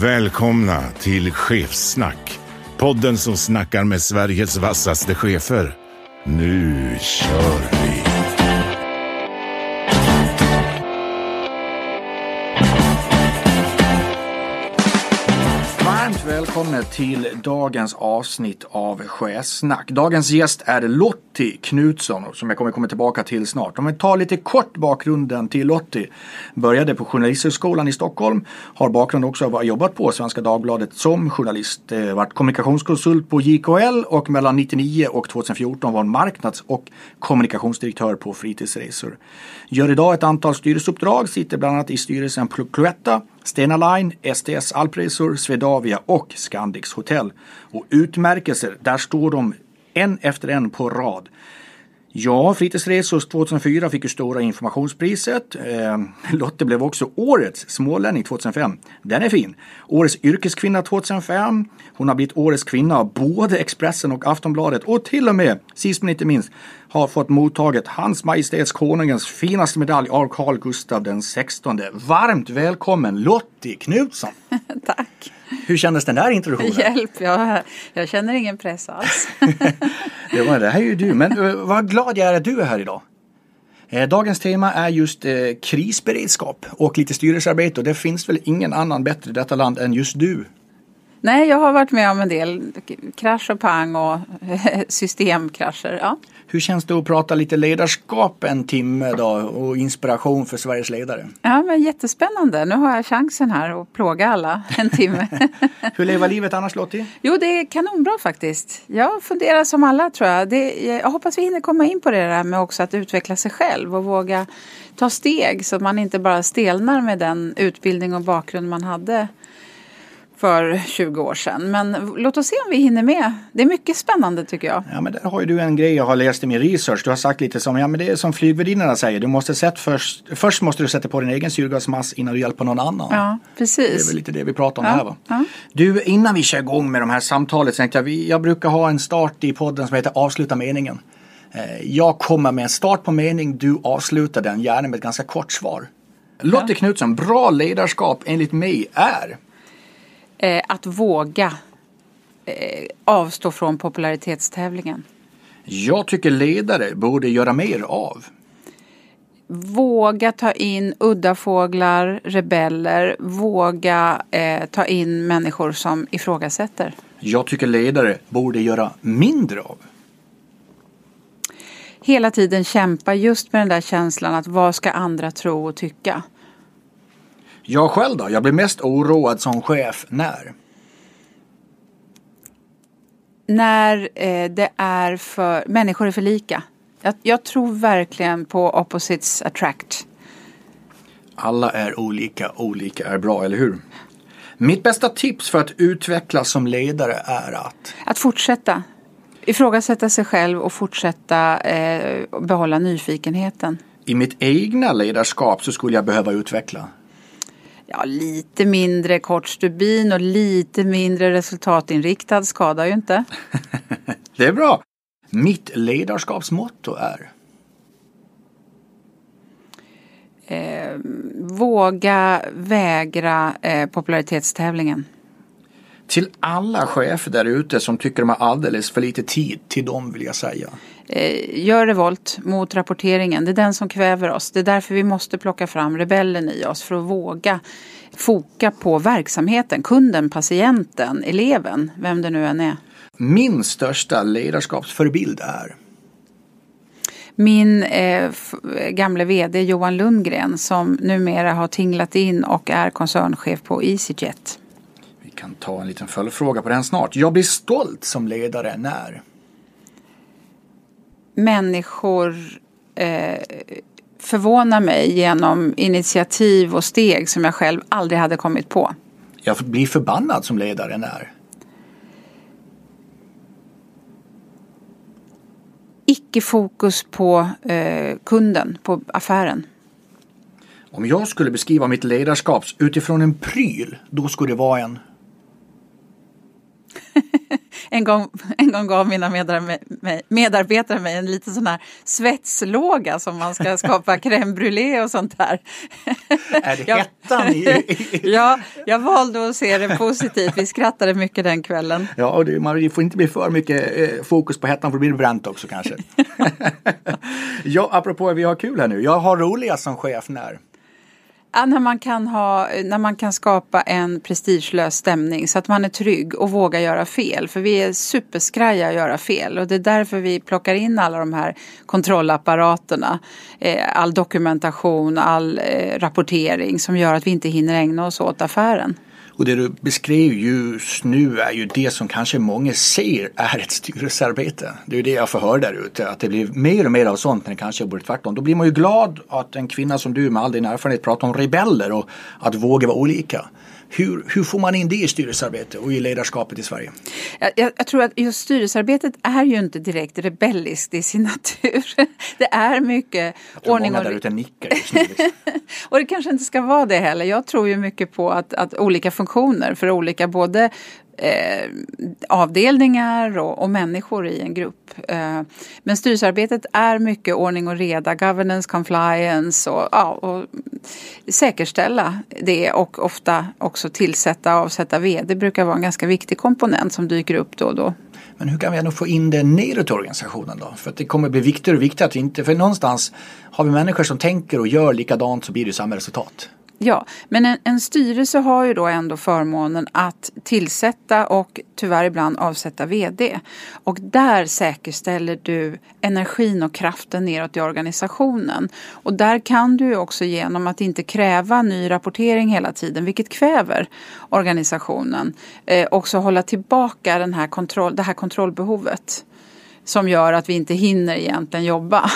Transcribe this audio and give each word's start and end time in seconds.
Välkomna 0.00 0.82
till 1.00 1.32
Chefssnack. 1.32 2.38
Podden 2.78 3.18
som 3.18 3.36
snackar 3.36 3.84
med 3.84 4.02
Sveriges 4.02 4.56
vassaste 4.56 5.14
chefer. 5.14 5.76
Nu 6.24 6.96
kör 7.00 7.58
vi! 7.72 7.83
Välkommen 16.54 16.72
välkomna 16.72 16.90
till 16.90 17.40
dagens 17.42 17.94
avsnitt 17.94 18.64
av 18.70 19.02
Sjösnack. 19.02 19.90
Dagens 19.90 20.30
gäst 20.30 20.62
är 20.66 20.82
Lottie 20.82 21.56
Knutsson 21.60 22.24
som 22.34 22.50
jag 22.50 22.58
kommer 22.58 22.70
komma 22.70 22.88
tillbaka 22.88 23.22
till 23.22 23.46
snart. 23.46 23.78
Om 23.78 23.86
vi 23.86 23.92
tar 23.92 24.16
lite 24.16 24.36
kort 24.36 24.76
bakgrunden 24.76 25.48
till 25.48 25.66
Lottie. 25.66 26.08
Började 26.54 26.94
på 26.94 27.04
Journalisthögskolan 27.04 27.88
i 27.88 27.92
Stockholm. 27.92 28.44
Har 28.74 28.88
bakgrund 28.88 29.24
också 29.24 29.44
av 29.44 29.54
att 29.54 29.60
ha 29.60 29.64
jobbat 29.64 29.94
på 29.94 30.12
Svenska 30.12 30.40
Dagbladet 30.40 30.94
som 30.94 31.30
journalist. 31.30 31.82
Vart 31.88 32.14
varit 32.14 32.34
kommunikationskonsult 32.34 33.30
på 33.30 33.40
JKL 33.40 34.04
och 34.06 34.30
mellan 34.30 34.58
1999 34.58 35.06
och 35.10 35.28
2014 35.28 35.92
var 35.92 36.04
marknads 36.04 36.64
och 36.66 36.84
kommunikationsdirektör 37.18 38.14
på 38.14 38.34
Fritidsresor. 38.34 39.18
Gör 39.68 39.90
idag 39.90 40.14
ett 40.14 40.22
antal 40.22 40.54
styrelseuppdrag, 40.54 41.28
sitter 41.28 41.56
bland 41.56 41.74
annat 41.74 41.90
i 41.90 41.96
styrelsen 41.96 42.48
på 42.48 42.64
Cloetta 42.64 43.22
Stena 43.44 43.96
Line, 43.96 44.12
STS 44.34 44.72
Alpresor, 44.72 45.36
Swedavia 45.36 46.00
och 46.06 46.32
Scandics 46.36 46.92
Hotel. 46.92 47.32
Och 47.46 47.86
utmärkelser, 47.90 48.76
där 48.80 48.98
står 48.98 49.30
de 49.30 49.54
en 49.94 50.18
efter 50.22 50.48
en 50.48 50.70
på 50.70 50.90
rad. 50.90 51.28
Ja, 52.16 52.54
Fritidsresor 52.54 53.20
2004 53.20 53.90
fick 53.90 54.04
ju 54.04 54.08
Stora 54.08 54.40
informationspriset. 54.40 55.56
Eh, 55.56 55.98
Lotte 56.32 56.64
blev 56.64 56.82
också 56.82 57.10
Årets 57.14 57.70
smålänning 57.70 58.22
2005. 58.22 58.78
Den 59.02 59.22
är 59.22 59.28
fin. 59.28 59.54
Årets 59.88 60.18
yrkeskvinna 60.22 60.82
2005. 60.82 61.64
Hon 61.94 62.08
har 62.08 62.14
blivit 62.14 62.36
Årets 62.36 62.64
kvinna 62.64 62.98
av 62.98 63.12
både 63.12 63.58
Expressen 63.58 64.12
och 64.12 64.26
Aftonbladet 64.26 64.84
och 64.84 65.04
till 65.04 65.28
och 65.28 65.34
med, 65.34 65.58
sist 65.74 66.02
men 66.02 66.08
inte 66.08 66.24
minst, 66.24 66.50
har 66.94 67.08
fått 67.08 67.28
mottaget 67.28 67.88
Hans 67.88 68.24
Majestäts 68.24 68.72
Konungens 68.72 69.26
finaste 69.26 69.78
medalj 69.78 70.08
av 70.08 70.28
Carl 70.28 70.58
Gustaf 70.58 71.02
den 71.02 71.22
16. 71.22 71.80
Varmt 71.92 72.50
välkommen 72.50 73.22
Lottie 73.22 73.74
Knutsson! 73.74 74.30
Tack! 74.86 75.32
Hur 75.66 75.76
kändes 75.76 76.04
den 76.04 76.14
där 76.14 76.30
introduktionen? 76.30 76.96
Hjälp, 76.96 77.10
jag, 77.20 77.62
jag 77.92 78.08
känner 78.08 78.34
ingen 78.34 78.56
press 78.56 78.88
alls. 78.88 79.28
det, 80.30 80.42
var, 80.42 80.60
det 80.60 80.70
här 80.70 80.80
är 80.80 80.84
ju 80.84 80.94
du, 80.94 81.14
men 81.14 81.38
uh, 81.38 81.54
vad 81.54 81.90
glad 81.90 82.18
jag 82.18 82.28
är 82.28 82.34
att 82.34 82.44
du 82.44 82.60
är 82.60 82.64
här 82.64 82.78
idag. 82.78 83.00
Eh, 83.88 84.08
dagens 84.08 84.40
tema 84.40 84.72
är 84.72 84.88
just 84.88 85.24
eh, 85.24 85.32
krisberedskap 85.62 86.66
och 86.70 86.98
lite 86.98 87.14
styrelsearbete 87.14 87.80
och 87.80 87.84
det 87.84 87.94
finns 87.94 88.28
väl 88.28 88.38
ingen 88.44 88.72
annan 88.72 89.04
bättre 89.04 89.30
i 89.30 89.34
detta 89.34 89.54
land 89.54 89.78
än 89.78 89.92
just 89.92 90.18
du. 90.18 90.44
Nej, 91.24 91.48
jag 91.48 91.56
har 91.56 91.72
varit 91.72 91.90
med 91.90 92.10
om 92.10 92.20
en 92.20 92.28
del 92.28 92.62
krasch 93.14 93.50
och 93.50 93.60
pang 93.60 93.96
och 93.96 94.18
systemkrascher. 94.88 95.98
Ja. 96.02 96.18
Hur 96.46 96.60
känns 96.60 96.84
det 96.84 96.94
att 96.94 97.04
prata 97.04 97.34
lite 97.34 97.56
ledarskap 97.56 98.44
en 98.44 98.66
timme 98.66 99.12
då 99.12 99.26
och 99.30 99.76
inspiration 99.76 100.46
för 100.46 100.56
Sveriges 100.56 100.90
ledare? 100.90 101.28
Ja, 101.42 101.62
men 101.62 101.82
jättespännande. 101.82 102.64
Nu 102.64 102.74
har 102.74 102.96
jag 102.96 103.06
chansen 103.06 103.50
här 103.50 103.82
att 103.82 103.92
plåga 103.92 104.28
alla 104.28 104.62
en 104.78 104.90
timme. 104.90 105.28
Hur 105.94 106.04
lever 106.04 106.28
livet 106.28 106.54
annars 106.54 106.74
Lottie? 106.74 107.06
Jo, 107.22 107.36
det 107.40 107.46
är 107.46 107.66
kanonbra 107.70 108.12
faktiskt. 108.20 108.82
Jag 108.86 109.22
funderar 109.22 109.64
som 109.64 109.84
alla 109.84 110.10
tror 110.10 110.30
jag. 110.30 110.48
Det, 110.48 110.86
jag 110.86 111.10
hoppas 111.10 111.38
vi 111.38 111.42
hinner 111.42 111.60
komma 111.60 111.84
in 111.84 112.00
på 112.00 112.10
det 112.10 112.26
där 112.26 112.44
med 112.44 112.60
också 112.60 112.82
att 112.82 112.94
utveckla 112.94 113.36
sig 113.36 113.50
själv 113.50 113.96
och 113.96 114.04
våga 114.04 114.46
ta 114.96 115.10
steg 115.10 115.66
så 115.66 115.76
att 115.76 115.82
man 115.82 115.98
inte 115.98 116.18
bara 116.18 116.42
stelnar 116.42 117.00
med 117.00 117.18
den 117.18 117.54
utbildning 117.56 118.14
och 118.14 118.22
bakgrund 118.22 118.68
man 118.68 118.84
hade 118.84 119.28
för 120.44 120.78
20 120.86 121.20
år 121.20 121.34
sedan. 121.34 121.70
Men 121.70 122.12
låt 122.16 122.36
oss 122.36 122.46
se 122.46 122.56
om 122.64 122.70
vi 122.70 122.76
hinner 122.76 123.02
med. 123.02 123.32
Det 123.52 123.62
är 123.62 123.66
mycket 123.66 123.96
spännande 123.96 124.44
tycker 124.44 124.68
jag. 124.68 124.84
Ja 124.92 125.00
men 125.00 125.12
där 125.12 125.20
har 125.20 125.40
ju 125.40 125.46
du 125.46 125.60
en 125.60 125.76
grej 125.76 125.94
jag 125.94 126.04
har 126.04 126.16
läst 126.16 126.44
i 126.44 126.46
min 126.46 126.58
research. 126.58 127.00
Du 127.04 127.10
har 127.10 127.16
sagt 127.16 127.40
lite 127.40 127.60
som, 127.60 127.78
ja 127.78 127.88
men 127.88 127.98
det 127.98 128.08
är 128.08 128.16
som 128.16 128.32
flygvärdinnorna 128.32 128.96
säger. 128.96 129.20
Du 129.20 129.26
måste 129.26 129.54
sätta 129.54 129.76
först, 129.76 130.24
först 130.36 130.62
måste 130.62 130.82
du 130.82 130.88
sätta 130.88 131.08
på 131.08 131.20
din 131.20 131.30
egen 131.30 131.50
syrgasmask 131.50 132.18
innan 132.18 132.34
du 132.34 132.40
hjälper 132.40 132.64
någon 132.64 132.80
annan. 132.80 133.08
Ja 133.10 133.38
precis. 133.58 133.86
Det 133.86 134.02
är 134.02 134.06
väl 134.06 134.16
lite 134.16 134.32
det 134.32 134.44
vi 134.44 134.52
pratar 134.52 134.82
om 134.82 134.86
ja, 134.88 134.94
här 134.94 135.04
va. 135.04 135.16
Ja. 135.28 135.44
Du 135.72 136.02
innan 136.02 136.34
vi 136.34 136.42
kör 136.42 136.58
igång 136.58 136.90
med 136.90 137.02
de 137.02 137.10
här 137.10 137.20
samtalet 137.20 137.74
tänkte 137.74 137.98
jag, 137.98 138.08
jag 138.08 138.42
brukar 138.42 138.68
ha 138.68 138.90
en 138.90 138.98
start 138.98 139.44
i 139.44 139.52
podden 139.52 139.86
som 139.86 139.96
heter 139.96 140.12
avsluta 140.14 140.56
meningen. 140.56 140.98
Eh, 141.52 141.82
jag 141.82 142.18
kommer 142.18 142.52
med 142.52 142.62
en 142.62 142.68
start 142.68 143.04
på 143.04 143.12
mening, 143.12 143.58
du 143.58 143.80
avslutar 143.84 144.42
den 144.42 144.60
gärna 144.60 144.88
med 144.88 144.96
ett 144.96 145.02
ganska 145.02 145.22
kort 145.22 145.52
svar. 145.52 145.88
Lotte 146.40 146.72
ja. 146.72 146.74
Knutsson, 146.74 147.14
bra 147.14 147.50
ledarskap 147.50 148.22
enligt 148.26 148.52
mig 148.52 148.86
är 148.94 149.36
eh, 150.38 150.62
att 150.68 150.86
våga 150.86 151.52
eh, 152.44 152.86
avstå 153.04 153.50
från 153.50 153.78
popularitetstävlingen. 153.78 155.02
Jag 155.64 156.06
tycker 156.06 156.30
ledare 156.30 156.94
borde 156.94 157.28
göra 157.28 157.52
mer 157.52 157.80
av. 157.80 158.24
Våga 159.46 160.32
ta 160.32 160.52
in 160.52 160.94
udda 161.00 161.34
fåglar, 161.34 162.20
rebeller, 162.24 163.16
våga 163.18 164.22
eh, 164.30 164.64
ta 164.66 164.86
in 164.86 165.26
människor 165.26 165.72
som 165.72 166.06
ifrågasätter. 166.10 166.94
Jag 167.20 167.46
tycker 167.46 167.66
ledare 167.66 168.18
borde 168.28 168.60
göra 168.60 168.92
mindre 169.00 169.60
av. 169.60 169.76
Hela 172.02 172.30
tiden 172.30 172.64
kämpa 172.64 173.14
just 173.14 173.52
med 173.52 173.60
den 173.60 173.68
där 173.68 173.80
känslan 173.80 174.34
att 174.34 174.46
vad 174.46 174.74
ska 174.74 174.90
andra 174.90 175.30
tro 175.30 175.66
och 175.66 175.74
tycka? 175.76 176.22
Jag 177.66 177.90
själv 177.90 178.16
då? 178.16 178.30
Jag 178.30 178.42
blir 178.42 178.52
mest 178.52 178.80
oroad 178.80 179.40
som 179.40 179.62
chef 179.62 180.06
när? 180.08 180.52
När 183.46 184.08
eh, 184.14 184.50
det 184.50 184.70
är 184.76 185.16
för, 185.16 185.64
människor 185.66 186.06
är 186.06 186.10
för 186.10 186.22
lika. 186.22 186.62
Jag, 187.00 187.14
jag 187.22 187.44
tror 187.44 187.72
verkligen 187.72 188.44
på 188.44 188.70
opposites 188.70 189.42
attract. 189.42 190.06
Alla 191.34 191.70
är 191.70 192.00
olika, 192.00 192.52
olika 192.56 193.06
är 193.06 193.18
bra, 193.18 193.44
eller 193.44 193.56
hur? 193.56 193.78
Mitt 194.56 194.82
bästa 194.82 195.08
tips 195.08 195.50
för 195.50 195.60
att 195.60 195.72
utvecklas 195.76 196.50
som 196.50 196.66
ledare 196.66 197.14
är 197.24 197.52
att? 197.52 197.94
Att 198.06 198.18
fortsätta. 198.18 198.82
Ifrågasätta 199.44 200.08
sig 200.08 200.24
själv 200.24 200.60
och 200.60 200.72
fortsätta 200.72 201.60
eh, 201.60 202.24
behålla 202.40 202.78
nyfikenheten. 202.78 203.78
I 204.04 204.14
mitt 204.14 204.36
egna 204.38 204.92
ledarskap 204.92 205.64
så 205.64 205.72
skulle 205.72 205.94
jag 205.94 206.04
behöva 206.04 206.32
utveckla 206.32 206.88
ja, 207.98 208.04
lite 208.04 208.64
mindre 208.64 209.18
kort 209.18 209.48
stubin 209.48 210.12
och 210.12 210.20
lite 210.20 210.84
mindre 210.84 211.32
resultatinriktad 211.32 212.42
skadar 212.44 212.86
ju 212.86 212.92
inte. 212.92 213.24
det 214.36 214.44
är 214.44 214.52
bra. 214.52 214.82
Mitt 215.30 215.70
ledarskapsmotto 215.76 216.94
är? 216.94 217.30
Eh, 220.46 220.98
våga 221.38 222.42
vägra 222.54 223.54
eh, 223.62 223.88
popularitetstävlingen. 223.88 225.04
Till 226.06 226.28
alla 226.40 226.86
chefer 226.86 227.30
där 227.30 227.44
ute 227.44 227.80
som 227.80 227.98
tycker 227.98 228.22
de 228.22 228.28
har 228.28 228.36
alldeles 228.36 228.90
för 228.90 229.00
lite 229.00 229.22
tid, 229.22 229.60
till 229.68 229.84
dem 229.84 230.12
vill 230.12 230.22
jag 230.22 230.36
säga. 230.36 230.68
Eh, 231.08 231.64
gör 231.64 231.86
revolt 231.86 232.38
mot 232.42 232.74
rapporteringen. 232.74 233.44
Det 233.44 233.50
är 233.50 233.54
den 233.54 233.74
som 233.74 233.88
kväver 233.88 234.30
oss. 234.30 234.50
Det 234.50 234.60
är 234.60 234.64
därför 234.64 234.94
vi 234.94 235.04
måste 235.04 235.38
plocka 235.38 235.66
fram 235.66 235.98
rebellen 235.98 236.50
i 236.50 236.64
oss 236.64 236.82
för 236.82 236.94
att 236.94 237.04
våga 237.04 237.60
foka 238.16 238.70
på 238.70 238.98
verksamheten, 238.98 239.82
kunden, 239.82 240.30
patienten, 240.30 241.24
eleven, 241.24 241.90
vem 242.00 242.22
det 242.22 242.30
nu 242.30 242.46
än 242.46 242.60
är. 242.60 242.76
Min 243.16 243.64
största 243.64 244.22
ledarskapsförebild 244.22 245.40
är? 245.40 245.74
Min 247.36 247.82
eh, 247.82 248.30
gamle 248.90 249.24
VD 249.24 249.62
Johan 249.62 249.96
Lundgren 249.96 250.58
som 250.58 250.98
numera 251.00 251.52
har 251.52 251.68
tinglat 251.68 252.14
in 252.14 252.44
och 252.44 252.70
är 252.70 252.90
koncernchef 252.90 253.62
på 253.62 253.82
EasyJet. 253.82 254.58
Vi 255.22 255.30
kan 255.30 255.54
ta 255.54 255.80
en 255.80 255.86
liten 255.86 256.06
följdfråga 256.06 256.62
på 256.62 256.68
den 256.68 256.84
snart. 256.84 257.16
Jag 257.16 257.32
blir 257.32 257.42
stolt 257.42 258.04
som 258.04 258.28
ledare 258.28 258.76
när? 258.76 259.22
Människor 261.34 262.36
eh, 262.94 263.38
förvånar 264.18 264.80
mig 264.80 265.12
genom 265.12 265.74
initiativ 265.76 266.74
och 266.74 266.84
steg 266.84 267.28
som 267.28 267.44
jag 267.44 267.54
själv 267.54 267.80
aldrig 267.88 268.18
hade 268.18 268.36
kommit 268.36 268.68
på. 268.68 268.94
jag 269.42 269.56
blir 269.56 269.86
förbannad 269.86 270.44
som 270.44 270.58
ledaren 270.58 271.04
är? 271.04 271.32
Icke-fokus 276.06 277.06
på 277.10 277.48
eh, 277.62 278.18
kunden, 278.24 278.78
på 278.82 279.00
affären. 279.06 279.66
Om 280.90 281.06
jag 281.06 281.28
skulle 281.28 281.50
beskriva 281.50 281.88
mitt 281.88 282.04
ledarskap 282.04 282.64
utifrån 282.78 283.22
en 283.22 283.34
pryl, 283.34 283.96
då 284.10 284.28
skulle 284.28 284.52
det 284.52 284.56
vara 284.56 284.80
en 284.80 284.98
en, 287.94 288.04
gång, 288.04 288.28
en 288.58 288.72
gång 288.72 288.86
gav 288.86 289.08
mina 289.08 289.30
medarbetare 290.28 291.00
mig 291.00 291.14
en 291.16 291.26
liten 291.26 291.54
sån 291.54 291.66
här 291.66 291.82
svetslåga 292.04 293.18
som 293.18 293.38
man 293.38 293.54
ska 293.54 293.76
skapa 293.76 294.16
crème 294.18 294.54
brûlée 294.54 295.02
och 295.02 295.10
sånt 295.10 295.38
där. 295.38 295.60
Är 296.62 296.76
det 296.76 296.92
hettan 296.92 297.48
i... 297.48 298.20
ja, 298.22 298.58
jag 298.86 298.98
valde 298.98 299.48
att 299.48 299.56
se 299.56 299.78
det 299.78 299.96
positivt. 299.98 300.52
Vi 300.56 300.66
skrattade 300.66 301.14
mycket 301.14 301.44
den 301.44 301.62
kvällen. 301.62 302.06
Ja, 302.16 302.30
och 302.30 302.44
det, 302.44 302.60
man 302.60 302.90
får 302.90 303.04
inte 303.04 303.16
bli 303.16 303.28
för 303.28 303.50
mycket 303.50 303.96
eh, 303.96 304.22
fokus 304.24 304.58
på 304.60 304.66
hettan 304.66 304.90
för 304.90 304.96
då 304.96 305.00
blir 305.00 305.10
det 305.10 305.16
bränt 305.16 305.46
också 305.46 305.66
kanske. 305.66 305.96
ja, 307.64 307.88
apropå 307.92 308.32
vi 308.32 308.42
har 308.42 308.54
kul 308.54 308.80
här 308.80 308.88
nu. 308.88 309.00
Jag 309.00 309.18
har 309.18 309.36
roligast 309.36 309.82
som 309.82 309.96
chef 309.96 310.28
när? 310.28 310.58
Ja, 311.56 311.66
när, 311.66 311.80
man 311.80 311.98
kan 311.98 312.26
ha, 312.26 312.68
när 312.84 312.98
man 312.98 313.16
kan 313.16 313.32
skapa 313.32 313.80
en 313.80 314.20
prestigelös 314.20 314.96
stämning 314.96 315.48
så 315.48 315.58
att 315.58 315.68
man 315.68 315.84
är 315.84 315.88
trygg 315.88 316.34
och 316.34 316.50
vågar 316.50 316.80
göra 316.80 317.04
fel. 317.04 317.48
För 317.48 317.60
vi 317.60 317.82
är 317.82 317.92
superskraja 317.92 318.88
att 318.88 318.94
göra 318.94 319.18
fel 319.18 319.58
och 319.58 319.66
det 319.66 319.74
är 319.74 319.78
därför 319.78 320.20
vi 320.20 320.40
plockar 320.40 320.74
in 320.74 320.98
alla 320.98 321.18
de 321.18 321.32
här 321.32 321.54
kontrollapparaterna. 321.86 323.18
Eh, 323.58 323.98
all 323.98 324.14
dokumentation, 324.14 325.18
all 325.18 325.58
eh, 325.64 325.98
rapportering 325.98 326.78
som 326.78 326.96
gör 326.96 327.14
att 327.14 327.26
vi 327.26 327.30
inte 327.30 327.48
hinner 327.48 327.74
ägna 327.74 328.06
oss 328.06 328.20
åt 328.20 328.42
affären. 328.42 328.94
Och 329.36 329.44
det 329.44 329.54
du 329.54 329.68
beskrev 329.80 330.32
just 330.32 331.04
nu 331.04 331.40
är 331.40 331.52
ju 331.52 331.66
det 331.66 331.90
som 331.90 332.08
kanske 332.08 332.38
många 332.38 332.72
ser 332.72 333.30
är 333.36 333.58
ett 333.58 333.70
styrelsearbete. 333.70 334.72
Det 334.86 334.94
är 334.94 334.96
ju 334.96 335.02
det 335.02 335.10
jag 335.10 335.28
får 335.28 335.40
höra 335.40 335.58
där 335.58 335.72
ute, 335.86 336.08
att 336.08 336.18
det 336.20 336.28
blir 336.28 336.46
mer 336.46 336.84
och 336.84 336.92
mer 336.92 337.06
av 337.06 337.16
sånt 337.16 337.46
när 337.46 337.54
det 337.54 337.60
kanske 337.60 337.86
borde 337.86 338.04
tvärtom. 338.04 338.34
Då 338.34 338.42
blir 338.42 338.54
man 338.54 338.66
ju 338.66 338.72
glad 338.72 339.20
att 339.28 339.56
en 339.56 339.68
kvinna 339.68 339.98
som 339.98 340.14
du 340.14 340.30
med 340.30 340.42
all 340.42 340.52
din 340.52 340.64
erfarenhet 340.64 341.02
pratar 341.02 341.28
om 341.28 341.34
rebeller 341.34 341.92
och 341.92 342.08
att 342.40 342.54
våga 342.54 342.86
vara 342.88 342.96
olika. 342.96 343.46
Hur, 343.96 344.24
hur 344.28 344.44
får 344.44 344.58
man 344.58 344.74
in 344.74 344.88
det 344.88 344.96
i 344.96 345.08
styrelsearbete 345.08 345.78
och 345.78 345.92
i 345.92 346.00
ledarskapet 346.00 346.58
i 346.58 346.62
Sverige? 346.62 346.92
Jag, 347.38 347.72
jag, 347.76 347.86
tror 347.86 348.02
att 348.02 348.12
just 348.16 348.40
styrelsearbetet 348.40 349.14
är 349.22 349.44
ju 349.44 349.58
inte 349.58 349.78
direkt 349.78 350.18
rebelliskt 350.18 350.94
i 350.94 351.02
sin 351.02 351.22
natur. 351.62 351.94
Det 352.38 352.48
är 352.52 352.80
mycket 352.80 353.36
jag 353.62 353.72
ordning 353.72 353.92
många 353.92 354.04
där 354.04 354.10
ute 354.10 354.30
nickar 354.30 354.70
just 354.70 354.94
nu. 354.94 355.00
Liksom. 355.00 355.30
och 355.88 355.98
det 355.98 356.04
kanske 356.04 356.30
inte 356.30 356.44
ska 356.44 356.60
vara 356.60 356.86
det 356.86 356.98
heller. 356.98 357.24
Jag 357.24 357.46
tror 357.46 357.68
ju 357.68 357.76
mycket 357.76 358.12
på 358.12 358.30
att, 358.30 358.54
att 358.54 358.74
olika 358.74 359.10
funktioner 359.10 359.74
för 359.74 359.90
olika 359.90 360.28
både 360.28 360.70
eh, 361.16 361.70
avdelningar 362.28 363.38
och, 363.38 363.62
och, 363.62 363.70
människor 363.70 364.26
i 364.26 364.40
en 364.40 364.54
grupp. 364.54 364.90
Eh, 365.08 365.40
men 365.82 365.96
styrelsearbetet 365.96 366.66
är 366.72 366.98
mycket 366.98 367.34
ordning 367.34 367.68
och 367.68 367.76
reda, 367.76 368.14
governance, 368.14 368.68
compliance 368.68 369.70
och, 369.70 369.88
ja, 369.92 370.12
och 370.12 370.44
säkerställa 371.28 372.18
det 372.42 372.72
och 372.72 372.98
ofta 373.04 373.46
också 373.58 373.88
tillsätta 373.88 374.56
och 374.56 374.60
avsätta 374.60 374.98
vd 374.98 375.34
brukar 375.34 375.64
vara 375.64 375.76
en 375.76 375.82
ganska 375.82 376.06
viktig 376.06 376.38
komponent 376.38 376.92
som 376.92 377.08
dyker 377.08 377.34
upp 377.34 377.56
då 377.56 377.64
och 377.64 377.74
då. 377.74 377.94
Men 378.36 378.48
hur 378.48 378.58
kan 378.58 378.72
vi 378.72 378.78
ändå 378.78 378.90
få 378.90 379.06
in 379.06 379.30
det 379.30 379.42
neråt 379.42 379.90
i 379.90 379.92
organisationen 379.92 380.58
då? 380.58 380.74
För 380.76 380.90
att 380.90 380.96
det 380.96 381.04
kommer 381.04 381.28
bli 381.28 381.40
viktigare 381.40 381.76
och 381.76 381.82
viktigare 381.82 382.08
att 382.08 382.16
inte, 382.16 382.44
för 382.44 382.54
någonstans 382.54 383.12
har 383.50 383.64
vi 383.64 383.70
människor 383.70 384.04
som 384.04 384.18
tänker 384.18 384.60
och 384.60 384.68
gör 384.68 384.92
likadant 384.92 385.44
så 385.44 385.52
blir 385.52 385.64
det 385.64 385.72
samma 385.72 385.96
resultat. 385.96 386.48
Ja, 386.78 387.06
men 387.28 387.46
en, 387.46 387.58
en, 387.64 387.80
styrelse 387.80 388.38
har 388.38 388.64
ju 388.64 388.74
då 388.74 388.86
ändå 388.86 389.16
förmånen 389.16 389.86
att 389.92 390.30
tillsätta 390.42 391.26
och 391.26 391.60
tyvärr 391.76 392.04
ibland 392.04 392.38
avsätta 392.38 392.86
VD. 392.86 393.40
Och 393.84 393.98
där 394.00 394.46
säkerställer 394.46 395.38
du 395.42 395.78
energin 396.00 396.62
och 396.62 396.74
kraften 396.74 397.24
neråt 397.24 397.56
i 397.56 397.60
organisationen. 397.60 398.68
Och 398.90 399.14
där 399.14 399.38
kan 399.38 399.76
du 399.76 399.84
ju 399.84 399.96
också 399.96 400.24
genom 400.24 400.66
att 400.66 400.80
inte 400.80 401.02
kräva 401.02 401.62
ny 401.62 401.90
rapportering 401.90 402.48
hela 402.48 402.72
tiden, 402.72 403.04
vilket 403.04 403.28
kväver 403.28 403.88
organisationen, 404.28 405.34
eh, 405.66 405.88
också 405.90 406.18
hålla 406.18 406.42
tillbaka 406.42 407.18
den 407.18 407.34
här 407.34 407.46
kontroll, 407.46 407.96
det 407.96 408.02
här 408.02 408.14
kontrollbehovet. 408.14 409.24
Som 409.84 410.08
gör 410.08 410.32
att 410.32 410.48
vi 410.48 410.54
inte 410.54 410.74
hinner 410.74 411.16
egentligen 411.16 411.64
jobba. 411.64 412.10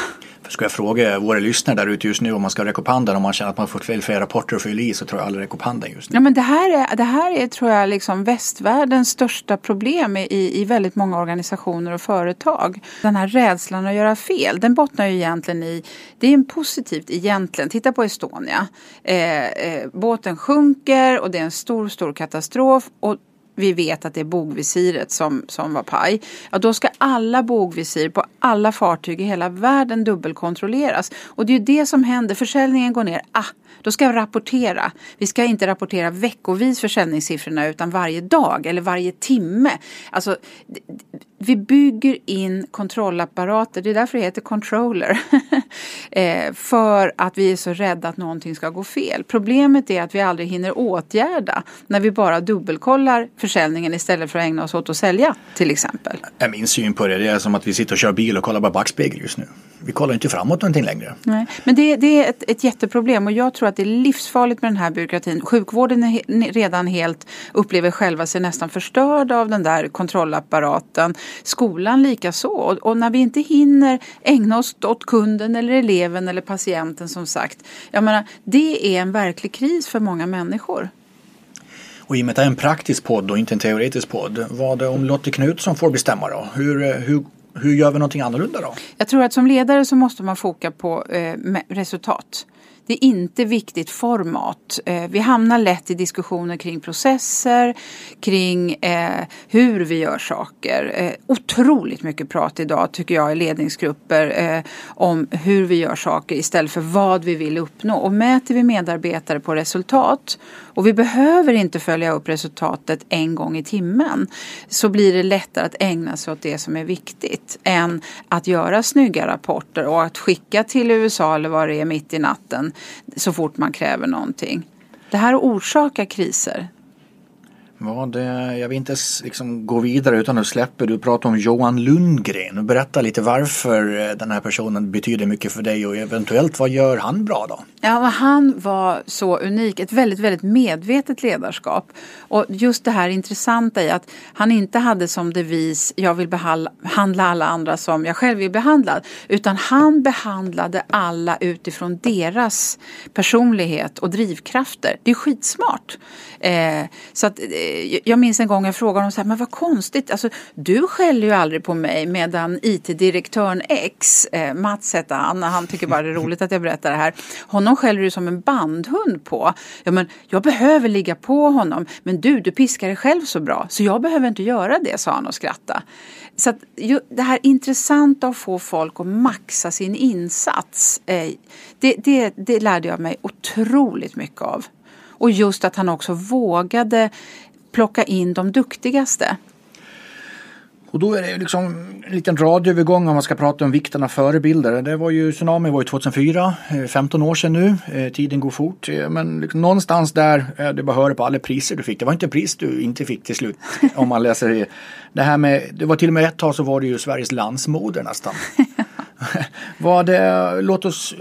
Ska 0.48 0.64
jag 0.64 0.72
fråga 0.72 1.18
våra 1.18 1.38
lyssnare 1.38 1.76
där 1.76 1.86
ute 1.86 2.06
just 2.06 2.20
nu 2.20 2.32
om 2.32 2.42
man 2.42 2.50
ska 2.50 2.64
rekopanda 2.64 3.16
om 3.16 3.22
man 3.22 3.32
känner 3.32 3.50
att 3.50 3.58
man 3.58 3.68
fått 3.68 3.84
fel 3.84 4.02
fler 4.02 4.20
rapporter 4.20 4.56
att 4.56 4.62
fylla 4.62 4.82
i 4.82 4.94
så 4.94 5.06
tror 5.06 5.20
jag 5.20 5.26
aldrig 5.26 5.44
rekopanda 5.44 5.88
just 5.88 6.10
nu. 6.10 6.16
Ja 6.16 6.20
men 6.20 6.34
det 6.34 6.40
här 6.40 6.70
är, 6.70 6.96
det 6.96 7.02
här 7.02 7.32
är 7.32 7.46
tror 7.46 7.70
jag 7.70 7.88
liksom 7.88 8.24
västvärldens 8.24 9.08
största 9.08 9.56
problem 9.56 10.16
i, 10.16 10.60
i 10.60 10.64
väldigt 10.64 10.94
många 10.94 11.18
organisationer 11.18 11.92
och 11.92 12.00
företag. 12.00 12.80
Den 13.02 13.16
här 13.16 13.28
rädslan 13.28 13.86
att 13.86 13.94
göra 13.94 14.16
fel 14.16 14.60
den 14.60 14.74
bottnar 14.74 15.06
ju 15.06 15.14
egentligen 15.14 15.62
i, 15.62 15.82
det 16.18 16.26
är 16.26 16.34
en 16.34 16.44
positivt 16.44 17.10
egentligen, 17.10 17.70
titta 17.70 17.92
på 17.92 18.02
Estonia. 18.02 18.68
Eh, 19.04 19.46
eh, 19.48 19.88
båten 19.92 20.36
sjunker 20.36 21.20
och 21.20 21.30
det 21.30 21.38
är 21.38 21.42
en 21.42 21.50
stor 21.50 21.88
stor 21.88 22.12
katastrof 22.12 22.84
och 23.00 23.16
vi 23.58 23.72
vet 23.72 24.04
att 24.04 24.14
det 24.14 24.20
är 24.20 24.24
bogvisiret 24.24 25.10
som, 25.10 25.44
som 25.48 25.74
var 25.74 25.82
paj. 25.82 26.20
Ja, 26.50 26.58
då 26.58 26.74
ska 26.74 26.88
alla 26.98 27.42
bogvisir 27.42 28.08
på 28.08 28.24
alla 28.38 28.72
fartyg 28.72 29.20
i 29.20 29.24
hela 29.24 29.48
världen 29.48 30.04
dubbelkontrolleras. 30.04 31.12
Och 31.26 31.46
det 31.46 31.52
är 31.52 31.58
ju 31.58 31.64
det 31.64 31.86
som 31.86 32.04
händer. 32.04 32.34
Försäljningen 32.34 32.92
går 32.92 33.04
ner. 33.04 33.20
Ah, 33.32 33.44
då 33.82 33.92
ska 33.92 34.08
vi 34.08 34.14
rapportera. 34.14 34.92
Vi 35.18 35.26
ska 35.26 35.44
inte 35.44 35.66
rapportera 35.66 36.10
veckovis 36.10 36.80
försäljningssiffrorna 36.80 37.66
utan 37.66 37.90
varje 37.90 38.20
dag 38.20 38.66
eller 38.66 38.82
varje 38.82 39.12
timme. 39.12 39.70
Alltså, 40.10 40.36
vi 41.38 41.56
bygger 41.56 42.18
in 42.26 42.66
kontrollapparater, 42.70 43.82
det 43.82 43.90
är 43.90 43.94
därför 43.94 44.18
det 44.18 44.24
heter 44.24 44.40
controller. 44.40 45.20
Eh, 46.10 46.52
för 46.52 47.12
att 47.16 47.38
vi 47.38 47.52
är 47.52 47.56
så 47.56 47.72
rädda 47.72 48.08
att 48.08 48.16
någonting 48.16 48.54
ska 48.54 48.70
gå 48.70 48.84
fel. 48.84 49.24
Problemet 49.24 49.90
är 49.90 50.02
att 50.02 50.14
vi 50.14 50.20
aldrig 50.20 50.48
hinner 50.48 50.78
åtgärda 50.78 51.62
när 51.86 52.00
vi 52.00 52.10
bara 52.10 52.40
dubbelkollar 52.40 53.28
försäljningen 53.36 53.94
istället 53.94 54.30
för 54.30 54.38
att 54.38 54.44
ägna 54.44 54.64
oss 54.64 54.74
åt 54.74 54.90
att 54.90 54.96
sälja 54.96 55.34
till 55.54 55.70
exempel. 55.70 56.16
Min 56.50 56.66
syn 56.66 56.94
på 56.94 57.06
det, 57.06 57.18
det 57.18 57.26
är 57.26 57.38
som 57.38 57.54
att 57.54 57.66
vi 57.66 57.74
sitter 57.74 57.94
och 57.94 57.98
kör 57.98 58.12
bil 58.12 58.36
och 58.36 58.44
kollar 58.44 58.60
bara 58.60 58.72
backspegel 58.72 59.20
just 59.20 59.38
nu. 59.38 59.44
Vi 59.84 59.92
kollar 59.92 60.14
inte 60.14 60.28
framåt 60.28 60.62
någonting 60.62 60.84
längre. 60.84 61.14
Nej, 61.22 61.46
men 61.64 61.74
det, 61.74 61.96
det 61.96 62.24
är 62.24 62.30
ett, 62.30 62.44
ett 62.48 62.64
jätteproblem 62.64 63.26
och 63.26 63.32
jag 63.32 63.54
tror 63.54 63.68
att 63.68 63.76
det 63.76 63.82
är 63.82 63.86
livsfarligt 63.86 64.62
med 64.62 64.70
den 64.70 64.76
här 64.76 64.90
byråkratin. 64.90 65.40
Sjukvården 65.40 66.04
är 66.04 66.52
redan 66.52 66.86
helt, 66.86 67.26
upplever 67.52 67.90
själva 67.90 68.26
sig 68.26 68.40
nästan 68.40 68.68
förstörd 68.68 69.32
av 69.32 69.48
den 69.48 69.62
där 69.62 69.88
kontrollapparaten. 69.88 71.14
Skolan 71.42 72.02
likaså. 72.02 72.48
Och, 72.48 72.78
och 72.78 72.96
när 72.96 73.10
vi 73.10 73.18
inte 73.18 73.40
hinner 73.40 73.98
ägna 74.22 74.58
oss 74.58 74.76
åt 74.84 75.06
kunden 75.06 75.56
eller 75.56 75.72
eleven 75.72 76.28
eller 76.28 76.40
patienten 76.40 77.08
som 77.08 77.26
sagt. 77.26 77.58
Jag 77.90 78.04
menar, 78.04 78.24
det 78.44 78.96
är 78.96 79.00
en 79.00 79.12
verklig 79.12 79.52
kris 79.52 79.88
för 79.88 80.00
många 80.00 80.26
människor. 80.26 80.90
Och 82.08 82.16
i 82.16 82.22
och 82.22 82.26
med 82.26 82.32
att 82.32 82.36
det 82.36 82.42
är 82.42 82.46
en 82.46 82.56
praktisk 82.56 83.04
podd 83.04 83.30
och 83.30 83.38
inte 83.38 83.54
en 83.54 83.58
teoretisk 83.58 84.08
podd. 84.08 84.46
Vad 84.50 84.82
om 84.82 85.04
Lotte 85.04 85.30
Knutsson 85.30 85.76
får 85.76 85.90
bestämma 85.90 86.28
då? 86.28 86.48
Hur, 86.54 86.98
hur, 87.00 87.24
hur 87.54 87.74
gör 87.74 87.90
vi 87.90 87.98
någonting 87.98 88.20
annorlunda 88.20 88.60
då? 88.60 88.74
Jag 88.96 89.08
tror 89.08 89.22
att 89.22 89.32
som 89.32 89.46
ledare 89.46 89.84
så 89.84 89.96
måste 89.96 90.22
man 90.22 90.36
foka 90.36 90.70
på 90.70 91.04
eh, 91.04 91.34
resultat. 91.68 92.46
Det 92.88 92.94
är 92.94 93.04
inte 93.04 93.44
viktigt 93.44 93.90
format. 93.90 94.80
Eh, 94.86 95.08
vi 95.08 95.18
hamnar 95.18 95.58
lätt 95.58 95.90
i 95.90 95.94
diskussioner 95.94 96.56
kring 96.56 96.80
processer, 96.80 97.74
kring 98.20 98.72
eh, 98.72 99.24
hur 99.48 99.84
vi 99.84 99.98
gör 99.98 100.18
saker. 100.18 100.92
Eh, 100.94 101.12
otroligt 101.26 102.02
mycket 102.02 102.28
prat 102.28 102.60
idag 102.60 102.92
tycker 102.92 103.14
jag 103.14 103.32
i 103.32 103.34
ledningsgrupper 103.34 104.62
om 104.86 105.26
hur 105.30 105.64
vi 105.64 105.74
gör 105.74 105.96
saker 105.96 106.36
istället 106.36 106.70
för 106.70 106.80
vad 106.80 107.24
vi 107.24 107.34
vill 107.34 107.58
uppnå. 107.58 107.96
Och 107.96 108.12
mäter 108.12 108.54
vi 108.54 108.62
medarbetare 108.62 109.40
på 109.40 109.54
resultat 109.54 110.38
och 110.78 110.86
vi 110.86 110.92
behöver 110.92 111.52
inte 111.52 111.80
följa 111.80 112.12
upp 112.12 112.28
resultatet 112.28 113.04
en 113.08 113.34
gång 113.34 113.56
i 113.56 113.64
timmen 113.64 114.26
så 114.68 114.88
blir 114.88 115.12
det 115.12 115.22
lättare 115.22 115.64
att 115.66 115.74
ägna 115.80 116.16
sig 116.16 116.32
åt 116.32 116.42
det 116.42 116.58
som 116.58 116.76
är 116.76 116.84
viktigt 116.84 117.58
än 117.64 118.02
att 118.28 118.46
göra 118.46 118.82
snygga 118.82 119.26
rapporter 119.26 119.86
och 119.86 120.02
att 120.02 120.18
skicka 120.18 120.64
till 120.64 120.90
USA 120.90 121.34
eller 121.34 121.48
vad 121.48 121.68
det 121.68 121.80
är 121.80 121.84
mitt 121.84 122.14
i 122.14 122.18
natten 122.18 122.72
så 123.16 123.32
fort 123.32 123.56
man 123.56 123.72
kräver 123.72 124.06
någonting. 124.06 124.66
Det 125.10 125.16
här 125.16 125.36
orsakar 125.36 126.04
kriser. 126.04 126.68
Vad, 127.80 128.16
jag 128.58 128.68
vill 128.68 128.76
inte 128.76 128.96
liksom 129.24 129.66
gå 129.66 129.80
vidare 129.80 130.20
utan 130.20 130.38
att 130.38 130.46
släppa. 130.46 130.86
Du 130.86 130.98
pratar 130.98 131.28
om 131.28 131.38
Johan 131.38 131.84
Lundgren. 131.84 132.66
Berätta 132.66 133.00
lite 133.00 133.22
varför 133.22 134.10
eh, 134.10 134.16
den 134.16 134.30
här 134.30 134.40
personen 134.40 134.90
betyder 134.90 135.26
mycket 135.26 135.52
för 135.52 135.62
dig 135.62 135.86
och 135.86 135.96
eventuellt 135.96 136.58
vad 136.58 136.68
gör 136.68 136.96
han 136.96 137.24
bra 137.24 137.46
då? 137.48 137.64
Ja, 137.80 137.88
han 137.88 138.54
var 138.58 139.02
så 139.06 139.38
unik. 139.38 139.80
Ett 139.80 139.92
väldigt, 139.92 140.18
väldigt 140.18 140.42
medvetet 140.42 141.22
ledarskap. 141.22 141.92
Och 142.18 142.44
just 142.48 142.84
det 142.84 142.90
här 142.90 143.08
intressanta 143.08 143.82
i 143.82 143.90
att 143.90 144.10
han 144.32 144.52
inte 144.52 144.78
hade 144.78 145.08
som 145.08 145.32
devis 145.32 145.92
jag 145.96 146.14
vill 146.14 146.28
behandla 146.28 147.24
alla 147.24 147.46
andra 147.46 147.76
som 147.76 148.04
jag 148.04 148.16
själv 148.16 148.38
vill 148.38 148.50
behandla. 148.50 149.00
Utan 149.28 149.56
han 149.56 150.02
behandlade 150.02 150.82
alla 150.90 151.36
utifrån 151.40 151.98
deras 152.02 152.78
personlighet 153.14 153.98
och 153.98 154.10
drivkrafter. 154.10 154.96
Det 155.02 155.10
är 155.10 155.14
skitsmart. 155.14 155.98
Eh, 156.40 156.84
så 157.12 157.26
att, 157.26 157.38
eh, 157.38 157.67
Eh, 157.68 157.98
jag 158.04 158.18
minns 158.18 158.40
en 158.40 158.48
gång 158.48 158.64
jag 158.64 158.76
frågade 158.76 158.98
honom 158.98 159.12
så 159.12 159.20
här, 159.20 159.28
men 159.28 159.36
vad 159.36 159.50
konstigt, 159.50 160.10
alltså, 160.10 160.28
du 160.54 160.86
skäller 160.86 161.26
ju 161.26 161.32
aldrig 161.32 161.64
på 161.64 161.74
mig 161.74 162.06
medan 162.06 162.58
IT-direktören 162.62 163.62
X, 163.68 164.26
eh, 164.26 164.54
Mats 164.54 164.92
hette 164.92 165.14
han, 165.14 165.42
han 165.42 165.66
tycker 165.66 165.86
bara 165.86 166.02
det 166.02 166.08
är 166.08 166.14
roligt 166.14 166.42
att 166.42 166.50
jag 166.50 166.62
berättar 166.62 166.90
det 166.90 166.96
här, 166.96 167.14
honom 167.46 167.76
skäller 167.76 168.00
du 168.00 168.10
som 168.10 168.28
en 168.28 168.40
bandhund 168.40 169.24
på. 169.24 169.54
Ja, 169.84 169.92
men 169.92 170.08
jag 170.26 170.42
behöver 170.42 170.88
ligga 170.88 171.14
på 171.14 171.48
honom, 171.48 171.86
men 172.02 172.20
du, 172.20 172.40
du 172.40 172.50
piskar 172.50 172.86
dig 172.86 172.96
själv 172.96 173.24
så 173.24 173.40
bra, 173.40 173.66
så 173.70 173.82
jag 173.82 174.00
behöver 174.00 174.28
inte 174.28 174.42
göra 174.42 174.78
det, 174.78 175.00
sa 175.00 175.12
han 175.12 175.26
och 175.26 175.34
skrattade. 175.34 175.82
Så 176.36 176.50
att, 176.50 176.56
ju, 176.76 177.00
det 177.10 177.22
här 177.22 177.38
intressanta 177.42 178.28
att 178.28 178.36
få 178.36 178.58
folk 178.58 179.00
att 179.00 179.06
maxa 179.06 179.70
sin 179.70 179.94
insats, 179.94 181.00
eh, 181.06 181.30
det, 181.78 181.94
det, 181.98 182.32
det 182.36 182.60
lärde 182.60 182.88
jag 182.88 183.00
mig 183.00 183.16
otroligt 183.22 184.16
mycket 184.16 184.42
av. 184.42 184.66
Och 185.18 185.30
just 185.30 185.64
att 185.64 185.76
han 185.76 185.88
också 185.88 186.12
vågade 186.12 187.10
plocka 187.78 188.02
in 188.04 188.34
de 188.34 188.52
duktigaste. 188.52 189.36
Och 190.90 190.98
då 190.98 191.14
är 191.14 191.22
det 191.22 191.36
liksom 191.36 191.64
en 192.06 192.12
liten 192.12 192.36
radioövergång 192.36 193.08
om 193.08 193.14
man 193.14 193.22
ska 193.22 193.34
prata 193.34 193.64
om 193.64 193.70
vikten 193.70 194.02
av 194.02 194.08
förebilder. 194.08 194.82
Det 194.82 194.96
var 194.96 195.10
ju, 195.10 195.32
tsunami 195.32 195.70
var 195.70 195.80
ju 195.80 195.84
2004, 195.84 196.54
15 196.88 197.22
eh, 197.22 197.28
år 197.28 197.34
sedan 197.34 197.52
nu. 197.52 197.76
Eh, 197.92 198.12
tiden 198.12 198.40
går 198.40 198.50
fort. 198.50 198.88
Eh, 198.88 199.08
men 199.10 199.40
liksom 199.40 199.60
någonstans 199.60 200.12
där, 200.12 200.72
det 200.72 200.82
bara 200.82 200.96
höra 200.96 201.14
på 201.14 201.24
alla 201.24 201.38
priser 201.38 201.76
du 201.76 201.82
fick. 201.82 201.98
Det 201.98 202.04
var 202.04 202.12
inte 202.12 202.28
pris 202.28 202.56
du 202.56 202.80
inte 202.80 203.04
fick 203.04 203.24
till 203.24 203.34
slut. 203.34 203.56
om 203.94 204.08
man 204.08 204.22
läser 204.22 204.48
det. 204.48 204.66
Det 205.12 205.22
här 205.22 205.36
med, 205.36 205.62
det 205.72 205.84
var 205.84 205.96
till 205.96 206.08
och 206.08 206.14
med 206.14 206.24
ett 206.24 206.36
tag 206.36 206.54
så 206.54 206.62
var 206.62 206.80
det 206.80 206.86
ju 206.86 206.98
Sveriges 206.98 207.32
landsmoder 207.32 208.02
nästan. 208.02 208.34
Det, 210.06 210.62
låt 210.62 210.84
oss 210.84 211.14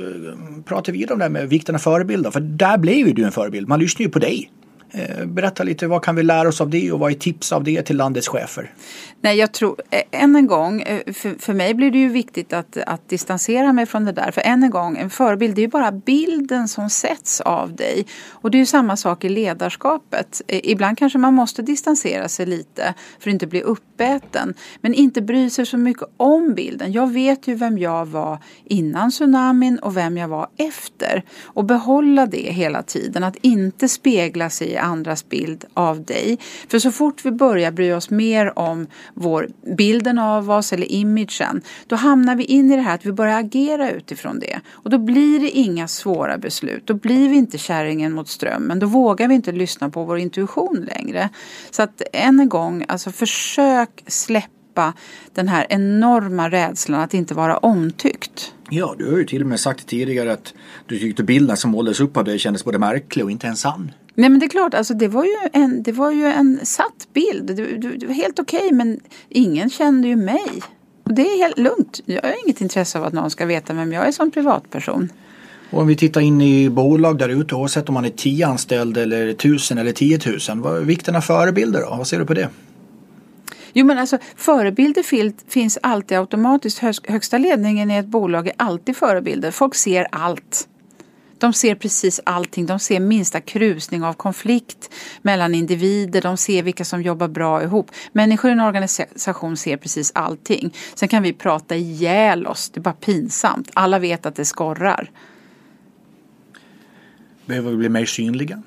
prata 0.66 0.92
vidare 0.92 1.14
om 1.14 1.20
det 1.20 1.26
här 1.26 1.30
med 1.30 1.50
vikten 1.50 1.76
av 1.76 1.80
förebilder. 1.80 2.32
För 2.32 2.40
där 2.40 2.78
blev 2.78 3.08
ju 3.08 3.14
du 3.14 3.24
en 3.24 3.32
förebild. 3.32 3.68
Man 3.68 3.80
lyssnar 3.80 4.04
ju 4.04 4.10
på 4.10 4.20
dig. 4.20 4.50
Eh, 4.92 5.26
berätta 5.26 5.64
lite, 5.64 5.88
vad 5.88 6.04
kan 6.04 6.16
vi 6.16 6.24
lära 6.24 6.48
oss 6.48 6.62
av 6.62 6.70
det 6.70 6.92
och 6.92 7.00
vad 7.00 7.12
är 7.12 7.16
tips 7.16 7.52
av 7.52 7.64
det 7.64 7.82
till 7.82 7.98
landets 7.98 8.28
chefer? 8.28 8.74
Nej, 9.22 9.38
jag 9.38 9.52
tror, 9.52 9.82
eh, 9.90 10.24
än 10.24 10.36
en 10.36 10.48
gång, 10.48 10.82
eh, 10.82 11.14
för, 11.14 11.42
för 11.42 11.54
mig 11.54 11.74
blir 11.74 11.92
det 11.92 11.98
ju 11.98 12.10
viktigt 12.10 12.54
att, 12.54 12.78
att 12.78 13.10
distansera 13.10 13.74
mig 13.74 13.86
från 13.86 14.06
det 14.06 14.12
där. 14.12 14.32
För 14.32 14.42
än 14.42 14.64
en 14.64 14.70
gång, 14.70 14.98
en 14.98 15.10
förebild, 15.10 15.56
det 15.56 15.62
är 15.62 15.64
ju 15.64 15.70
bara 15.70 15.92
bilden 15.92 16.68
som 16.68 16.90
sätts 16.90 17.42
av 17.42 17.76
dig. 17.76 18.06
Och 18.30 18.52
det 18.52 18.58
är 18.58 18.60
ju 18.60 18.66
samma 18.66 18.98
sak 18.98 19.24
i 19.24 19.30
ledarskapet. 19.30 20.42
Ibland 20.48 20.98
kanske 20.98 21.20
man 21.20 21.34
måste 21.34 21.62
distansera 21.62 22.30
sig 22.30 22.46
lite 22.46 22.94
för 23.20 23.30
att 23.30 23.34
inte 23.34 23.48
bli 23.48 23.64
uppäten. 23.98 24.54
Men 24.82 24.94
inte 24.94 25.22
bryr 25.22 25.50
sig 25.50 25.66
så 25.66 25.78
mycket 25.78 26.08
om 26.18 26.54
bilden. 26.54 26.92
Jag 26.92 27.14
vet 27.14 27.48
ju 27.48 27.56
vem 27.56 27.78
jag 27.78 28.06
var 28.06 28.40
innan 28.66 29.12
tsunamin 29.12 29.80
och 29.80 29.98
vem 29.98 30.18
jag 30.18 30.28
var 30.28 30.48
efter. 30.58 31.24
Och 31.44 31.66
behålla 31.66 32.26
det 32.26 32.52
hela 32.52 32.84
tiden, 32.84 33.24
att 33.24 33.36
inte 33.42 33.90
spegla 33.90 34.50
sig 34.50 34.68
i 34.68 34.78
andras 34.78 35.30
bild 35.30 35.66
av 35.74 36.04
dig. 36.04 36.38
För 36.68 36.80
så 36.80 36.92
fort 36.92 37.26
vi 37.26 37.32
börjar 37.32 37.72
bry 37.72 37.94
oss 37.94 38.10
mer 38.10 38.60
om 38.60 38.88
vår 39.14 39.50
bilden 39.78 40.20
av 40.20 40.52
oss 40.52 40.74
eller 40.74 40.92
imagen, 40.92 41.62
då 41.88 41.96
hamnar 41.96 42.36
vi 42.36 42.44
in 42.44 42.72
i 42.72 42.76
det 42.76 42.82
här 42.82 42.96
att 42.96 43.06
vi 43.06 43.12
börjar 43.12 43.40
agera 43.40 43.92
utifrån 43.92 44.40
det. 44.40 44.60
Och 44.70 44.90
då 44.90 44.98
blir 44.98 45.40
det 45.40 45.50
inga 45.50 45.88
svåra 45.88 46.38
beslut. 46.38 46.88
Då 46.88 46.94
blir 46.94 47.30
vi 47.30 47.36
inte 47.36 47.58
kärringen 47.58 48.14
mot 48.14 48.28
strömmen. 48.28 48.80
Då 48.80 48.88
vågar 48.88 49.28
vi 49.28 49.36
inte 49.36 49.52
lyssna 49.52 49.90
på 49.90 50.04
vår 50.04 50.18
intuition 50.18 50.88
längre. 50.96 51.30
Så 51.72 51.84
att 51.84 52.02
än 52.14 52.40
en 52.40 52.50
gång, 52.50 52.86
alltså 52.88 53.12
försök 53.12 53.87
släppa 54.08 54.94
den 55.34 55.48
här 55.48 55.66
enorma 55.70 56.50
rädslan 56.50 57.02
att 57.02 57.14
inte 57.14 57.34
vara 57.34 57.58
omtyckt. 57.58 58.54
Ja, 58.70 58.96
du 58.98 59.12
har 59.12 59.18
ju 59.18 59.26
till 59.26 59.42
och 59.42 59.48
med 59.48 59.60
sagt 59.60 59.88
tidigare 59.88 60.34
att 60.34 60.54
du 60.86 61.00
tyckte 61.00 61.24
bilden 61.24 61.58
som 61.58 61.72
målades 61.72 62.00
upp 62.00 62.18
av 62.18 62.24
dig 62.24 62.40
kändes 62.40 62.66
både 62.66 62.80
märklig 62.80 63.26
och 63.26 63.32
inte 63.32 63.48
ens 63.48 63.60
sann. 63.60 63.92
Nej 64.16 64.30
men 64.30 64.40
det 64.40 64.46
är 64.46 64.50
klart, 64.50 64.74
alltså, 64.74 64.94
det, 64.94 65.08
var 65.08 65.24
ju 65.24 65.36
en, 65.54 65.84
det 65.84 65.92
var 65.92 66.12
ju 66.12 66.26
en 66.26 66.60
satt 66.64 67.08
bild. 67.14 67.48
Det, 67.48 67.54
det, 67.54 67.98
det 67.98 68.08
var 68.08 68.14
helt 68.14 68.40
okej 68.40 68.60
okay, 68.60 68.72
men 68.72 69.00
ingen 69.30 69.70
kände 69.70 70.08
ju 70.08 70.16
mig. 70.16 70.62
Och 71.04 71.14
det 71.14 71.22
är 71.22 71.38
helt 71.38 71.58
lugnt. 71.58 72.02
Jag 72.06 72.22
har 72.22 72.46
inget 72.46 72.62
intresse 72.62 73.00
av 73.00 73.06
att 73.06 73.14
någon 73.14 73.32
ska 73.32 73.46
veta 73.46 73.74
vem 73.74 73.94
jag 73.94 74.08
är 74.08 74.12
som 74.12 74.32
privatperson. 74.32 75.10
Och 75.70 75.82
om 75.82 75.88
vi 75.88 75.96
tittar 75.96 76.22
in 76.22 76.42
i 76.42 76.70
bolag 76.70 77.18
där 77.18 77.30
ute, 77.30 77.56
oavsett 77.56 77.90
om 77.90 77.94
man 77.94 78.06
är 78.06 78.10
tio 78.10 78.48
anställda 78.48 79.02
eller 79.02 79.34
tusen 79.34 79.78
eller 79.78 79.92
tiotusen. 79.92 80.62
Vad 80.62 80.78
är 80.78 80.82
vikten 80.82 81.16
av 81.16 81.22
förebilder 81.22 81.82
då? 81.82 81.96
Vad 81.98 82.08
ser 82.08 82.20
du 82.20 82.26
på 82.26 82.34
det? 82.34 82.50
Jo 83.78 83.86
men 83.86 83.98
alltså 83.98 84.18
förebilder 84.36 85.04
finns 85.50 85.78
alltid 85.82 86.18
automatiskt. 86.18 86.80
Högsta 87.08 87.38
ledningen 87.38 87.92
i 87.92 87.98
ett 87.98 88.06
bolag 88.06 88.48
är 88.48 88.54
alltid 88.58 88.98
förebilder. 88.98 89.52
Folk 89.52 89.76
ser 89.76 90.08
allt. 90.12 90.68
De 91.38 91.54
ser 91.54 91.76
precis 91.76 92.20
allting. 92.24 92.66
De 92.66 92.80
ser 92.80 93.00
minsta 93.00 93.42
krusning 93.42 94.04
av 94.04 94.14
konflikt 94.14 94.94
mellan 95.22 95.56
individer. 95.56 96.22
De 96.22 96.38
ser 96.38 96.64
vilka 96.64 96.86
som 96.86 97.02
jobbar 97.02 97.28
bra 97.28 97.64
ihop. 97.64 97.92
Människor 98.12 98.50
i 98.50 98.54
en 98.54 98.60
organisation 98.60 99.58
ser 99.58 99.78
precis 99.78 100.12
allting. 100.16 100.74
Sen 100.96 101.10
kan 101.10 101.24
vi 101.24 101.34
prata 101.34 101.76
ihjäl 101.76 102.48
oss. 102.48 102.70
Det 102.70 102.80
är 102.80 102.82
bara 102.82 102.94
pinsamt. 102.94 103.70
Alla 103.74 104.00
vet 104.00 104.26
att 104.26 104.36
det 104.36 104.46
skorrar. 104.46 105.12
Behöver 107.46 107.72
vi 107.72 107.78
bli 107.78 107.90
mer 107.90 108.06
synliga? 108.06 108.64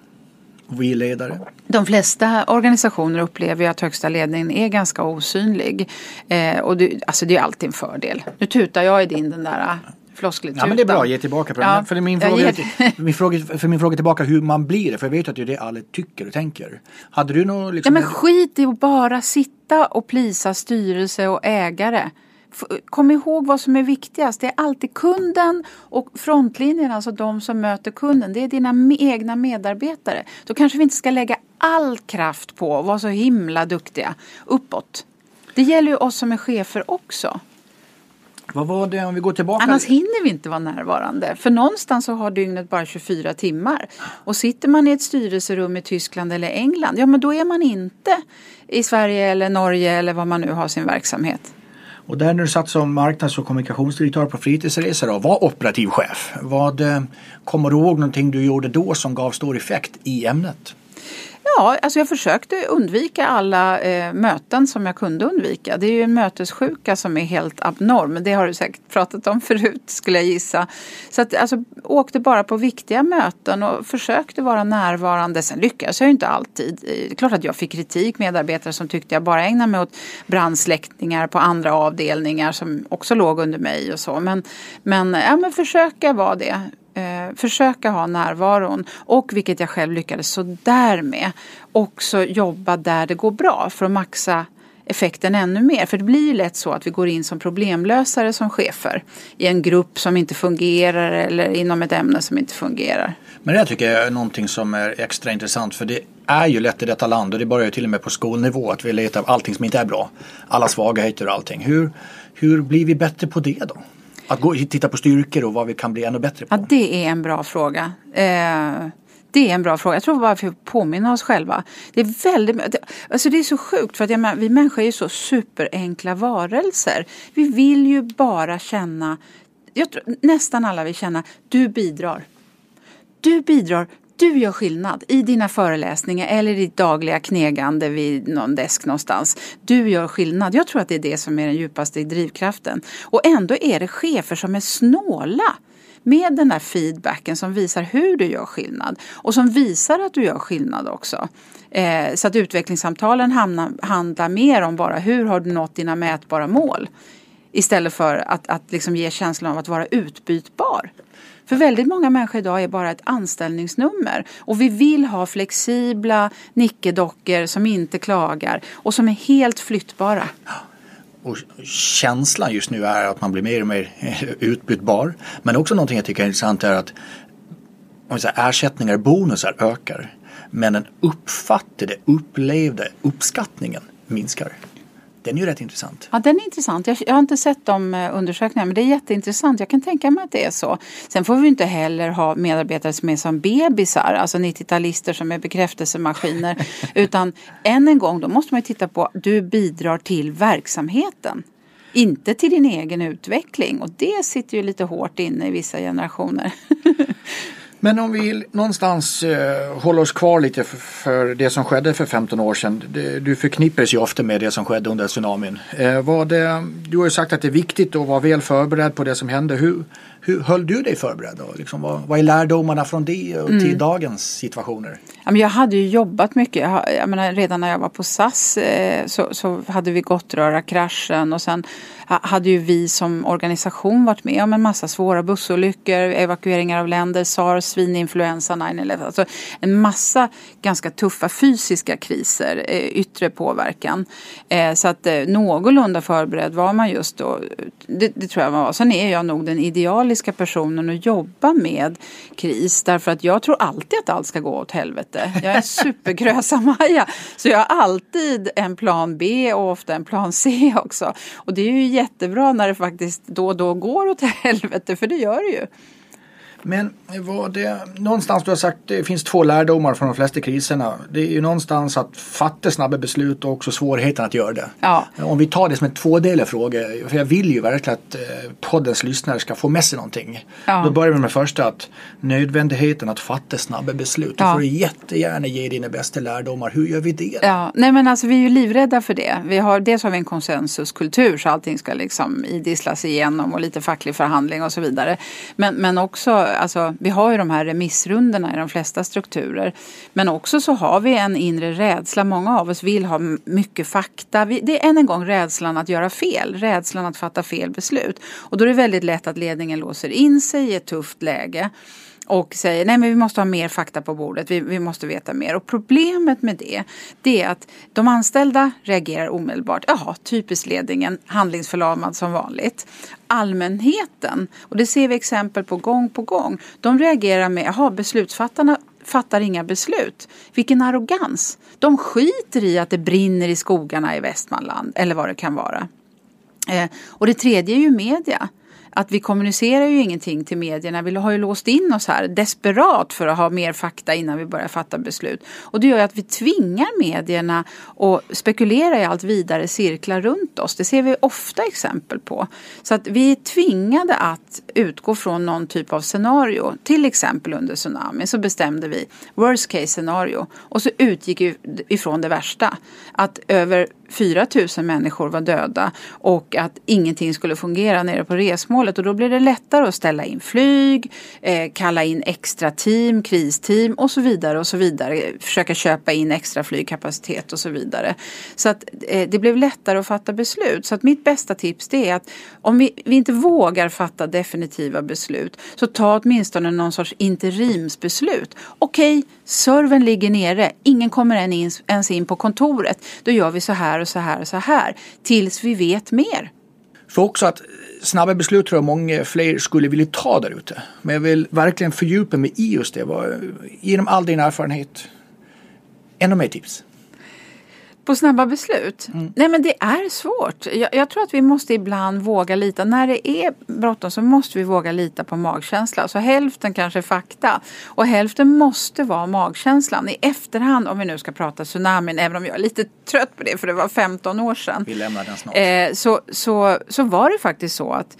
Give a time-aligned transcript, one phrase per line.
[0.79, 1.39] Vi ledare?
[1.67, 5.89] De flesta organisationer upplever ju att högsta ledningen är ganska osynlig.
[6.29, 8.23] Eh, och det, alltså det är alltid en fördel.
[8.39, 9.79] Nu tutar jag i din den där
[10.15, 11.85] floskelig Ja men det är bra, ge tillbaka på ja.
[11.89, 12.53] För min fråga,
[12.97, 15.43] min fråga, för min fråga tillbaka hur man blir det, för jag vet att det
[15.43, 16.81] är det alla tycker och tänker.
[17.11, 17.97] Hade du något liksom...
[17.97, 22.11] Ja men skit i att bara sitta och plisa styrelse och ägare.
[22.85, 24.40] Kom ihåg vad som är viktigast.
[24.40, 28.33] Det är alltid kunden och frontlinjen, alltså de som möter kunden.
[28.33, 30.25] Det är dina egna medarbetare.
[30.45, 34.14] Då kanske vi inte ska lägga all kraft på att vara så himla duktiga
[34.47, 35.07] uppåt.
[35.54, 37.40] Det gäller ju oss som är chefer också.
[38.54, 39.64] Vad var det om vi går tillbaka?
[39.64, 41.37] Annars hinner vi inte vara närvarande.
[41.37, 43.87] För någonstans så har dygnet bara 24 timmar.
[44.02, 47.62] Och sitter man i ett styrelserum i Tyskland eller England, ja men då är man
[47.62, 48.16] inte
[48.69, 51.54] i Sverige eller Norge eller var man nu har sin verksamhet.
[52.11, 56.33] Och där när du satt som marknads och kommunikationsdirektör på fritidsresor och var operativ chef.
[56.43, 57.02] Vad, eh,
[57.45, 60.75] kommer du ihåg någonting du gjorde då som gav stor effekt i ämnet?
[61.57, 65.76] Ja, alltså jag försökte undvika alla eh, möten som jag kunde undvika.
[65.76, 68.19] Det är ju en mötessjuka som är helt abnorm.
[68.25, 70.66] Det har du säkert pratat om förut skulle jag gissa.
[71.11, 75.42] Så att alltså åkte bara på viktiga möten och försökte vara närvarande.
[75.42, 76.80] Sen lyckades jag ju inte alltid.
[76.83, 79.80] Eh, det är klart att jag fick kritik, medarbetare som tyckte jag bara ägnade mig
[79.80, 84.21] åt brandsläckningar på andra avdelningar som också låg under mig och så.
[84.21, 84.42] Men,
[84.83, 86.61] men, ja, men försöka vara det
[87.00, 91.33] eh, försöka ha närvaron och vilket jag själv lyckades sådär med
[91.73, 94.47] också jobba där det går bra för att maxa
[94.90, 95.87] effekten ännu mer.
[95.87, 99.04] För det blir ju lätt så att vi går in som problemlösare som chefer
[99.38, 103.14] i en grupp som inte fungerar eller inom ett ämne som inte fungerar.
[103.42, 106.83] Men det tycker jag är någonting som är extra intressant för det är ju lätt
[106.83, 109.25] i detta land och det börjar ju till och med på skolnivå att vi letar
[109.26, 110.11] allting som inte är bra.
[110.49, 111.61] Alla svagheter och allting.
[111.61, 111.90] Hur,
[112.35, 113.76] hur blir vi bättre på det då?
[114.31, 116.55] Att gå titta på styrkor och vad vi kan bli ännu bättre på?
[116.55, 117.93] Ja, det är en bra fråga.
[118.13, 118.89] Eh,
[119.31, 119.97] det är en bra fråga.
[119.97, 121.65] Jag tror bara vi får påminna oss själva.
[121.95, 122.77] Det är väldigt,
[123.09, 127.07] alltså det är så sjukt för att menar, vi människor är ju så superenkla varelser.
[127.35, 129.17] Vi vill ju bara känna,
[129.75, 132.25] jag tror, nästan alla vill känna, du bidrar.
[133.21, 133.87] Du bidrar,
[134.21, 139.37] du gör skillnad i dina föreläsningar eller i ditt dagliga knegande vid någon desk någonstans.
[139.62, 140.55] Du gör skillnad.
[140.55, 142.83] Jag tror att det är det som är den djupaste drivkraften.
[143.05, 145.55] Och ändå är det chefer som är snåla
[146.03, 150.25] med den där feedbacken som visar hur du gör skillnad och som visar att du
[150.25, 151.29] gör skillnad också.
[151.71, 156.47] Eh, så att utvecklingssamtalen hamnar, handlar mer om bara hur har du nått dina mätbara
[156.47, 156.89] mål
[157.53, 160.93] istället för att, att liksom ge känslan av att vara utbytbar.
[161.50, 164.25] För väldigt många människor idag är bara ett anställningsnummer.
[164.38, 170.28] Och vi vill ha flexibla nickedockor som inte klagar och som är helt flyttbara.
[171.23, 173.92] Och känslan just nu är att man blir mer och mer
[174.40, 175.14] utbytbar.
[175.42, 176.92] Men också någonting jag tycker är intressant är att
[178.09, 180.14] om säger, ersättningar, bonusar ökar.
[180.50, 184.52] Men den uppfattade, upplevde uppskattningen minskar.
[185.23, 186.09] Den är ju rätt intressant.
[186.12, 186.87] Ja, den är intressant.
[186.87, 189.61] Jag, jag, har inte sett de eh, undersökningarna men det är jätteintressant.
[189.61, 190.79] Jag kan tänka mig att det är så.
[191.09, 195.39] Sen får vi inte heller ha medarbetare som är som bebisar, alltså 90-talister som är
[195.39, 196.67] bekräftelsemaskiner.
[196.95, 197.33] utan
[197.65, 201.43] än en gång, då måste man titta på du bidrar till verksamheten.
[201.93, 206.53] Inte till din egen utveckling och det sitter ju lite hårt inne i vissa generationer.
[207.81, 212.07] Men om vi någonstans eh, håller oss kvar lite för, för, det som skedde för
[212.07, 212.83] 15 år sedan.
[212.89, 215.59] Det, du förknippades ju ofta med det som skedde under tsunamin.
[215.77, 218.95] Eh, var det, du har ju sagt att det är viktigt att vara väl förberedd
[218.95, 219.55] på det som hände.
[219.55, 219.85] Hur,
[220.21, 221.35] hur höll du dig förberedd?
[221.39, 221.55] Då?
[221.57, 223.79] Liksom, vad, vad är lärdomarna från det och till mm.
[223.79, 224.99] dagens situationer?
[225.37, 226.71] Jag hade ju jobbat mycket.
[226.97, 231.43] Jag, menar, redan när jag var på SAS eh, så, så hade vi Gottröra-kraschen och
[231.43, 231.65] sen
[232.07, 237.25] hade ju vi som organisation varit med om en massa svåra bussolyckor, evakueringar av länder,
[237.25, 239.07] sars, svininfluensa, 9-11.
[239.07, 239.25] Alltså
[239.61, 240.29] en massa
[240.63, 244.07] ganska tuffa fysiska kriser, eh, yttre påverkan.
[244.49, 247.39] Eh, så att någorlunda förberedd var man just då.
[247.87, 248.73] Det, det tror jag man var.
[248.73, 251.99] Sen är jag nog den idealiska personen att jobba med
[252.37, 255.19] kris därför att jag tror alltid att allt ska gå åt helvete.
[255.35, 257.06] Jag är en supergrösa-Maja
[257.37, 261.14] så jag har alltid en plan B och ofta en plan C också.
[261.35, 265.06] Och det är ju jättebra när det faktiskt då och då går åt helvete, för
[265.06, 265.66] det gör det ju.
[266.62, 270.94] Men var det någonstans du har sagt det finns två lärdomar från de flesta kriserna.
[271.11, 274.70] Det är ju någonstans att fatta snabba beslut och också svårigheten att göra det.
[274.81, 275.07] Ja.
[275.23, 278.20] Om vi tar det som en tvådelig fråga, för jag vill ju verkligen att eh,
[278.61, 280.46] poddens lyssnare ska få med sig någonting.
[280.64, 280.83] Ja.
[280.85, 281.88] Då börjar vi med första att
[282.20, 284.35] nödvändigheten att fatta snabba beslut.
[284.38, 284.46] Ja.
[284.46, 286.70] Du får jättegärna ge dina bästa lärdomar.
[286.70, 287.38] Hur gör vi det?
[287.42, 289.37] Ja, nej men alltså vi är ju livrädda för det.
[289.44, 293.81] Vi har, dels har vi en konsensuskultur så allting ska liksom idisslas igenom och lite
[293.81, 295.16] facklig förhandling och så vidare.
[295.57, 299.75] Men, men också alltså, vi har ju de här remissrundorna i de flesta strukturer.
[300.13, 302.25] Men också så har vi en inre rädsla.
[302.25, 304.45] Många av oss vill ha mycket fakta.
[304.45, 308.21] det är än en gång rädslan att göra fel, rädslan att fatta fel beslut.
[308.25, 311.71] Och då är det väldigt lätt att ledningen låser in sig i ett tufft läge
[312.31, 315.35] och säger nej men vi måste ha mer fakta på bordet, vi, vi måste veta
[315.35, 315.57] mer.
[315.57, 316.85] Och problemet med det,
[317.23, 319.85] det är att de anställda reagerar omedelbart.
[319.87, 322.87] Jaha, typiskt ledningen, handlingsförlamad som vanligt.
[323.27, 328.79] Allmänheten, och det ser vi exempel på gång på gång, de reagerar med, jaha beslutsfattarna
[329.05, 330.29] fattar inga beslut.
[330.55, 331.59] Vilken arrogans!
[331.79, 335.88] De skiter i att det brinner i skogarna i Västmanland eller vad det kan vara.
[336.69, 338.49] Eh, och det tredje är ju media
[338.92, 341.03] att vi kommunicerar ju ingenting till medierna.
[341.03, 344.46] Vi har ju låst in oss här desperat för att ha mer fakta innan vi
[344.46, 345.44] börjar fatta beslut.
[345.61, 347.64] Och det gör ju att vi tvingar medierna
[347.96, 350.76] att spekulera i allt vidare cirklar runt oss.
[350.76, 352.46] Det ser vi ofta exempel på.
[352.83, 356.74] Så att vi är tvingade att utgå från någon typ av scenario.
[356.83, 361.57] Till exempel under tsunamin så bestämde vi worst case scenario och så utgick vi
[361.88, 362.76] ifrån det värsta.
[363.12, 364.46] Att över 4
[364.77, 368.99] 000 människor var döda och att ingenting skulle fungera nere på resmålet.
[368.99, 373.94] Och då blir det lättare att ställa in flyg, eh, kalla in extra team, kristeam
[373.94, 375.23] och så vidare och så vidare.
[375.40, 378.14] Försöka köpa in extra flygkapacitet och så vidare.
[378.57, 380.87] Så att eh, det blev lättare att fatta beslut.
[380.87, 382.31] Så att mitt bästa tips det är att
[382.62, 388.57] om vi, vi inte vågar fatta definitiva beslut så ta åtminstone någon sorts interimsbeslut.
[388.79, 391.37] Okej, okay, servern ligger nere, ingen kommer
[391.87, 393.05] ens in på kontoret.
[393.23, 394.97] Då gör vi så här här och så här och så här.
[395.23, 396.53] Tills vi vet mer.
[397.09, 397.67] För också att eh,
[398.03, 400.83] snabba beslut tror jag många fler skulle vilja ta där ute.
[401.03, 403.05] Men jag vill verkligen fördjupa mig i just det.
[403.81, 405.09] Genom all din erfarenhet.
[406.19, 406.85] Ännu mer tips.
[408.05, 409.09] På snabba beslut?
[409.15, 409.33] Mm.
[409.37, 410.67] Nej men det är svårt.
[410.67, 412.85] Jag, jag, tror att vi måste ibland våga lita.
[412.85, 416.09] När det är bråttom så måste vi våga lita på magkänsla.
[416.09, 417.61] Så hälften kanske är fakta.
[417.85, 420.09] Och hälften måste vara magkänslan.
[420.09, 423.43] I efterhand, om vi nu ska prata tsunamin, även om jag är lite trött på
[423.43, 424.85] det för det var 15 år sedan.
[424.87, 425.57] Vi lämnar den snart.
[425.57, 428.17] Eh, så, så, så var det faktiskt så att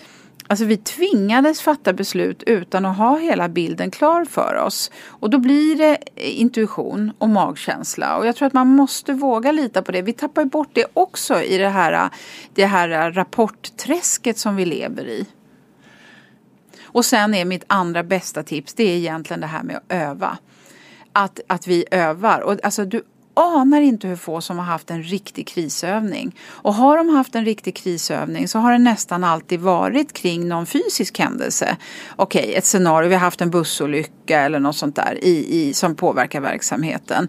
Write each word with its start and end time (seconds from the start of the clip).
Alltså 0.51 0.65
vi 0.65 0.77
tvingades 0.77 1.61
fatta 1.61 1.93
beslut 1.93 2.43
utan 2.43 2.87
att 2.87 2.97
ha 2.97 3.19
hela 3.19 3.49
bilden 3.49 3.91
klar 3.91 4.25
för 4.25 4.55
oss. 4.55 4.91
Och 5.07 5.31
då 5.31 5.39
blir 5.39 5.77
det 5.77 5.99
intuition 6.17 7.13
och 7.19 7.29
magkänsla. 7.29 8.17
Och 8.17 8.27
jag 8.27 8.37
tror 8.37 8.47
att 8.47 8.53
man 8.53 8.69
måste 8.69 9.13
våga 9.13 9.53
lita 9.53 9.83
på 9.83 9.93
det. 9.93 10.03
Vi 10.03 10.13
tappar 10.13 10.45
bort 10.45 10.69
det 10.73 10.87
också 10.95 11.43
i 11.43 11.59
det 11.59 11.69
här, 11.69 12.11
det 12.55 12.67
här 12.67 13.13
rapportträsket 13.13 14.39
som 14.39 14.57
vi 14.57 14.65
lever 14.65 15.05
i. 15.05 15.27
Och 16.83 17.05
sen 17.05 17.35
är 17.35 17.45
mitt 17.45 17.65
andra 17.67 18.03
bästa 18.03 18.43
tips, 18.43 18.75
det 18.75 18.85
är 18.85 18.97
egentligen 18.97 19.41
det 19.41 19.47
här 19.47 19.63
med 19.63 19.77
att 19.77 19.85
öva. 19.89 20.39
Att, 21.13 21.41
att 21.47 21.67
vi 21.67 21.85
övar. 21.91 22.41
Och 22.41 22.65
alltså 22.65 22.85
du 22.85 23.03
anar 23.43 23.81
inte 23.81 24.09
hur 24.09 24.17
få 24.17 24.41
som 24.41 24.59
har 24.59 24.65
haft 24.65 24.91
en 24.91 25.03
riktig 25.03 25.49
krisövning. 25.49 26.37
Och 26.49 26.75
har 26.75 26.97
de 26.97 27.09
haft 27.09 27.35
en 27.35 27.45
riktig 27.45 27.77
krisövning 27.77 28.49
så 28.49 28.59
har 28.59 28.73
det 28.73 28.79
nästan 28.79 29.25
alltid 29.25 29.61
varit 29.61 30.13
kring 30.13 30.49
någon 30.49 30.67
fysisk 30.67 31.19
händelse. 31.19 31.77
Okej, 32.17 32.43
okay, 32.43 32.55
ett 32.55 32.65
scenario, 32.65 33.09
vi 33.09 33.15
har 33.15 33.21
haft 33.21 33.41
en 33.41 33.51
bussolycka 33.51 34.41
eller 34.41 34.59
något 34.61 34.77
sånt 34.77 34.97
där 34.97 35.25
i, 35.25 35.61
i, 35.61 35.75
som 35.75 35.95
påverkar 35.95 36.41
verksamheten. 36.41 37.29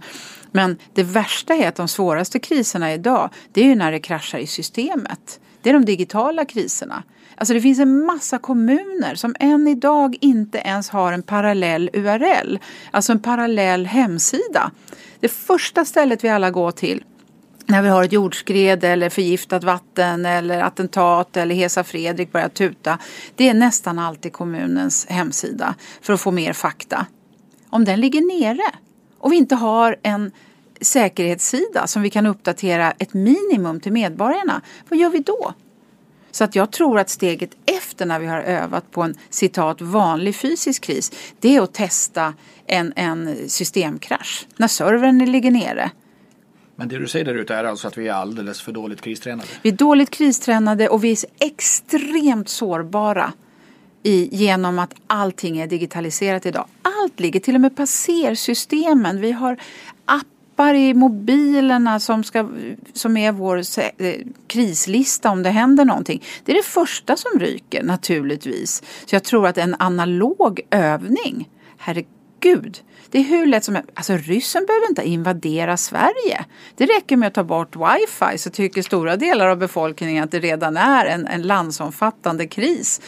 Men 0.52 0.78
det 0.94 1.04
värsta 1.04 1.54
är 1.54 1.68
att 1.68 1.76
de 1.76 1.88
svåraste 1.88 2.40
kriserna 2.40 2.94
idag, 2.94 3.30
det 3.54 3.62
är 3.62 3.66
ju 3.66 3.76
när 3.76 3.92
det 3.92 4.00
kraschar 4.00 4.40
i 4.40 4.48
systemet. 4.48 5.40
Det 5.62 5.70
är 5.70 5.74
de 5.74 5.86
digitala 5.86 6.46
kriserna. 6.46 7.04
Alltså 7.42 7.54
det 7.54 7.62
finns 7.62 7.80
en 7.80 8.06
massa 8.06 8.38
kommuner 8.38 9.16
som 9.16 9.36
än 9.40 9.68
idag 9.68 10.18
inte 10.22 10.58
ens 10.58 10.90
har 10.90 11.14
en 11.14 11.24
parallell 11.24 11.90
URL. 11.94 12.60
Alltså 12.92 13.12
en 13.12 13.20
parallell 13.20 13.86
hemsida. 13.86 14.72
Det 15.20 15.28
första 15.28 15.86
stället 15.86 16.24
vi 16.24 16.30
alla 16.30 16.52
går 16.52 16.72
till 16.72 17.04
när 17.66 17.82
vi 17.82 17.90
har 17.90 18.04
ett 18.04 18.12
jordskred 18.12 18.84
eller 18.84 19.10
förgiftat 19.10 19.64
vatten 19.64 20.26
eller 20.26 20.62
attentat 20.62 21.38
eller 21.38 21.56
Hesa 21.56 21.84
Fredrik 21.84 22.32
börjar 22.32 22.50
tuta. 22.50 22.98
Det 23.36 23.50
är 23.50 23.54
nästan 23.54 24.00
alltid 24.00 24.34
kommunens 24.34 25.06
hemsida 25.10 25.76
för 26.02 26.14
att 26.14 26.22
få 26.22 26.32
mer 26.32 26.54
fakta. 26.54 27.06
Om 27.70 27.86
den 27.86 28.00
ligger 28.00 28.40
nere 28.40 28.72
och 29.18 29.32
vi 29.32 29.36
inte 29.36 29.56
har 29.56 29.96
en 30.04 30.32
säkerhetssida 30.82 31.88
som 31.88 32.02
vi 32.02 32.10
kan 32.10 32.26
uppdatera 32.26 32.92
ett 32.92 33.14
minimum 33.14 33.80
till 33.80 33.92
medborgarna, 33.92 34.62
vad 34.90 35.00
gör 35.00 35.10
vi 35.10 35.20
då? 35.20 35.54
Så 36.32 36.44
att 36.44 36.56
jag 36.56 36.72
tror 36.72 37.00
att 37.00 37.10
steget 37.10 37.52
efter 37.66 38.06
när 38.06 38.20
vi 38.20 38.28
har 38.28 38.42
övat 38.42 38.92
på 38.92 39.02
en 39.02 39.16
citat 39.30 39.82
vanlig 39.82 40.36
fysisk 40.36 40.84
kris, 40.84 41.12
det 41.40 41.56
är 41.56 41.62
att 41.62 41.74
testa 41.74 42.34
en, 42.66 42.94
en 42.96 43.50
systemkrasch 43.50 44.48
när 44.58 44.68
servern 44.68 45.32
ligger 45.32 45.52
nere. 45.52 45.92
Men 46.76 46.88
det 46.88 46.98
du 46.98 47.08
säger 47.08 47.26
där 47.26 47.36
ute 47.36 47.56
är 47.56 47.64
alltså 47.64 47.88
att 47.88 47.98
vi 47.98 48.08
är 48.08 48.14
alldeles 48.14 48.62
för 48.62 48.72
dåligt 48.72 49.02
kristränade? 49.02 49.48
Vi 49.62 49.70
är 49.70 49.76
dåligt 49.76 50.10
kristränade 50.10 50.90
och 50.90 51.04
vi 51.04 51.12
är 51.12 51.18
extremt 51.40 52.50
sårbara 52.50 53.34
i, 54.04 54.36
genom 54.36 54.80
att 54.80 54.94
allting 55.08 55.58
är 55.58 55.68
digitaliserat 55.68 56.46
idag. 56.46 56.66
Allt 57.04 57.20
ligger, 57.20 57.40
till 57.40 57.56
och 57.56 57.62
med 57.62 57.76
passersystemen. 57.76 59.22
Vi 59.22 59.32
har 59.32 59.58
appar 60.62 60.74
i 60.74 60.94
mobilerna 60.94 62.00
som, 62.00 62.24
ska, 62.24 62.50
som 62.94 63.18
är 63.18 63.32
vår 63.32 63.58
eh, 63.58 64.16
krislista 64.48 65.30
om 65.30 65.44
det 65.44 65.50
händer 65.50 65.86
någonting. 65.86 66.24
Det 66.46 66.52
är 66.52 66.56
det 66.56 66.64
första 66.64 67.16
som 67.16 67.40
ryker 67.40 67.84
naturligtvis. 67.84 68.84
Så 69.06 69.16
jag 69.16 69.24
tror 69.24 69.48
att 69.48 69.58
en 69.58 69.76
analog 69.80 70.60
övning, 70.72 71.50
herregud, 71.78 72.80
det 73.10 73.20
är 73.20 73.24
hur 73.24 73.46
lätt 73.46 73.64
som 73.64 73.76
helst. 73.76 73.90
Alltså 73.94 74.18
ryssen 74.18 74.66
behöver 74.66 74.90
inte 74.90 75.08
invadera 75.08 75.78
Sverige. 75.78 76.46
Det 76.76 76.86
räcker 76.86 77.18
med 77.18 77.28
att 77.28 77.34
ta 77.34 77.44
bort 77.44 77.76
wifi 77.76 78.38
så 78.38 78.50
tycker 78.50 78.82
stora 78.82 79.16
delar 79.16 79.48
av 79.48 79.58
befolkningen 79.58 80.24
att 80.24 80.32
det 80.32 80.40
redan 80.40 80.78
är 80.78 81.06
en, 81.06 81.28
en 81.28 81.42
landsomfattande 81.42 82.48
kris. 82.48 83.02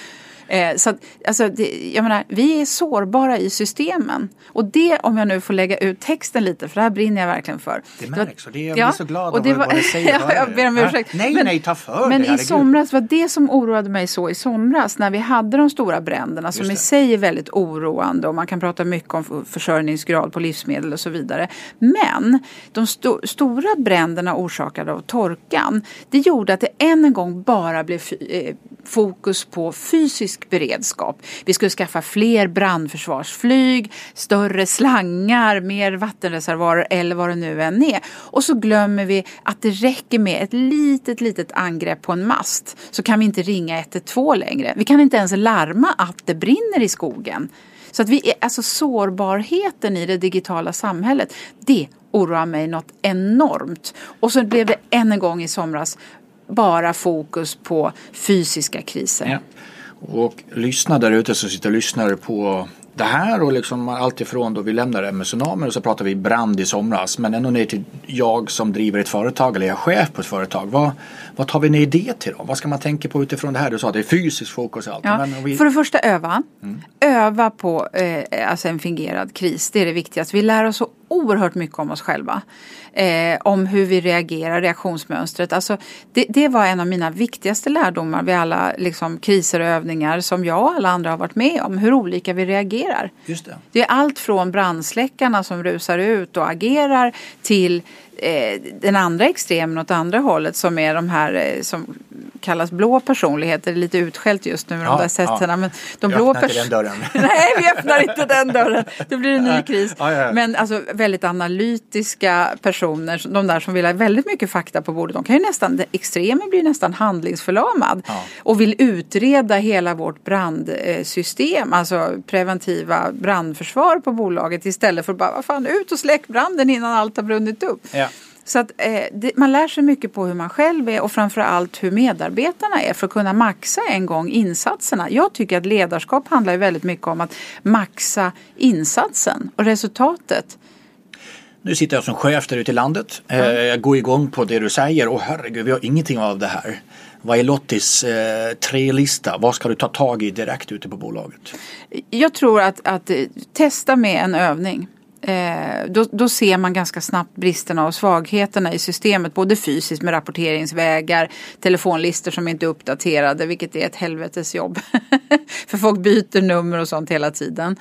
Eh, 0.48 0.76
så 0.76 0.90
att, 0.90 0.96
alltså, 1.28 1.50
det, 1.50 1.92
jag 1.96 2.04
menar, 2.04 2.24
vi 2.28 2.62
är 2.62 2.66
sårbara 2.66 3.38
i 3.38 3.50
systemen. 3.50 4.30
Och 4.46 4.66
det, 4.66 4.98
om 5.04 5.18
jag 5.18 5.28
nu 5.28 5.42
får 5.42 5.54
lägga 5.54 5.78
ut 5.78 6.00
texten 6.00 6.44
lite, 6.44 6.68
för 6.68 6.76
det 6.76 6.82
här 6.82 6.90
brinner 6.90 7.22
jag 7.22 7.28
verkligen 7.28 7.60
för. 7.60 7.82
Det 8.00 8.10
märks 8.10 8.46
och 8.46 8.52
det, 8.52 8.60
jag 8.60 8.76
blir 8.76 8.92
så 8.92 9.04
glad 9.04 9.36
av 9.36 9.58
vad 9.58 9.76
du 9.76 9.84
säger. 9.84 10.10
ja, 10.28 10.34
jag 10.34 10.56
ber 10.56 10.68
om 10.68 10.78
ursäkt. 10.78 11.14
Nej, 11.14 11.34
men, 11.34 11.46
nej, 11.46 11.60
ta 11.60 11.76
för 11.76 12.10
Men 12.10 12.22
det, 12.22 12.34
i 12.34 12.38
somras 12.38 12.94
var 12.94 13.02
det 13.02 13.30
som 13.30 13.50
oroade 13.50 13.90
mig 13.90 14.08
så 14.08 14.30
i 14.30 14.36
somras 14.36 14.98
när 14.98 15.10
vi 15.10 15.18
hade 15.18 15.58
de 15.58 15.70
stora 15.70 16.02
bränderna 16.02 16.52
som 16.52 16.72
i 16.72 16.76
sig 16.76 17.14
är 17.14 17.18
väldigt 17.18 17.50
oroande 17.50 18.28
och 18.28 18.36
man 18.36 18.48
kan 18.48 18.60
prata 18.60 18.84
mycket 18.84 19.14
om 19.14 19.46
försörjningsgrad 19.50 20.34
på 20.34 20.40
livsmedel 20.40 20.94
och 20.94 21.00
så 21.00 21.10
vidare. 21.10 21.48
Men 21.80 22.40
de 22.72 22.88
sto 22.88 23.20
stora 23.24 23.76
bränderna 23.78 24.36
orsakade 24.36 24.92
av 24.92 25.02
torkan 25.02 25.82
det 26.10 26.20
gjorde 26.20 26.54
att 26.54 26.60
det 26.60 26.70
än 26.78 27.06
en 27.06 27.14
gång 27.14 27.44
bara 27.44 27.84
blev 27.84 28.02
eh, 28.30 28.56
fokus 28.84 29.46
på 29.46 29.72
fysisk 29.72 30.33
beredskap. 30.50 31.22
Vi 31.46 31.54
skulle 31.54 31.70
skaffa 31.70 32.02
fler 32.02 32.48
brandförsvarsflyg, 32.48 33.92
större 34.14 34.66
slangar, 34.66 35.62
mer 35.62 35.92
vattenreservoarer 35.94 36.88
eller 36.90 37.16
vad 37.16 37.30
det 37.30 37.36
nu 37.36 37.64
än 37.64 37.84
är. 37.84 38.00
Och 38.08 38.44
så 38.44 38.54
glömmer 38.54 39.06
vi 39.06 39.26
att 39.44 39.62
det 39.62 39.70
räcker 39.70 40.20
med 40.20 40.44
ett 40.44 40.54
litet, 40.54 41.22
litet 41.22 41.52
angrepp 41.52 42.02
på 42.02 42.12
en 42.12 42.28
mast 42.28 42.78
så 42.92 43.04
kan 43.04 43.20
vi 43.20 43.26
inte 43.26 43.42
ringa 43.42 43.80
112 43.80 44.40
längre. 44.40 44.74
Vi 44.76 44.84
kan 44.84 45.00
inte 45.00 45.18
ens 45.18 45.32
larma 45.36 45.96
att 45.98 46.22
det 46.26 46.36
brinner 46.36 46.82
i 46.82 46.90
skogen. 46.90 47.50
Så 47.92 48.02
att 48.02 48.10
vi 48.10 48.30
är, 48.30 48.34
alltså 48.40 48.64
sårbarheten 48.64 49.98
i 49.98 50.06
det 50.06 50.18
digitala 50.18 50.74
samhället, 50.74 51.34
det 51.60 51.88
oroar 52.12 52.46
mig 52.46 52.68
något 52.68 52.94
enormt. 53.02 53.94
Och 54.20 54.32
så 54.32 54.44
blev 54.44 54.66
det 54.66 54.76
än 54.90 55.12
en 55.12 55.20
gång 55.20 55.44
i 55.44 55.48
somras 55.48 55.98
bara 56.48 56.94
fokus 56.94 57.56
på 57.56 57.92
fysiska 58.14 58.82
kriser. 58.82 59.26
Ja. 59.26 59.40
Och 60.12 60.44
lyssna 60.56 61.00
där 61.00 61.12
ute 61.12 61.36
som 61.36 61.50
sitter 61.50 61.70
och 61.70 61.76
lyssnar 61.76 62.16
på 62.16 62.68
det 62.96 63.04
här 63.04 63.42
och 63.42 63.54
liksom 63.54 63.90
allt 63.90 64.22
ifrån 64.22 64.54
då 64.54 64.62
vi 64.62 64.74
lämnar 64.74 65.02
det 65.02 65.12
med 65.12 65.26
tsunamin 65.26 65.68
och 65.68 65.74
så 65.74 65.82
pratar 65.82 66.06
vi 66.06 66.16
brand 66.16 66.60
i 66.60 66.66
somras 66.66 67.18
men 67.18 67.34
ändå 67.34 67.50
ner 67.50 67.66
till 67.66 67.84
jag 68.06 68.52
som 68.52 68.74
driver 68.74 69.00
ett 69.00 69.10
företag 69.10 69.56
eller 69.56 69.66
jag 69.66 69.74
är 69.74 69.78
chef 69.78 70.14
på 70.14 70.22
ett 70.22 70.28
företag. 70.28 70.68
Vad, 70.68 70.92
vad 71.36 71.48
tar 71.48 71.60
vi 71.60 71.70
ner 71.70 71.86
det 71.86 72.20
till 72.20 72.34
då? 72.38 72.44
Vad 72.44 72.58
ska 72.58 72.68
man 72.68 72.80
tänka 72.80 73.10
på 73.10 73.24
utifrån 73.24 73.54
det 73.54 73.60
här? 73.60 73.72
Du 73.72 73.80
sa 73.80 73.88
att 73.88 73.94
det 73.94 74.00
är 74.00 74.04
fysiskt 74.04 74.52
fokus 74.52 74.88
och 74.88 74.94
allt. 74.94 75.06
Ja, 75.06 75.28
vi... 75.44 75.58
För 75.58 75.66
det 75.66 75.72
första 75.72 76.00
öva. 76.00 76.44
Mm. 76.64 76.82
Öva 77.00 77.50
på 77.50 77.88
eh, 77.94 78.52
alltså 78.52 78.68
en 78.68 78.80
fingerad 78.80 79.34
kris. 79.34 79.72
Det 79.72 79.80
är 79.80 79.86
det 79.86 79.94
viktigaste. 79.94 80.36
Vi 80.36 80.42
lär 80.42 80.64
oss 80.64 80.78
så 80.78 80.88
oerhört 81.14 81.56
mycket 81.56 81.80
om 81.80 81.92
oss 81.92 82.02
själva. 82.02 82.42
Eh, 82.94 83.38
om 83.44 83.66
hur 83.66 83.86
vi 83.86 84.02
reagerar, 84.02 84.62
reaktionsmönstret. 84.62 85.54
Alltså, 85.54 85.78
det, 86.14 86.26
det, 86.30 86.48
var 86.48 86.66
en 86.66 86.80
av 86.80 86.88
mina 86.88 87.10
viktigaste 87.10 87.70
lärdomar 87.70 88.24
vid 88.24 88.36
alla 88.36 88.74
liksom, 88.78 89.18
kriser 89.18 89.60
och 89.60 89.66
övningar 89.66 90.20
som 90.20 90.46
jag 90.46 90.64
och 90.64 90.74
alla 90.74 90.90
andra 90.90 91.10
har 91.10 91.18
varit 91.18 91.36
med 91.36 91.62
om. 91.62 91.78
Hur 91.78 91.94
olika 91.94 92.34
vi 92.34 92.46
reagerar. 92.46 93.12
Just 93.26 93.46
det. 93.46 93.58
det 93.72 93.82
är 93.82 93.86
allt 93.86 94.20
från 94.20 94.52
brandsläckarna 94.52 95.44
som 95.44 95.64
rusar 95.64 95.98
ut 95.98 96.38
och 96.38 96.50
agerar 96.50 97.16
till 97.42 97.82
eh, 98.24 98.62
den 98.82 98.96
andra 98.96 99.26
extremen 99.26 99.78
åt 99.78 99.92
andra 99.92 100.20
hållet 100.20 100.56
som 100.56 100.80
är 100.80 100.96
de 100.96 101.10
här 101.10 101.34
eh, 101.34 101.62
som 101.62 101.96
kallas 102.44 102.72
blå 102.72 103.00
personligheter. 103.00 103.72
Det 103.72 103.78
är 103.78 103.80
lite 103.80 103.98
utskällt 103.98 104.46
just 104.46 104.70
nu 104.70 104.78
med 104.78 104.86
ja, 104.86 104.92
de 104.92 105.02
där 105.02 105.08
sätten. 105.08 105.50
Ja. 105.50 105.58
Men 105.58 105.72
de 106.00 106.12
blå 106.12 106.32
öppnar 106.32 106.44
inte 106.44 106.60
den 106.60 106.70
dörren. 106.70 106.96
Nej, 107.14 107.54
vi 107.58 107.72
öppnar 107.72 108.02
inte 108.02 108.26
den 108.26 108.48
dörren. 108.48 108.86
Det 109.10 109.18
blir 109.18 109.32
en 109.32 109.44
ny 109.44 109.62
kris. 109.62 109.96
Ja, 109.98 110.32
men 110.34 110.56
alltså 110.56 110.82
väldigt 110.94 111.24
analytiska 111.24 112.50
personer, 112.62 113.22
de 113.30 113.48
där 113.48 113.60
som 113.60 113.74
vill 113.74 113.86
ha 113.86 113.94
väldigt 113.94 114.26
mycket 114.26 114.50
fakta 114.50 114.82
på 114.82 114.92
bordet, 114.92 115.14
de 115.14 115.24
kan 115.24 115.36
ju 115.36 115.42
nästan, 115.42 115.82
extremen 115.92 116.50
blir 116.50 116.64
nästan 116.64 116.94
handlingsförlamad 116.94 118.04
och 118.38 118.62
vill 118.62 118.76
utreda 118.78 119.56
hela 119.56 119.94
vårt 119.94 120.24
brandsystem, 120.24 121.74
alltså 121.74 122.22
preventiva 122.28 123.12
brandförsvar 123.12 124.00
på 124.00 124.12
bolaget 124.12 124.66
istället 124.66 125.06
för 125.06 125.14
bara, 125.14 125.32
vad 125.32 125.46
fan, 125.46 125.66
ut 125.66 125.92
och 125.92 126.00
släck 126.00 126.28
branden 126.28 126.70
innan 126.70 126.92
allt 126.92 127.18
har 127.18 127.24
brunnit 127.24 127.64
upp. 127.64 127.82
Ja. 127.92 128.08
Så 128.46 128.60
att, 128.60 128.72
eh, 128.78 129.04
det, 129.14 129.32
man 129.38 129.52
lär 129.52 129.68
sig 129.68 129.84
mycket 129.84 130.14
på 130.14 130.26
hur 130.26 130.34
man 130.34 130.50
själv 130.50 130.90
är 130.90 131.02
och 131.02 131.12
framförallt 131.12 131.84
hur 131.84 131.92
medarbetarna 131.92 132.82
är 132.82 132.94
för 132.94 133.08
att 133.08 133.14
kunna 133.14 133.34
maxa 133.34 133.82
en 133.90 134.06
gång 134.06 134.30
insatserna. 134.30 135.10
Jag 135.10 135.34
tycker 135.34 135.58
att 135.58 135.66
ledarskap 135.66 136.28
handlar 136.28 136.58
väldigt 136.58 136.84
mycket 136.84 137.08
om 137.08 137.22
att 137.22 137.36
maxa 137.62 138.32
insatsen 138.58 139.52
och 139.56 139.66
resultatet. 139.66 140.58
Nu 141.62 141.76
sitter 141.76 141.98
jag 141.98 142.04
som 142.04 142.16
chef 142.16 142.48
där 142.48 142.58
ute 142.58 142.72
i 142.72 142.74
landet. 142.74 143.22
Mm. 143.28 143.68
Jag 143.68 143.82
går 143.82 143.98
igång 143.98 144.32
på 144.32 144.46
det 144.46 144.60
du 144.60 144.70
säger 144.70 145.08
och 145.08 145.22
herregud 145.22 145.66
vi 145.66 145.72
har 145.72 145.86
ingenting 145.86 146.20
av 146.20 146.40
det 146.40 146.48
här. 146.48 146.82
Vad 147.22 147.40
är 147.40 147.44
Lottis 147.44 148.04
eh, 148.04 148.54
tre-lista? 148.54 149.38
Vad 149.38 149.56
ska 149.56 149.70
du 149.70 149.76
ta 149.76 149.88
tag 149.88 150.24
i 150.24 150.32
direkt 150.32 150.72
ute 150.72 150.90
på 150.90 150.98
bolaget? 150.98 151.54
Jag 152.10 152.34
tror 152.34 152.62
att, 152.62 152.88
att 152.88 153.12
testa 153.54 153.96
med 153.96 154.24
en 154.24 154.36
övning. 154.36 154.88
Eh, 155.24 155.86
då, 155.90 156.06
då, 156.12 156.30
ser 156.30 156.58
man 156.58 156.74
ganska 156.74 157.02
snabbt 157.02 157.36
bristerna 157.36 157.88
och 157.88 157.96
svagheterna 157.96 158.74
i 158.74 158.80
systemet. 158.80 159.34
Både 159.34 159.56
fysiskt 159.56 160.04
med 160.04 160.12
rapporteringsvägar, 160.12 161.30
telefonlistor 161.60 162.32
som 162.32 162.48
inte 162.48 162.66
är 162.66 162.68
uppdaterade, 162.68 163.46
vilket 163.46 163.76
är 163.76 163.86
ett 163.86 163.96
helvetes 163.96 164.56
jobb. 164.56 164.80
För 165.68 165.78
folk 165.78 166.00
byter 166.00 166.42
nummer 166.42 166.78
och 166.78 166.88
sånt 166.88 167.12
hela 167.12 167.32
tiden. 167.32 167.76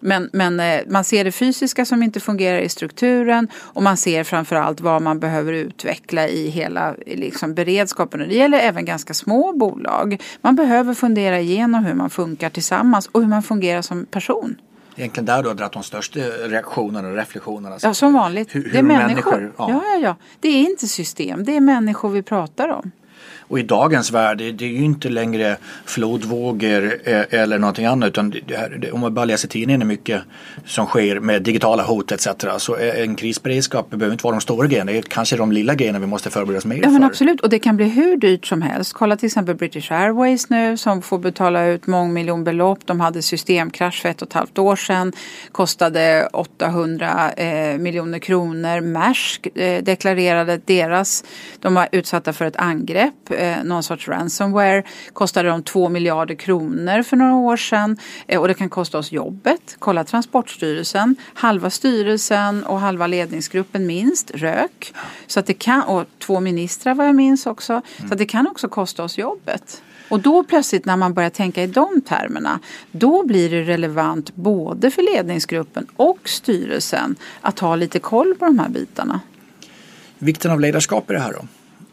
Men, 0.00 0.30
men 0.32 0.60
eh, 0.60 0.80
man 0.86 1.04
ser 1.04 1.24
det 1.24 1.32
fysiska 1.32 1.84
som 1.84 2.02
inte 2.02 2.20
fungerar 2.20 2.58
i 2.58 2.68
strukturen 2.68 3.48
och 3.54 3.82
man 3.82 3.96
ser 3.96 4.24
framförallt 4.24 4.80
vad 4.80 5.02
man 5.02 5.20
behöver 5.20 5.52
utveckla 5.52 6.28
i 6.28 6.48
hela 6.48 6.94
liksom, 7.06 7.54
beredskapen. 7.54 8.20
Och 8.20 8.28
det 8.28 8.34
gäller 8.34 8.58
även 8.58 8.84
ganska 8.84 9.14
små 9.14 9.52
bolag. 9.52 10.22
Man 10.40 10.56
behöver 10.56 10.94
fundera 10.94 11.40
igenom 11.40 11.84
hur 11.84 11.94
man 11.94 12.10
funkar 12.10 12.50
tillsammans 12.50 13.08
och 13.12 13.20
hur 13.20 13.28
man 13.28 13.42
fungerar 13.42 13.82
som 13.82 14.06
person 14.06 14.56
egentligen 14.98 15.24
där 15.26 15.42
du 15.42 15.48
har 15.48 15.54
dragit 15.54 15.72
de 15.72 15.82
största 15.82 16.20
reaktionerna 16.20 17.08
och 17.08 17.14
reflektionerna. 17.14 17.78
Ja, 17.82 17.94
som 17.94 18.12
vanligt. 18.12 18.54
Hur, 18.54 18.72
det 18.72 18.78
är 18.78 18.82
människor. 18.82 19.30
människor 19.30 19.52
ja. 19.58 19.70
ja. 19.70 19.82
Ja, 19.84 20.00
ja, 20.02 20.16
Det 20.40 20.48
är 20.48 20.60
inte 20.60 20.88
system, 20.88 21.44
det 21.44 21.56
är 21.56 21.60
människor 21.60 22.08
vi 22.08 22.22
pratar 22.22 22.68
om. 22.68 22.90
Och 23.48 23.58
i 23.58 23.62
dagens 23.62 24.10
värld, 24.10 24.38
det 24.38 24.62
är 24.62 24.68
ju 24.68 24.84
inte 24.84 25.08
längre 25.08 25.56
flodvågor 25.84 26.98
eh, 27.04 27.24
eller 27.30 27.58
någonting 27.58 27.86
annat 27.86 28.08
utan 28.08 28.34
här, 28.48 28.90
om 28.92 29.00
man 29.00 29.14
bara 29.14 29.24
läser 29.24 29.48
tidningen 29.48 29.86
mycket 29.86 30.22
som 30.66 30.86
sker 30.86 31.20
med 31.20 31.42
digitala 31.42 31.82
hot 31.82 32.12
etc. 32.12 32.28
Så 32.58 32.76
en 32.76 33.14
krisberedskap 33.14 33.90
behöver 33.90 34.12
inte 34.12 34.24
vara 34.24 34.34
de 34.34 34.40
stora 34.40 34.66
grejerna, 34.66 34.92
det 34.92 34.98
är 34.98 35.02
kanske 35.02 35.36
de 35.36 35.52
lilla 35.52 35.74
grejerna 35.74 35.98
vi 35.98 36.06
måste 36.06 36.30
förbereda 36.30 36.58
oss 36.58 36.64
mer 36.64 36.80
ja, 36.82 36.90
men 36.90 37.04
Absolut, 37.04 37.40
och 37.40 37.48
det 37.48 37.58
kan 37.58 37.76
bli 37.76 37.88
hur 37.88 38.16
dyrt 38.16 38.46
som 38.46 38.62
helst. 38.62 38.92
Kolla 38.92 39.16
till 39.16 39.26
exempel 39.26 39.54
British 39.54 39.92
Airways 39.92 40.50
nu 40.50 40.76
som 40.76 41.02
får 41.02 41.18
betala 41.18 41.66
ut 41.66 41.86
mångmiljonbelopp. 41.86 42.86
De 42.86 43.00
hade 43.00 43.22
systemkrasch 43.22 44.02
för 44.02 44.08
ett 44.08 44.22
och 44.22 44.28
ett 44.28 44.34
halvt 44.34 44.58
år 44.58 44.76
sedan. 44.76 45.12
Kostade 45.52 46.28
800 46.32 47.30
eh, 47.30 47.78
miljoner 47.78 48.18
kronor. 48.18 48.80
Maersk 48.80 49.46
eh, 49.54 49.82
deklarerade 49.82 50.52
att 50.52 50.66
deras, 50.66 51.24
de 51.60 51.74
var 51.74 51.88
utsatta 51.92 52.32
för 52.32 52.44
ett 52.44 52.56
angrepp 52.56 53.30
eh, 53.38 53.64
någon 53.64 53.82
sorts 53.82 54.08
ransomware. 54.08 54.82
Kostade 55.12 55.48
dem 55.48 55.62
2 55.62 55.88
miljarder 55.88 56.34
kronor 56.34 57.02
för 57.02 57.16
några 57.16 57.34
år 57.34 57.56
sedan. 57.56 57.96
Eh, 58.26 58.40
och 58.40 58.48
det 58.48 58.54
kan 58.54 58.68
kosta 58.68 58.98
oss 58.98 59.12
jobbet. 59.12 59.76
Kolla 59.78 60.04
Transportstyrelsen. 60.04 61.16
Halva 61.34 61.70
styrelsen 61.70 62.64
och 62.64 62.80
halva 62.80 63.06
ledningsgruppen 63.06 63.86
minst 63.86 64.30
rök. 64.34 64.94
Så 65.26 65.40
att 65.40 65.46
det 65.46 65.54
kan, 65.54 65.82
och 65.82 66.04
två 66.18 66.40
ministrar 66.40 66.94
vad 66.94 67.08
jag 67.08 67.14
minns 67.14 67.46
också. 67.46 67.72
Mm. 67.72 68.08
Så 68.08 68.14
att 68.14 68.18
det 68.18 68.26
kan 68.26 68.46
också 68.46 68.68
kosta 68.68 69.04
oss 69.04 69.18
jobbet. 69.18 69.82
Och 70.08 70.20
då 70.20 70.44
plötsligt 70.44 70.84
när 70.84 70.96
man 70.96 71.14
börjar 71.14 71.30
tänka 71.30 71.62
i 71.62 71.66
de 71.66 72.00
termerna 72.00 72.60
då 72.90 73.26
blir 73.26 73.50
det 73.50 73.62
relevant 73.62 74.34
både 74.34 74.90
för 74.90 75.02
ledningsgruppen 75.02 75.86
och 75.96 76.18
styrelsen 76.24 77.16
att 77.40 77.58
ha 77.58 77.76
lite 77.76 77.98
koll 77.98 78.34
på 78.34 78.44
de 78.44 78.58
här 78.58 78.68
bitarna. 78.68 79.20
Vikten 80.18 80.50
av 80.50 80.60
ledarskap 80.60 81.10
i 81.10 81.12
det 81.12 81.20
här 81.20 81.32
då? 81.32 81.46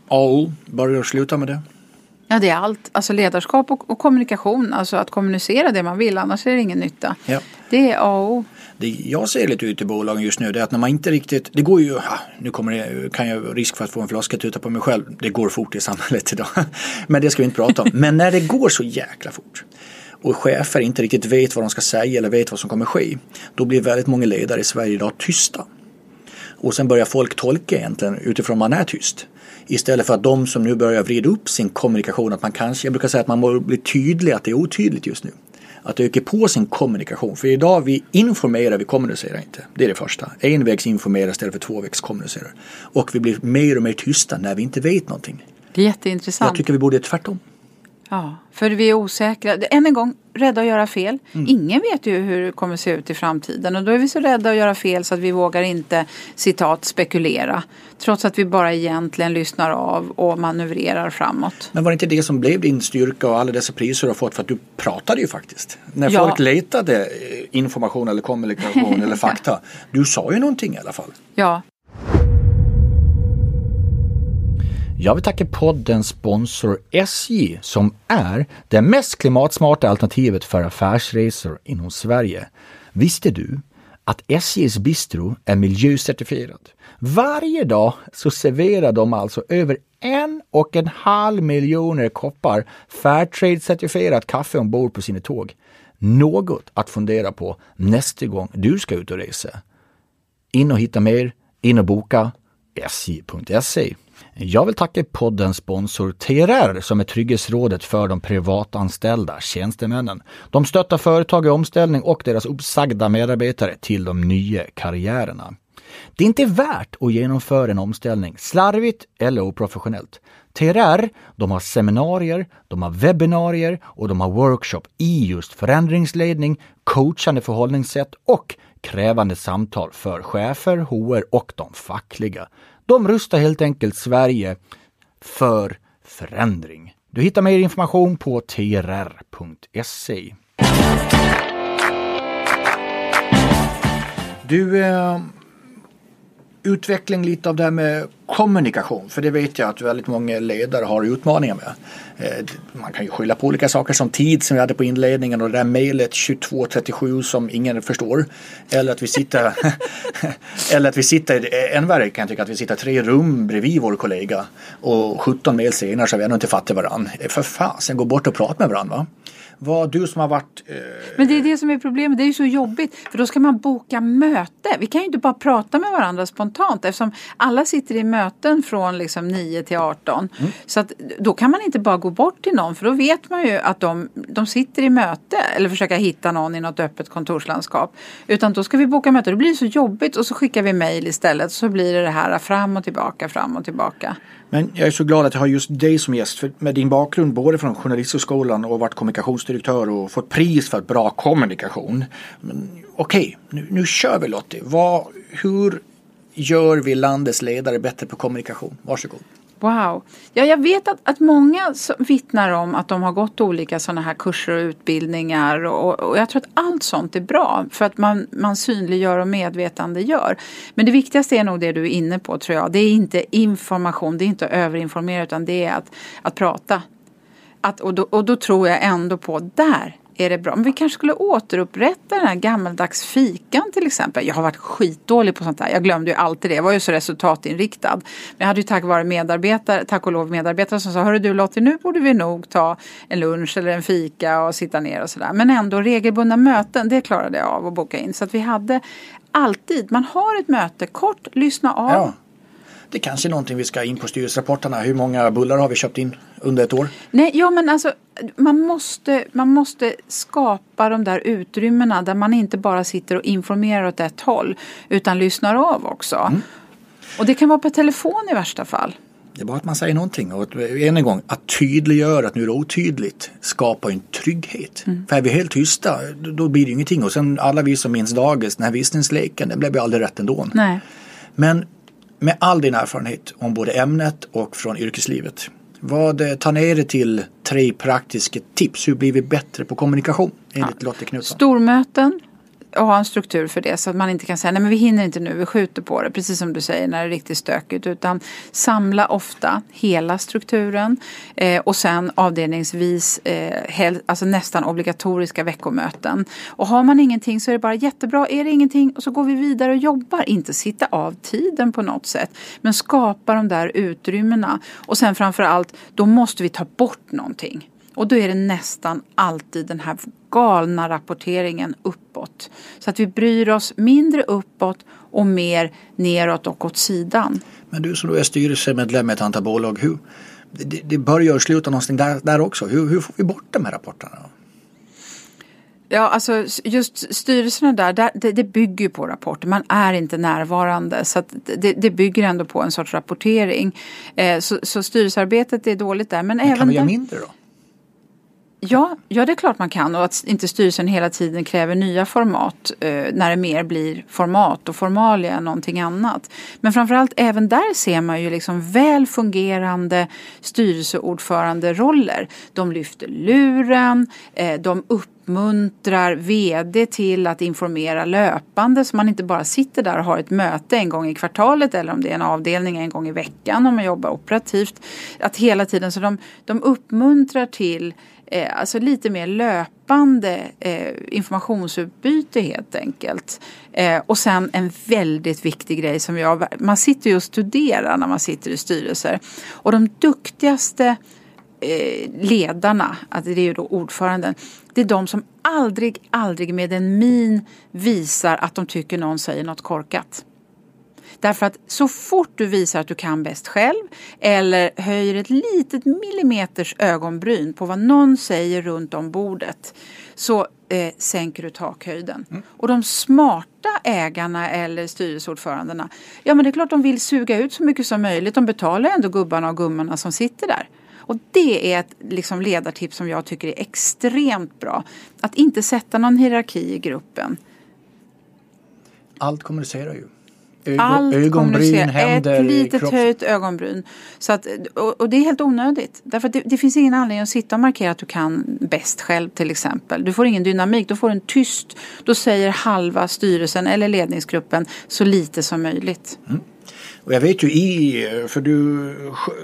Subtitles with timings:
[0.07, 1.59] AO, börjar sluta med det?
[2.27, 6.17] Ja det är allt, alltså ledarskap och, och, kommunikation, alltså att kommunicera det man vill
[6.17, 7.15] annars är det ingen nytta.
[7.25, 7.39] Ja.
[7.69, 8.43] Det är AO.
[8.77, 11.11] Det jag ser lite ut i bolagen just nu det är att när man inte
[11.11, 14.07] riktigt, det går ju, ja, nu kommer det, kan jag risk för att få en
[14.07, 16.47] flasketuta på mig själv, det går fort i samhället idag.
[17.07, 17.89] Men det ska vi inte prata om.
[17.93, 19.63] Men när det går så jäkla fort
[20.21, 23.17] och chefer inte riktigt vet vad de ska säga eller vet vad som kommer ske,
[23.55, 25.65] då blir väldigt många ledare i Sverige idag tysta.
[26.65, 29.27] Och sen börjar folk tolka egentligen utifrån man är tyst.
[29.67, 32.93] Istället för att de som nu börjar vrida upp sin kommunikation, att man kanske, jag
[32.93, 35.31] brukar säga att man måste bli tydlig att det är otydligt just nu.
[35.83, 37.35] Att öka på sin kommunikation.
[37.35, 39.65] För idag vi informerar, vi kommunicerar inte.
[39.75, 40.31] Det är det första.
[40.39, 42.53] Envägsinformerar istället för tvåvägskommunicerar.
[42.69, 45.45] Och vi blir mer och mer tysta när vi inte vet någonting.
[45.73, 46.49] Det är jätteintressant.
[46.49, 47.39] Jag tycker vi borde göra tvärtom.
[48.09, 49.53] Ja, för vi är osäkra.
[49.53, 51.19] Än en gång, rädda att göra fel.
[51.31, 51.47] Mm.
[51.49, 54.19] Ingen vet ju hur det kommer se ut i framtiden och då är vi så
[54.19, 57.63] rädda att göra fel så att vi vågar inte citat spekulera.
[57.97, 61.69] Trots att vi bara egentligen lyssnar av och manövrerar framåt.
[61.71, 64.15] Men var det inte det som blev din styrka och alla dessa priser du har
[64.15, 65.77] fått för att du pratade ju faktiskt.
[65.93, 66.19] När ja.
[66.19, 67.07] folk letade
[67.51, 69.59] information eller kommunikation eller fakta.
[69.91, 71.11] Du sa ju någonting i alla fall.
[71.35, 71.61] Ja,
[74.97, 81.91] Jag vill tacka poddens sponsor SJ som är det mest klimatsmarta alternativet för affärsresor inom
[81.91, 82.47] Sverige.
[82.93, 83.59] Visste du
[84.03, 86.69] att SJs bistro är miljöcertifierad?
[86.99, 94.57] Varje dag så serverar de alltså över en och en halv miljoner koppar Fairtrade-certifierat kaffe
[94.57, 95.55] ombord på sina tåg.
[95.97, 99.61] Något att fundera på nästa gång du ska ut och resa.
[100.51, 102.31] In och hitta mer, in och boka
[102.75, 103.95] sj.se.
[104.33, 110.23] Jag vill tacka poddens sponsor TRR som är trygghetsrådet för de privatanställda tjänstemännen.
[110.49, 115.53] De stöttar företag i omställning och deras uppsagda medarbetare till de nya karriärerna.
[116.15, 120.21] Det är inte värt att genomföra en omställning slarvigt eller oprofessionellt.
[120.53, 127.41] TRR, de har seminarier, de har webbinarier och de har workshop i just förändringsledning, coachande
[127.41, 132.47] förhållningssätt och krävande samtal för chefer, HR och de fackliga.
[132.87, 134.55] De rustar helt enkelt Sverige
[135.21, 136.93] för förändring.
[137.11, 140.35] Du hittar mer information på trr.se.
[144.47, 145.19] Du, eh,
[146.65, 149.09] utveckling lite av det här med kommunikation.
[149.09, 151.73] För det vet jag att väldigt många ledare har utmaningar med.
[152.17, 155.41] Eh, man kan ju skylla på olika saker som tid som vi hade på inledningen
[155.41, 158.25] och det där mejlet 2237 som ingen förstår.
[158.69, 159.53] Eller att vi sitter,
[160.73, 163.47] eller att vi sitter, eh, än värre kan jag tycka att vi sitter tre rum
[163.47, 164.45] bredvid vår kollega
[164.81, 167.11] och 17 mejl senare så har vi ännu inte fattat varandra.
[167.19, 168.95] Eh, för fasen, gå bort och prata med varandra.
[168.95, 169.05] Va?
[169.57, 170.63] Vad du som har varit...
[170.65, 170.75] Eh...
[171.17, 172.17] Men det är det som är problemet.
[172.17, 172.95] Det är ju så jobbigt.
[173.11, 174.77] För då ska man boka möte.
[174.79, 178.97] Vi kan ju inte bara prata med varandra spontant eftersom alla sitter i möten från
[178.97, 180.29] liksom 9 till 18.
[180.39, 180.51] Mm.
[180.65, 183.43] Så att då kan man inte bara gå bort till någon för då vet man
[183.43, 187.95] ju att de, de sitter i möte eller försöka hitta någon i något öppet kontorslandskap.
[188.27, 189.31] Utan då ska vi boka möte.
[189.31, 191.51] Då blir det så jobbigt och så skickar vi mejl istället.
[191.51, 194.15] Så blir det det här fram och tillbaka, fram och tillbaka.
[194.55, 196.39] Men jag är så glad att jag har just dig som gäst.
[196.39, 201.09] För med din bakgrund både från Journalisthögskolan och varit kommunikationsdirektör och fått pris för bra
[201.09, 202.05] kommunikation.
[202.95, 204.61] Okej, okay, nu, nu kör vi Lottie.
[204.63, 205.81] Vad, hur
[206.33, 208.77] gör vi landets ledare bättre på kommunikation?
[208.81, 209.19] Varsågod.
[209.59, 210.03] Wow.
[210.33, 214.13] Ja, jag vet att, att många vittnar om att de har gått olika sådana här
[214.13, 218.27] kurser och utbildningar och, och, jag tror att allt sånt är bra för att man,
[218.31, 220.37] man synliggör och medvetande gör.
[220.73, 222.71] Men det viktigaste är nog det du är inne på tror jag.
[222.71, 225.91] Det är inte information, det är inte att överinformera utan det är att,
[226.21, 226.81] att prata.
[227.61, 230.55] Att, och, då, och då tror jag ändå på, där är det bra.
[230.55, 234.27] Men vi kanske skulle återupprätta den här gammaldags fikan till exempel.
[234.27, 235.69] Jag har varit skitdålig på sånt där.
[235.69, 236.55] Jag glömde ju alltid det.
[236.55, 237.95] Jag var ju så resultatinriktad.
[237.95, 238.03] Men
[238.37, 241.63] jag hade ju tack vare medarbetare, tack och lov medarbetare som sa Hörru du Lottie
[241.63, 245.33] nu borde vi nog ta en lunch eller en fika och sitta ner och sådär.
[245.33, 248.13] Men ändå regelbundna möten det klarade jag av att boka in.
[248.13, 248.79] Så att vi hade
[249.31, 251.91] alltid, man har ett möte, kort, lyssna av.
[251.91, 252.13] Ja.
[252.95, 254.79] Det kanske är någonting vi ska in på styrelserapporterna.
[254.79, 256.87] Hur många bullar har vi köpt in under ett år?
[257.11, 257.93] Nej, ja men alltså
[258.35, 263.83] man måste, man måste skapa de där utrymmena där man inte bara sitter och informerar
[263.83, 264.55] åt ett håll
[264.89, 266.15] utan lyssnar av också.
[266.15, 266.41] Mm.
[267.19, 268.95] Och det kan vara på telefon i värsta fall.
[269.33, 272.41] Det är bara att man säger någonting och än en gång att tydliggöra att nu
[272.41, 274.83] är det otydligt skapar en trygghet.
[274.87, 275.05] Mm.
[275.09, 278.11] För är vi helt tysta då blir det ingenting och sen alla vi som minns
[278.11, 280.47] dagis, den här visningsleken, det blev ju aldrig rätt ändå.
[280.53, 280.79] Nej.
[281.35, 281.65] Men
[282.19, 285.49] med all din erfarenhet om både ämnet och från yrkeslivet.
[285.79, 288.87] Vad tar ni er till tre praktiska tips?
[288.87, 290.85] Hur blir vi bättre på kommunikation enligt ja.
[290.85, 291.35] Lotte Knutsson?
[291.35, 292.19] Stormöten,
[292.77, 294.75] och ha en struktur för det så att man inte kan säga nej men vi
[294.75, 296.11] hinner inte nu, vi skjuter på det.
[296.11, 297.87] Precis som du säger när det är riktigt stökigt.
[297.87, 298.19] Utan
[298.51, 300.97] samla ofta hela strukturen
[301.35, 306.25] eh, och sen avdelningsvis eh, hel, alltså nästan obligatoriska veckomöten.
[306.47, 308.27] Och har man ingenting så är det bara jättebra.
[308.27, 310.29] Är det ingenting och så går vi vidare och jobbar.
[310.29, 312.29] Inte sitta av tiden på något sätt.
[312.61, 314.59] Men skapa de där utrymmena.
[314.73, 317.69] Och sen framför allt, då måste vi ta bort någonting.
[317.95, 319.97] Och då är det nästan alltid den här
[320.29, 322.49] galna rapporteringen uppåt.
[322.79, 324.77] Så att vi bryr oss mindre uppåt
[325.11, 327.39] och mer neråt och åt sidan.
[327.69, 329.97] Men du som då är styrelsemedlem i ett antal bolag, hur,
[330.51, 332.65] det, det börjar och slutar någonstans där, där också.
[332.65, 334.17] Hur, hur får vi bort de här rapporterna?
[335.89, 339.47] Ja, alltså just styrelserna där, där det, det, bygger på rapporter.
[339.47, 341.23] Man är inte närvarande så
[341.57, 343.77] det, det, bygger ändå på en sorts rapportering.
[344.15, 346.23] Eh, så, så styrelsearbetet är dåligt där.
[346.23, 347.25] Men, men även kan vi göra mindre då?
[348.59, 352.05] Ja, ja, det är klart man kan och att inte styrelsen hela tiden kräver nya
[352.05, 356.29] format eh, när det mer blir format och formalia än någonting annat.
[356.59, 360.07] Men framförallt även där ser man ju liksom väl fungerande
[360.41, 362.27] styrelseordförande-roller.
[362.53, 369.43] De lyfter luren, eh, de uppmuntrar VD till att informera löpande så man inte bara
[369.43, 372.21] sitter där och har ett möte en gång i kvartalet eller om det är en
[372.21, 374.81] avdelning en gång i veckan om man jobbar operativt.
[375.19, 377.93] Att hela tiden så de, de uppmuntrar till
[378.25, 383.41] eh, alltså lite mer löpande eh, informationsutbyte helt enkelt.
[383.73, 388.07] Eh, och sen en väldigt viktig grej som jag, man sitter ju och studerar när
[388.07, 389.19] man sitter i styrelser.
[389.49, 390.95] Och de duktigaste
[391.59, 394.35] eh, ledarna, det är ju då ordföranden,
[394.73, 399.43] det är de som aldrig, aldrig med en min visar att de tycker någon säger
[399.43, 400.25] något korkat.
[401.19, 403.83] Därför att så fort du visar att du kan bäst själv
[404.19, 409.73] eller höjer ett litet millimeters ögonbryn på vad någon säger runt om bordet
[410.15, 412.25] så eh, sänker du takhöjden.
[412.31, 412.43] Mm.
[412.47, 415.89] Och de smarta ägarna eller styrelseordförandena,
[416.23, 418.35] ja men det är klart de vill suga ut så mycket som möjligt.
[418.35, 420.69] De betalar ändå gubbarna och gummorna som sitter där.
[421.07, 424.83] Och det är ett liksom, ledartips som jag tycker är extremt bra.
[425.21, 427.37] Att inte sätta någon hierarki i gruppen.
[429.17, 430.07] Allt kommunicerar ju.
[430.65, 432.93] Ögon, Allt ögonbryn, händer, Ett litet kropps...
[432.93, 433.83] höjt ögonbryn.
[434.19, 436.01] Så att, och, och, det är helt onödigt.
[436.03, 439.01] Därför att det, det, finns ingen anledning att sitta och markera att du kan bäst
[439.01, 440.03] själv till exempel.
[440.03, 441.77] Du får ingen dynamik, du får en tyst.
[442.03, 446.19] Då säger halva styrelsen eller ledningsgruppen så lite som möjligt.
[446.29, 446.41] Mm.
[447.05, 448.95] Och jag vet ju i, för du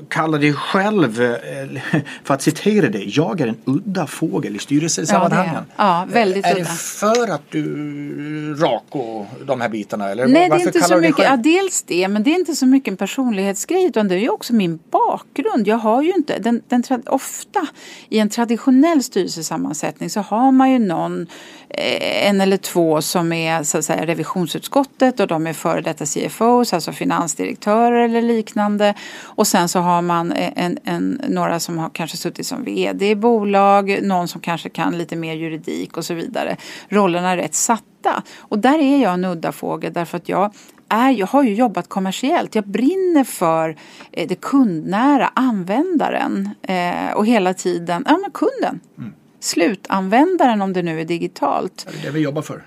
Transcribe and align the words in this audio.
kallar 0.09 0.39
dig 0.39 0.53
själv, 0.53 1.21
eh, 1.21 2.01
för 2.23 2.33
att 2.33 2.41
citera 2.41 2.89
dig, 2.89 3.11
jag 3.17 3.41
är 3.41 3.47
en 3.47 3.57
udda 3.65 4.07
fågel 4.07 4.55
i 4.55 4.59
styrelsesammanhangen. 4.59 5.63
Ja, 5.75 5.99
ja, 5.99 6.07
väldigt 6.13 6.45
är 6.45 6.51
udda. 6.51 6.59
Är 6.59 6.63
det 6.63 6.69
för 6.71 7.31
att 7.31 7.51
du 7.51 8.55
rak 8.55 8.83
och 8.89 9.25
de 9.45 9.61
här 9.61 9.69
bitarna? 9.69 10.09
Eller 10.09 10.27
Nej, 10.27 10.49
det 10.49 10.55
är 10.55 10.67
inte 10.67 10.81
så 10.81 10.97
mycket, 10.97 11.25
ja, 11.25 11.37
dels 11.37 11.83
det, 11.83 12.07
men 12.07 12.23
det 12.23 12.31
är 12.31 12.35
inte 12.35 12.55
så 12.55 12.65
mycket 12.65 12.91
en 12.91 12.97
personlighetsgrej 12.97 13.85
utan 13.85 14.07
det 14.07 14.15
är 14.15 14.19
ju 14.19 14.29
också 14.29 14.53
min 14.53 14.79
bakgrund. 14.91 15.67
Jag 15.67 15.77
har 15.77 16.01
ju 16.01 16.13
inte, 16.13 16.39
den, 16.39 16.61
den, 16.67 16.83
ofta 17.05 17.67
i 18.09 18.19
en 18.19 18.29
traditionell 18.29 19.03
styrelsesammansättning 19.03 20.09
så 20.09 20.19
har 20.19 20.51
man 20.51 20.71
ju 20.71 20.79
någon, 20.79 21.27
en 21.73 22.41
eller 22.41 22.57
två 22.57 23.01
som 23.01 23.33
är 23.33 23.63
så 23.63 23.77
att 23.77 23.85
säga 23.85 24.05
revisionsutskottet 24.05 25.19
och 25.19 25.27
de 25.27 25.47
är 25.47 25.53
före 25.53 25.81
detta 25.81 26.05
CFOs, 26.05 26.73
alltså 26.73 26.91
finansdirektörer 26.91 28.05
eller 28.05 28.21
liknande. 28.21 28.93
Och 29.21 29.47
sen 29.47 29.69
så 29.69 29.79
har 29.79 30.01
man 30.01 30.31
en, 30.31 30.77
en, 30.83 31.21
några 31.27 31.59
som 31.59 31.77
har 31.77 31.89
kanske 31.89 32.17
suttit 32.17 32.47
som 32.47 32.63
vd 32.63 33.09
i 33.09 33.15
bolag, 33.15 33.99
någon 34.01 34.27
som 34.27 34.41
kanske 34.41 34.69
kan 34.69 34.97
lite 34.97 35.15
mer 35.15 35.33
juridik 35.33 35.97
och 35.97 36.05
så 36.05 36.13
vidare. 36.13 36.57
Rollerna 36.89 37.29
är 37.29 37.37
rätt 37.37 37.55
satta. 37.55 38.23
Och 38.37 38.59
där 38.59 38.79
är 38.79 39.01
jag 39.01 39.13
en 39.13 39.25
udda 39.25 39.51
fågel 39.51 39.93
därför 39.93 40.17
att 40.17 40.29
jag 40.29 40.53
är, 40.89 41.09
jag 41.09 41.27
har 41.27 41.43
ju 41.43 41.53
jobbat 41.53 41.89
kommersiellt. 41.89 42.55
Jag 42.55 42.67
brinner 42.67 43.23
för 43.23 43.75
eh, 44.11 44.27
det 44.27 44.35
kundnära, 44.35 45.31
användaren 45.33 46.49
eh, 46.61 47.13
och 47.13 47.25
hela 47.25 47.53
tiden, 47.53 48.05
ja 48.07 48.17
men 48.17 48.31
kunden. 48.31 48.79
Mm. 48.97 49.13
Slutanvändaren 49.41 50.61
om 50.61 50.73
det 50.73 50.81
nu 50.81 51.01
är 51.01 51.05
digitalt. 51.05 51.87
Det 51.91 51.99
är 51.99 52.03
det 52.03 52.11
vi 52.11 52.19
jobbar 52.19 52.41
för. 52.41 52.63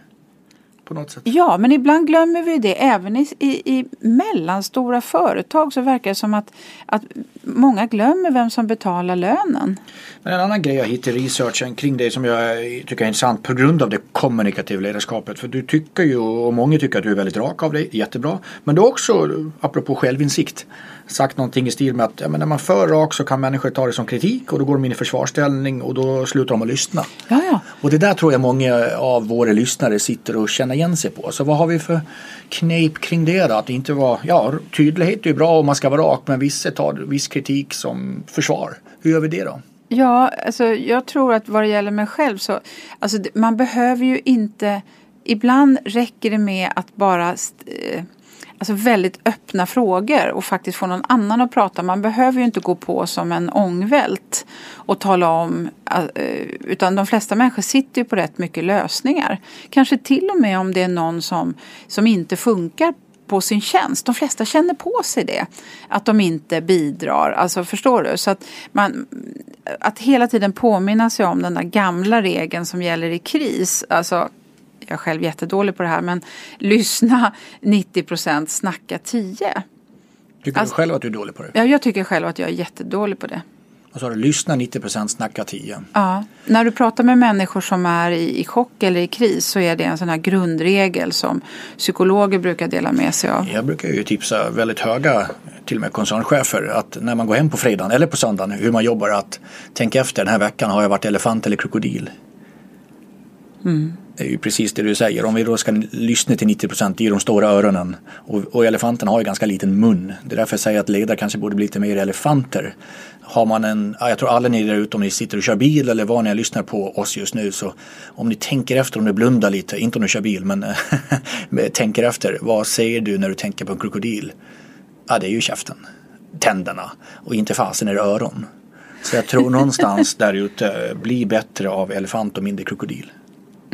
På 0.85 0.95
något 0.95 1.11
sätt. 1.11 1.23
Ja, 1.27 1.59
men 1.59 1.73
ibland 1.73 2.07
glömmer 2.07 2.43
vi 2.43 2.59
det. 2.59 2.83
Även 2.83 3.17
i, 3.17 3.29
i, 3.39 3.79
i 3.79 3.85
mellanstora 4.01 5.01
företag 5.01 5.73
så 5.73 5.81
verkar 5.81 6.11
det 6.11 6.15
som 6.15 6.35
att, 6.35 6.53
att 6.87 7.03
många 7.43 7.87
glömmer 7.87 8.31
vem 8.31 8.51
som 8.51 8.67
betalar 8.67 9.17
lönen. 9.17 9.81
Men 10.23 10.33
en 10.35 10.41
annan 10.41 10.63
grej 10.63 10.75
jag 10.75 10.85
hittade 10.85 11.19
i 11.19 11.25
researchen 11.25 11.75
kring 11.75 11.97
det 11.97 12.11
som 12.11 12.25
jag 12.25 12.59
tycker 12.87 13.05
är 13.05 13.09
intressant 13.09 13.43
på 13.43 13.55
grund 13.55 13.83
av 13.83 13.91
det 13.91 13.99
kommunikativa 14.13 14.81
ledarskapet. 14.81 15.39
För 15.39 15.49
du 15.49 15.63
tycker 15.63 16.03
ju, 16.03 16.19
och 16.19 16.55
många 16.55 16.79
tycker 16.79 16.99
att 16.99 17.05
du 17.05 17.11
är 17.11 17.17
väldigt 17.17 17.37
rak 17.37 17.63
av 17.63 17.73
dig, 17.73 17.89
jättebra. 17.93 18.39
Men 18.65 18.75
du 18.75 18.83
också, 18.83 19.29
apropå 19.61 19.95
självinsikt, 19.95 20.67
sagt 21.07 21.37
någonting 21.37 21.67
i 21.67 21.71
stil 21.71 21.95
med 21.95 22.07
att 22.07 22.21
ja, 22.21 22.29
men 22.29 22.39
när 22.39 22.47
man 22.47 22.59
för 22.59 22.89
rak 22.89 23.15
så 23.15 23.25
kan 23.25 23.41
människor 23.41 23.71
ta 23.71 23.87
det 23.87 23.93
som 23.93 24.07
kritik 24.07 24.53
och 24.53 24.59
då 24.59 24.65
går 24.65 24.75
de 24.75 24.85
in 24.85 24.93
i 24.93 24.95
försvarsställning 24.95 25.83
och 25.83 25.95
då 25.95 26.27
slutar 26.27 26.55
de 26.55 26.63
att 26.63 26.69
lyssna. 26.69 27.05
Ja, 27.29 27.41
ja. 27.51 27.61
Och 27.81 27.91
det 27.91 27.99
där 27.99 28.15
tror 28.15 28.33
jag 28.33 28.41
många 28.41 28.87
av 28.99 29.29
våra 29.29 29.53
lyssnare 29.53 29.99
sitter 29.99 30.37
och 30.37 30.49
känner 30.49 30.75
igen 30.75 30.97
sig 30.97 31.11
på. 31.11 31.33
Så 31.33 31.45
vad 31.45 31.57
har 31.57 31.67
vi 31.67 31.79
för 31.79 32.01
knep 32.49 32.99
kring 32.99 33.25
det 33.25 33.47
då? 33.47 33.55
Att 33.55 33.71
inte 33.71 33.93
vara, 33.93 34.19
ja 34.23 34.53
tydlighet 34.77 35.21
är 35.23 35.31
ju 35.31 35.35
bra 35.35 35.59
om 35.59 35.67
man 35.67 35.75
ska 35.75 35.89
vara 35.89 36.03
rak 36.03 36.23
men 36.27 36.39
vissa 36.39 36.71
tar 36.71 36.93
viss 36.93 37.29
kritik 37.29 37.75
som 37.75 38.23
försvar. 38.27 38.75
Hur 39.01 39.11
gör 39.11 39.21
vi 39.21 39.29
det 39.29 39.45
då? 39.45 39.61
Ja, 39.89 40.31
alltså 40.47 40.65
jag 40.65 41.07
tror 41.07 41.35
att 41.35 41.49
vad 41.49 41.63
det 41.63 41.69
gäller 41.69 41.91
mig 41.91 42.07
själv 42.07 42.39
så, 42.39 42.61
alltså 42.99 43.19
man 43.35 43.57
behöver 43.57 44.05
ju 44.05 44.21
inte, 44.25 44.83
ibland 45.25 45.79
räcker 45.85 46.31
det 46.31 46.39
med 46.39 46.73
att 46.77 46.97
bara 46.97 47.31
eh, 47.67 48.03
Alltså 48.65 48.85
väldigt 48.85 49.21
öppna 49.25 49.67
frågor 49.67 50.31
och 50.31 50.45
faktiskt 50.45 50.79
få 50.79 50.87
någon 50.87 51.03
annan 51.09 51.41
att 51.41 51.51
prata. 51.51 51.83
Man 51.83 52.03
behöver 52.03 52.39
ju 52.39 52.45
inte 52.45 52.61
gå 52.61 52.75
på 52.75 53.07
som 53.07 53.33
en 53.33 53.51
ångvält 53.51 54.47
och 54.75 54.99
tala 54.99 55.31
om, 55.31 55.69
eh, 56.15 56.25
utan 56.61 56.95
de 56.95 57.07
flesta 57.07 57.35
människor 57.35 57.63
sitter 57.63 58.01
ju 58.01 58.05
på 58.05 58.17
rätt 58.17 58.39
mycket 58.39 58.65
lösningar. 58.65 59.41
Kanske 59.71 59.99
till 59.99 60.31
och 60.35 60.41
med 60.41 60.59
om 60.59 60.75
det 60.75 60.83
är 60.83 60.89
någon 60.89 61.23
som, 61.23 61.55
som 61.87 62.07
inte 62.07 62.37
funkar 62.37 62.95
på 63.27 63.41
sin 63.41 63.61
tjänst. 63.61 64.07
De 64.07 64.15
flesta 64.15 64.45
känner 64.45 64.75
på 64.75 65.01
sig 65.05 65.25
det. 65.25 65.47
Att 65.89 66.05
de 66.05 66.21
inte 66.21 66.61
bidrar. 66.61 67.33
Alltså 67.33 67.65
förstår 67.65 68.03
du? 68.03 68.17
Så 68.17 68.31
att, 68.31 68.45
man, 68.73 69.07
att 69.81 69.99
hela 69.99 70.27
tiden 70.27 70.53
påminna 70.53 71.11
sig 71.11 71.27
om 71.27 71.43
den 71.43 71.55
där 71.55 71.63
gamla 71.63 72.23
regeln 72.23 72.67
som 72.67 72.83
gäller 72.83 73.11
i 73.11 73.19
kris. 73.19 73.85
Alltså, 73.89 74.29
jag 74.89 74.95
är 74.95 74.99
själv 74.99 75.23
jättedålig 75.23 75.77
på 75.77 75.83
det 75.83 75.89
här 75.89 76.01
men 76.03 76.21
lyssna 76.59 77.33
90 77.61 78.03
procent, 78.03 78.51
snacka 78.51 78.99
10. 78.99 79.63
Tycker 80.45 80.61
Alltså- 80.61 80.73
du 80.73 80.77
själv 80.77 80.95
att 80.95 81.03
du 81.03 81.09
är 81.09 81.13
dålig 81.13 81.35
på 81.35 81.43
det? 81.43 81.51
Ja, 81.55 81.65
jag 81.65 81.83
tycker 81.83 82.05
själv 82.05 82.27
att 82.27 82.39
jag 82.39 82.49
är 82.49 82.53
jättedålig 82.53 83.19
på 83.19 83.27
det. 83.27 83.43
Och 83.93 84.01
så 84.01 84.07
har 84.07 84.11
du 84.11 84.17
lyssna 84.17 84.57
90% 84.57 85.09
snacka 85.09 85.45
10. 85.45 85.79
Ja, 85.93 86.25
när 86.47 86.65
du 86.65 86.71
pratar 86.71 87.05
med 87.05 87.19
människor 87.19 87.61
som 87.61 87.87
är 87.87 88.11
i, 88.11 88.41
i 88.41 88.45
chock 88.45 88.83
eller 88.83 89.01
i 89.01 89.07
kris 89.07 89.47
så 89.47 89.59
är 89.61 89.77
det 89.77 89.85
en 89.85 89.99
sån 89.99 90.09
här 90.09 90.17
grundregel 90.17 91.13
som 91.13 91.41
psykologer 91.79 92.39
brukar 92.39 92.69
dela 92.69 92.93
med 92.93 93.15
sig 93.15 93.31
av. 93.31 93.49
Jag 93.53 93.65
brukar 93.65 93.89
ju 93.89 94.03
tipsa 94.03 94.51
väldigt 94.51 94.81
höga, 94.81 95.27
till 95.65 95.77
och 95.77 95.81
med 95.81 95.93
koncernchefer, 95.93 96.63
att 96.63 96.99
när 97.01 97.15
man 97.15 97.27
går 97.27 97.35
hem 97.35 97.51
på 97.51 97.57
fredagen 97.57 97.91
eller 97.91 98.07
på 98.07 98.17
söndagen, 98.17 98.51
hur 98.51 98.73
man 98.73 98.85
jobbar, 98.85 99.11
att 99.11 99.41
tänka 99.75 100.01
efter 100.01 100.25
den 100.25 100.33
här 100.33 100.39
veckan 100.39 100.71
har 100.71 100.83
jag 100.83 100.89
varit 100.89 101.05
elefant 101.05 101.47
eller 101.47 101.57
krokodil. 101.57 102.11
Det 104.17 104.25
är 104.25 104.29
ju 104.29 104.39
precis 104.39 104.73
det 104.73 104.83
du 104.83 104.95
säger. 104.95 105.25
Om 105.25 105.35
vi 105.35 105.43
då 105.43 105.57
ska 105.57 105.73
lyssna 105.91 106.37
till 106.37 106.49
90% 106.49 107.03
i 107.03 107.09
de 107.09 107.21
stora 107.21 107.49
öronen 107.49 107.97
och, 108.07 108.55
och 108.55 108.67
elefanten 108.67 109.09
har 109.09 109.21
ju 109.21 109.25
ganska 109.25 109.47
liten 109.47 109.81
mun. 109.81 110.13
Det 110.25 110.35
är 110.35 110.37
därför 110.37 110.53
jag 110.53 110.61
säger 110.61 110.81
att 110.81 110.89
ledare 110.89 111.17
kanske 111.17 111.39
borde 111.39 111.57
bli 111.57 111.65
lite 111.65 111.81
mer 111.81 111.97
elefanter. 111.97 112.75
Har 113.21 113.47
man 113.47 113.65
en, 113.65 113.97
jag 114.01 114.19
tror 114.19 114.29
alla 114.29 114.49
ni 114.49 114.63
där 114.63 114.75
ute 114.75 114.97
om 114.97 115.01
ni 115.01 115.11
sitter 115.11 115.37
och 115.37 115.43
kör 115.43 115.57
bil 115.57 115.89
eller 115.89 116.05
vad 116.05 116.25
ni 116.25 116.35
lyssnar 116.35 116.63
på 116.63 116.99
oss 116.99 117.17
just 117.17 117.35
nu 117.35 117.53
så 117.53 117.75
om 118.07 118.29
ni 118.29 118.35
tänker 118.35 118.77
efter 118.77 118.99
om 118.99 119.05
ni 119.05 119.13
blundar 119.13 119.51
lite, 119.51 119.79
inte 119.79 119.99
om 119.99 120.03
du 120.03 120.09
kör 120.09 120.21
bil 120.21 120.45
men 120.45 120.65
men 121.49 121.71
tänker 121.71 122.03
efter. 122.03 122.39
Vad 122.41 122.67
säger 122.67 123.01
du 123.01 123.19
när 123.19 123.29
du 123.29 123.35
tänker 123.35 123.65
på 123.65 123.73
en 123.73 123.79
krokodil? 123.79 124.33
Ja 125.09 125.19
det 125.19 125.27
är 125.27 125.31
ju 125.31 125.41
käften, 125.41 125.77
tänderna 126.39 126.93
och 127.13 127.35
inte 127.35 127.55
fasen 127.55 127.89
är 127.89 127.95
det 127.95 128.01
öron. 128.01 128.47
Så 129.03 129.17
jag 129.17 129.27
tror 129.27 129.51
någonstans 129.51 130.15
där 130.15 130.35
ute, 130.35 130.97
bli 131.03 131.27
bättre 131.27 131.69
av 131.69 131.93
elefant 131.93 132.39
och 132.39 132.45
mindre 132.45 132.65
krokodil. 132.65 133.11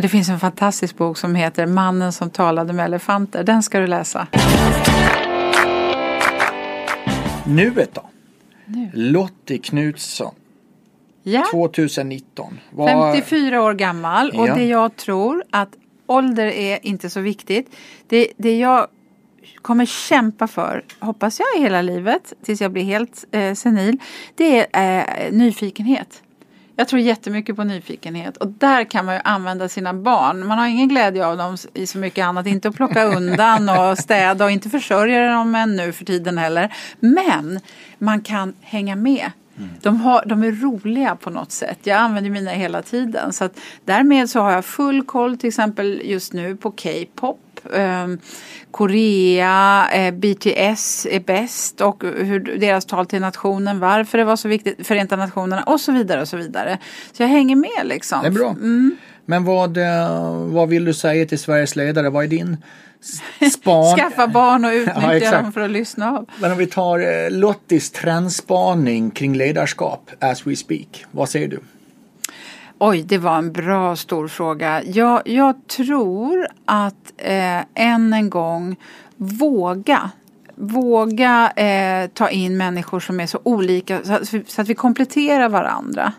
Det 0.03 0.09
finns 0.09 0.29
en 0.29 0.41
fantastisk 0.41 0.97
bok 0.97 1.19
som 1.19 1.35
heter 1.35 1.67
Mannen 1.67 2.13
som 2.13 2.31
talade 2.31 2.73
med 2.73 2.85
elefanter. 2.85 3.45
Den 3.45 3.63
ska 3.63 3.81
du 3.81 3.87
läsa. 3.87 4.27
Nuet 7.47 7.95
då? 7.95 8.03
Nu. 8.67 8.91
Lottie 8.95 9.59
Knutsson, 9.59 10.35
Ja, 11.23 11.45
2019. 11.53 12.59
Vad- 12.71 12.89
54 13.15 13.63
år 13.63 13.75
gammal 13.75 14.31
och 14.31 14.49
Ja. 14.49 14.55
det 14.55 14.67
jag 14.67 14.97
tror 14.97 15.45
att 15.51 15.69
ålder 16.07 16.47
är 16.47 16.79
inte 16.87 17.11
så 17.11 17.21
viktigt. 17.21 17.75
Det, 18.09 18.29
det 18.37 18.59
jag 18.59 18.87
kommer 19.63 19.87
kämpa 19.87 20.47
för, 20.47 20.85
hoppas 21.01 21.41
jag 21.41 21.61
i 21.61 21.63
hela 21.63 21.83
livet 21.83 22.33
tills 22.45 22.61
jag 22.61 22.73
blir 22.73 22.83
helt 22.85 23.25
eh, 23.33 23.55
senil, 23.55 23.99
det 24.35 24.67
är 24.77 25.27
eh, 25.27 25.33
nyfikenhet. 25.33 26.23
Jag 26.81 26.89
tror 26.89 27.01
jättemycket 27.01 27.57
på 27.57 27.65
nyfikenhet 27.65 28.37
och 28.37 28.49
där 28.49 28.85
kan 28.85 29.05
man 29.05 29.15
ju 29.15 29.21
använda 29.25 29.69
sina 29.69 29.95
barn. 29.95 30.47
Man 30.47 30.59
har 30.59 30.67
ingen 30.67 30.89
glädje 30.89 31.27
av 31.27 31.37
dem 31.37 31.57
i 31.75 31.87
så 31.87 31.99
mycket 31.99 32.25
annat. 32.25 32.47
Inte 32.47 32.69
att 32.69 32.77
plocka 32.77 33.05
undan 33.05 33.69
och 33.69 33.99
städa 34.05 34.45
och 34.45 34.51
inte 34.51 34.71
försörja 34.71 35.33
dem 35.33 35.55
än 35.55 35.77
nu 35.77 35.93
för 35.93 36.05
tiden 36.05 36.39
heller. 36.39 36.75
Men 37.01 37.61
man 37.99 38.21
kan 38.21 38.55
hänga 38.61 38.97
med. 38.97 39.31
De, 39.83 40.01
har, 40.01 40.25
de 40.27 40.43
är 40.43 40.53
roliga 40.53 41.17
på 41.17 41.31
något 41.31 41.53
sätt. 41.53 41.79
Jag 41.83 41.99
använder 41.99 42.31
mina 42.31 42.51
hela 42.51 42.83
tiden. 42.83 43.33
Så 43.33 43.49
därmed 43.85 44.31
så 44.31 44.41
har 44.41 44.53
jag 44.53 44.65
full 44.65 45.05
koll 45.05 45.39
till 45.39 45.49
exempel 45.49 46.01
just 46.05 46.33
nu 46.33 46.57
på 46.57 46.71
K-pop. 46.71 47.41
Ehm, 47.75 48.19
Korea, 48.71 49.89
eh, 49.93 50.15
BTS 50.15 51.07
är 51.11 51.21
bäst 51.21 51.81
och 51.81 52.03
hur 52.03 52.41
deras 52.59 52.85
tal 52.87 53.07
till 53.07 53.21
nationen, 53.21 53.81
varför 53.81 54.19
det 54.19 54.25
var 54.25 54.37
så 54.37 54.49
viktigt, 54.49 54.87
Förenta 54.87 55.17
Nationerna 55.17 55.63
och 55.63 55.81
så 55.81 55.93
vidare 55.93 56.21
och 56.21 56.29
så 56.29 56.37
vidare. 56.37 56.79
Så 57.13 57.23
jag 57.23 57.29
hänger 57.29 57.57
med 57.57 57.87
liksom. 57.87 58.23
Det 58.23 58.29
är 58.29 58.31
bra. 58.31 58.55
Men 59.25 59.45
vad, 59.45 59.77
eh, 59.77 60.35
vad 60.35 60.69
vill 60.69 60.85
du 60.85 60.95
säga 60.95 61.27
till 61.27 61.39
Sveriges 61.39 61.77
ledare? 61.77 62.11
Vad 62.11 62.25
är 62.25 62.29
din 62.29 62.57
span? 63.53 63.97
Skaffa 63.99 64.27
barn 64.27 64.65
och 64.65 64.71
utnyttja 64.75 65.19
Ja, 65.25 65.43
dem 65.43 65.53
för 65.53 65.61
att 65.61 65.71
lyssna 65.71 66.11
av. 66.11 66.27
Men 66.41 66.53
om 66.53 66.59
vi 66.59 66.67
tar 66.67 66.99
eh, 66.99 67.31
Lottis 67.31 67.91
trendspaning 67.91 69.11
kring 69.11 69.37
ledarskap 69.37 70.11
as 70.21 70.47
we 70.47 70.57
speak. 70.57 71.05
Vad 71.11 71.29
säger 71.29 71.49
du? 71.49 71.61
Oj, 72.83 73.03
det 73.03 73.19
var 73.19 73.39
en 73.39 73.53
bra 73.53 73.97
stor 73.97 74.29
fråga. 74.29 74.83
Jag, 74.85 75.23
jag 75.29 75.67
tror 75.67 76.47
att 76.65 77.13
eh, 77.17 77.61
än 77.75 78.13
en 78.13 78.31
gång 78.31 78.77
våga 79.17 80.11
Våga 80.63 81.51
eh, 81.57 82.07
ta 82.11 82.31
in 82.31 82.57
människor 82.57 83.01
som 83.01 83.21
är 83.21 83.27
så 83.27 83.41
olika 83.43 84.05
så 84.05 84.13
att, 84.13 84.33
vi- 84.35 84.45
så 84.47 84.61
att 84.63 84.69
vi 84.69 84.75
kompletterar 84.75 85.49
varandra. 85.49 86.13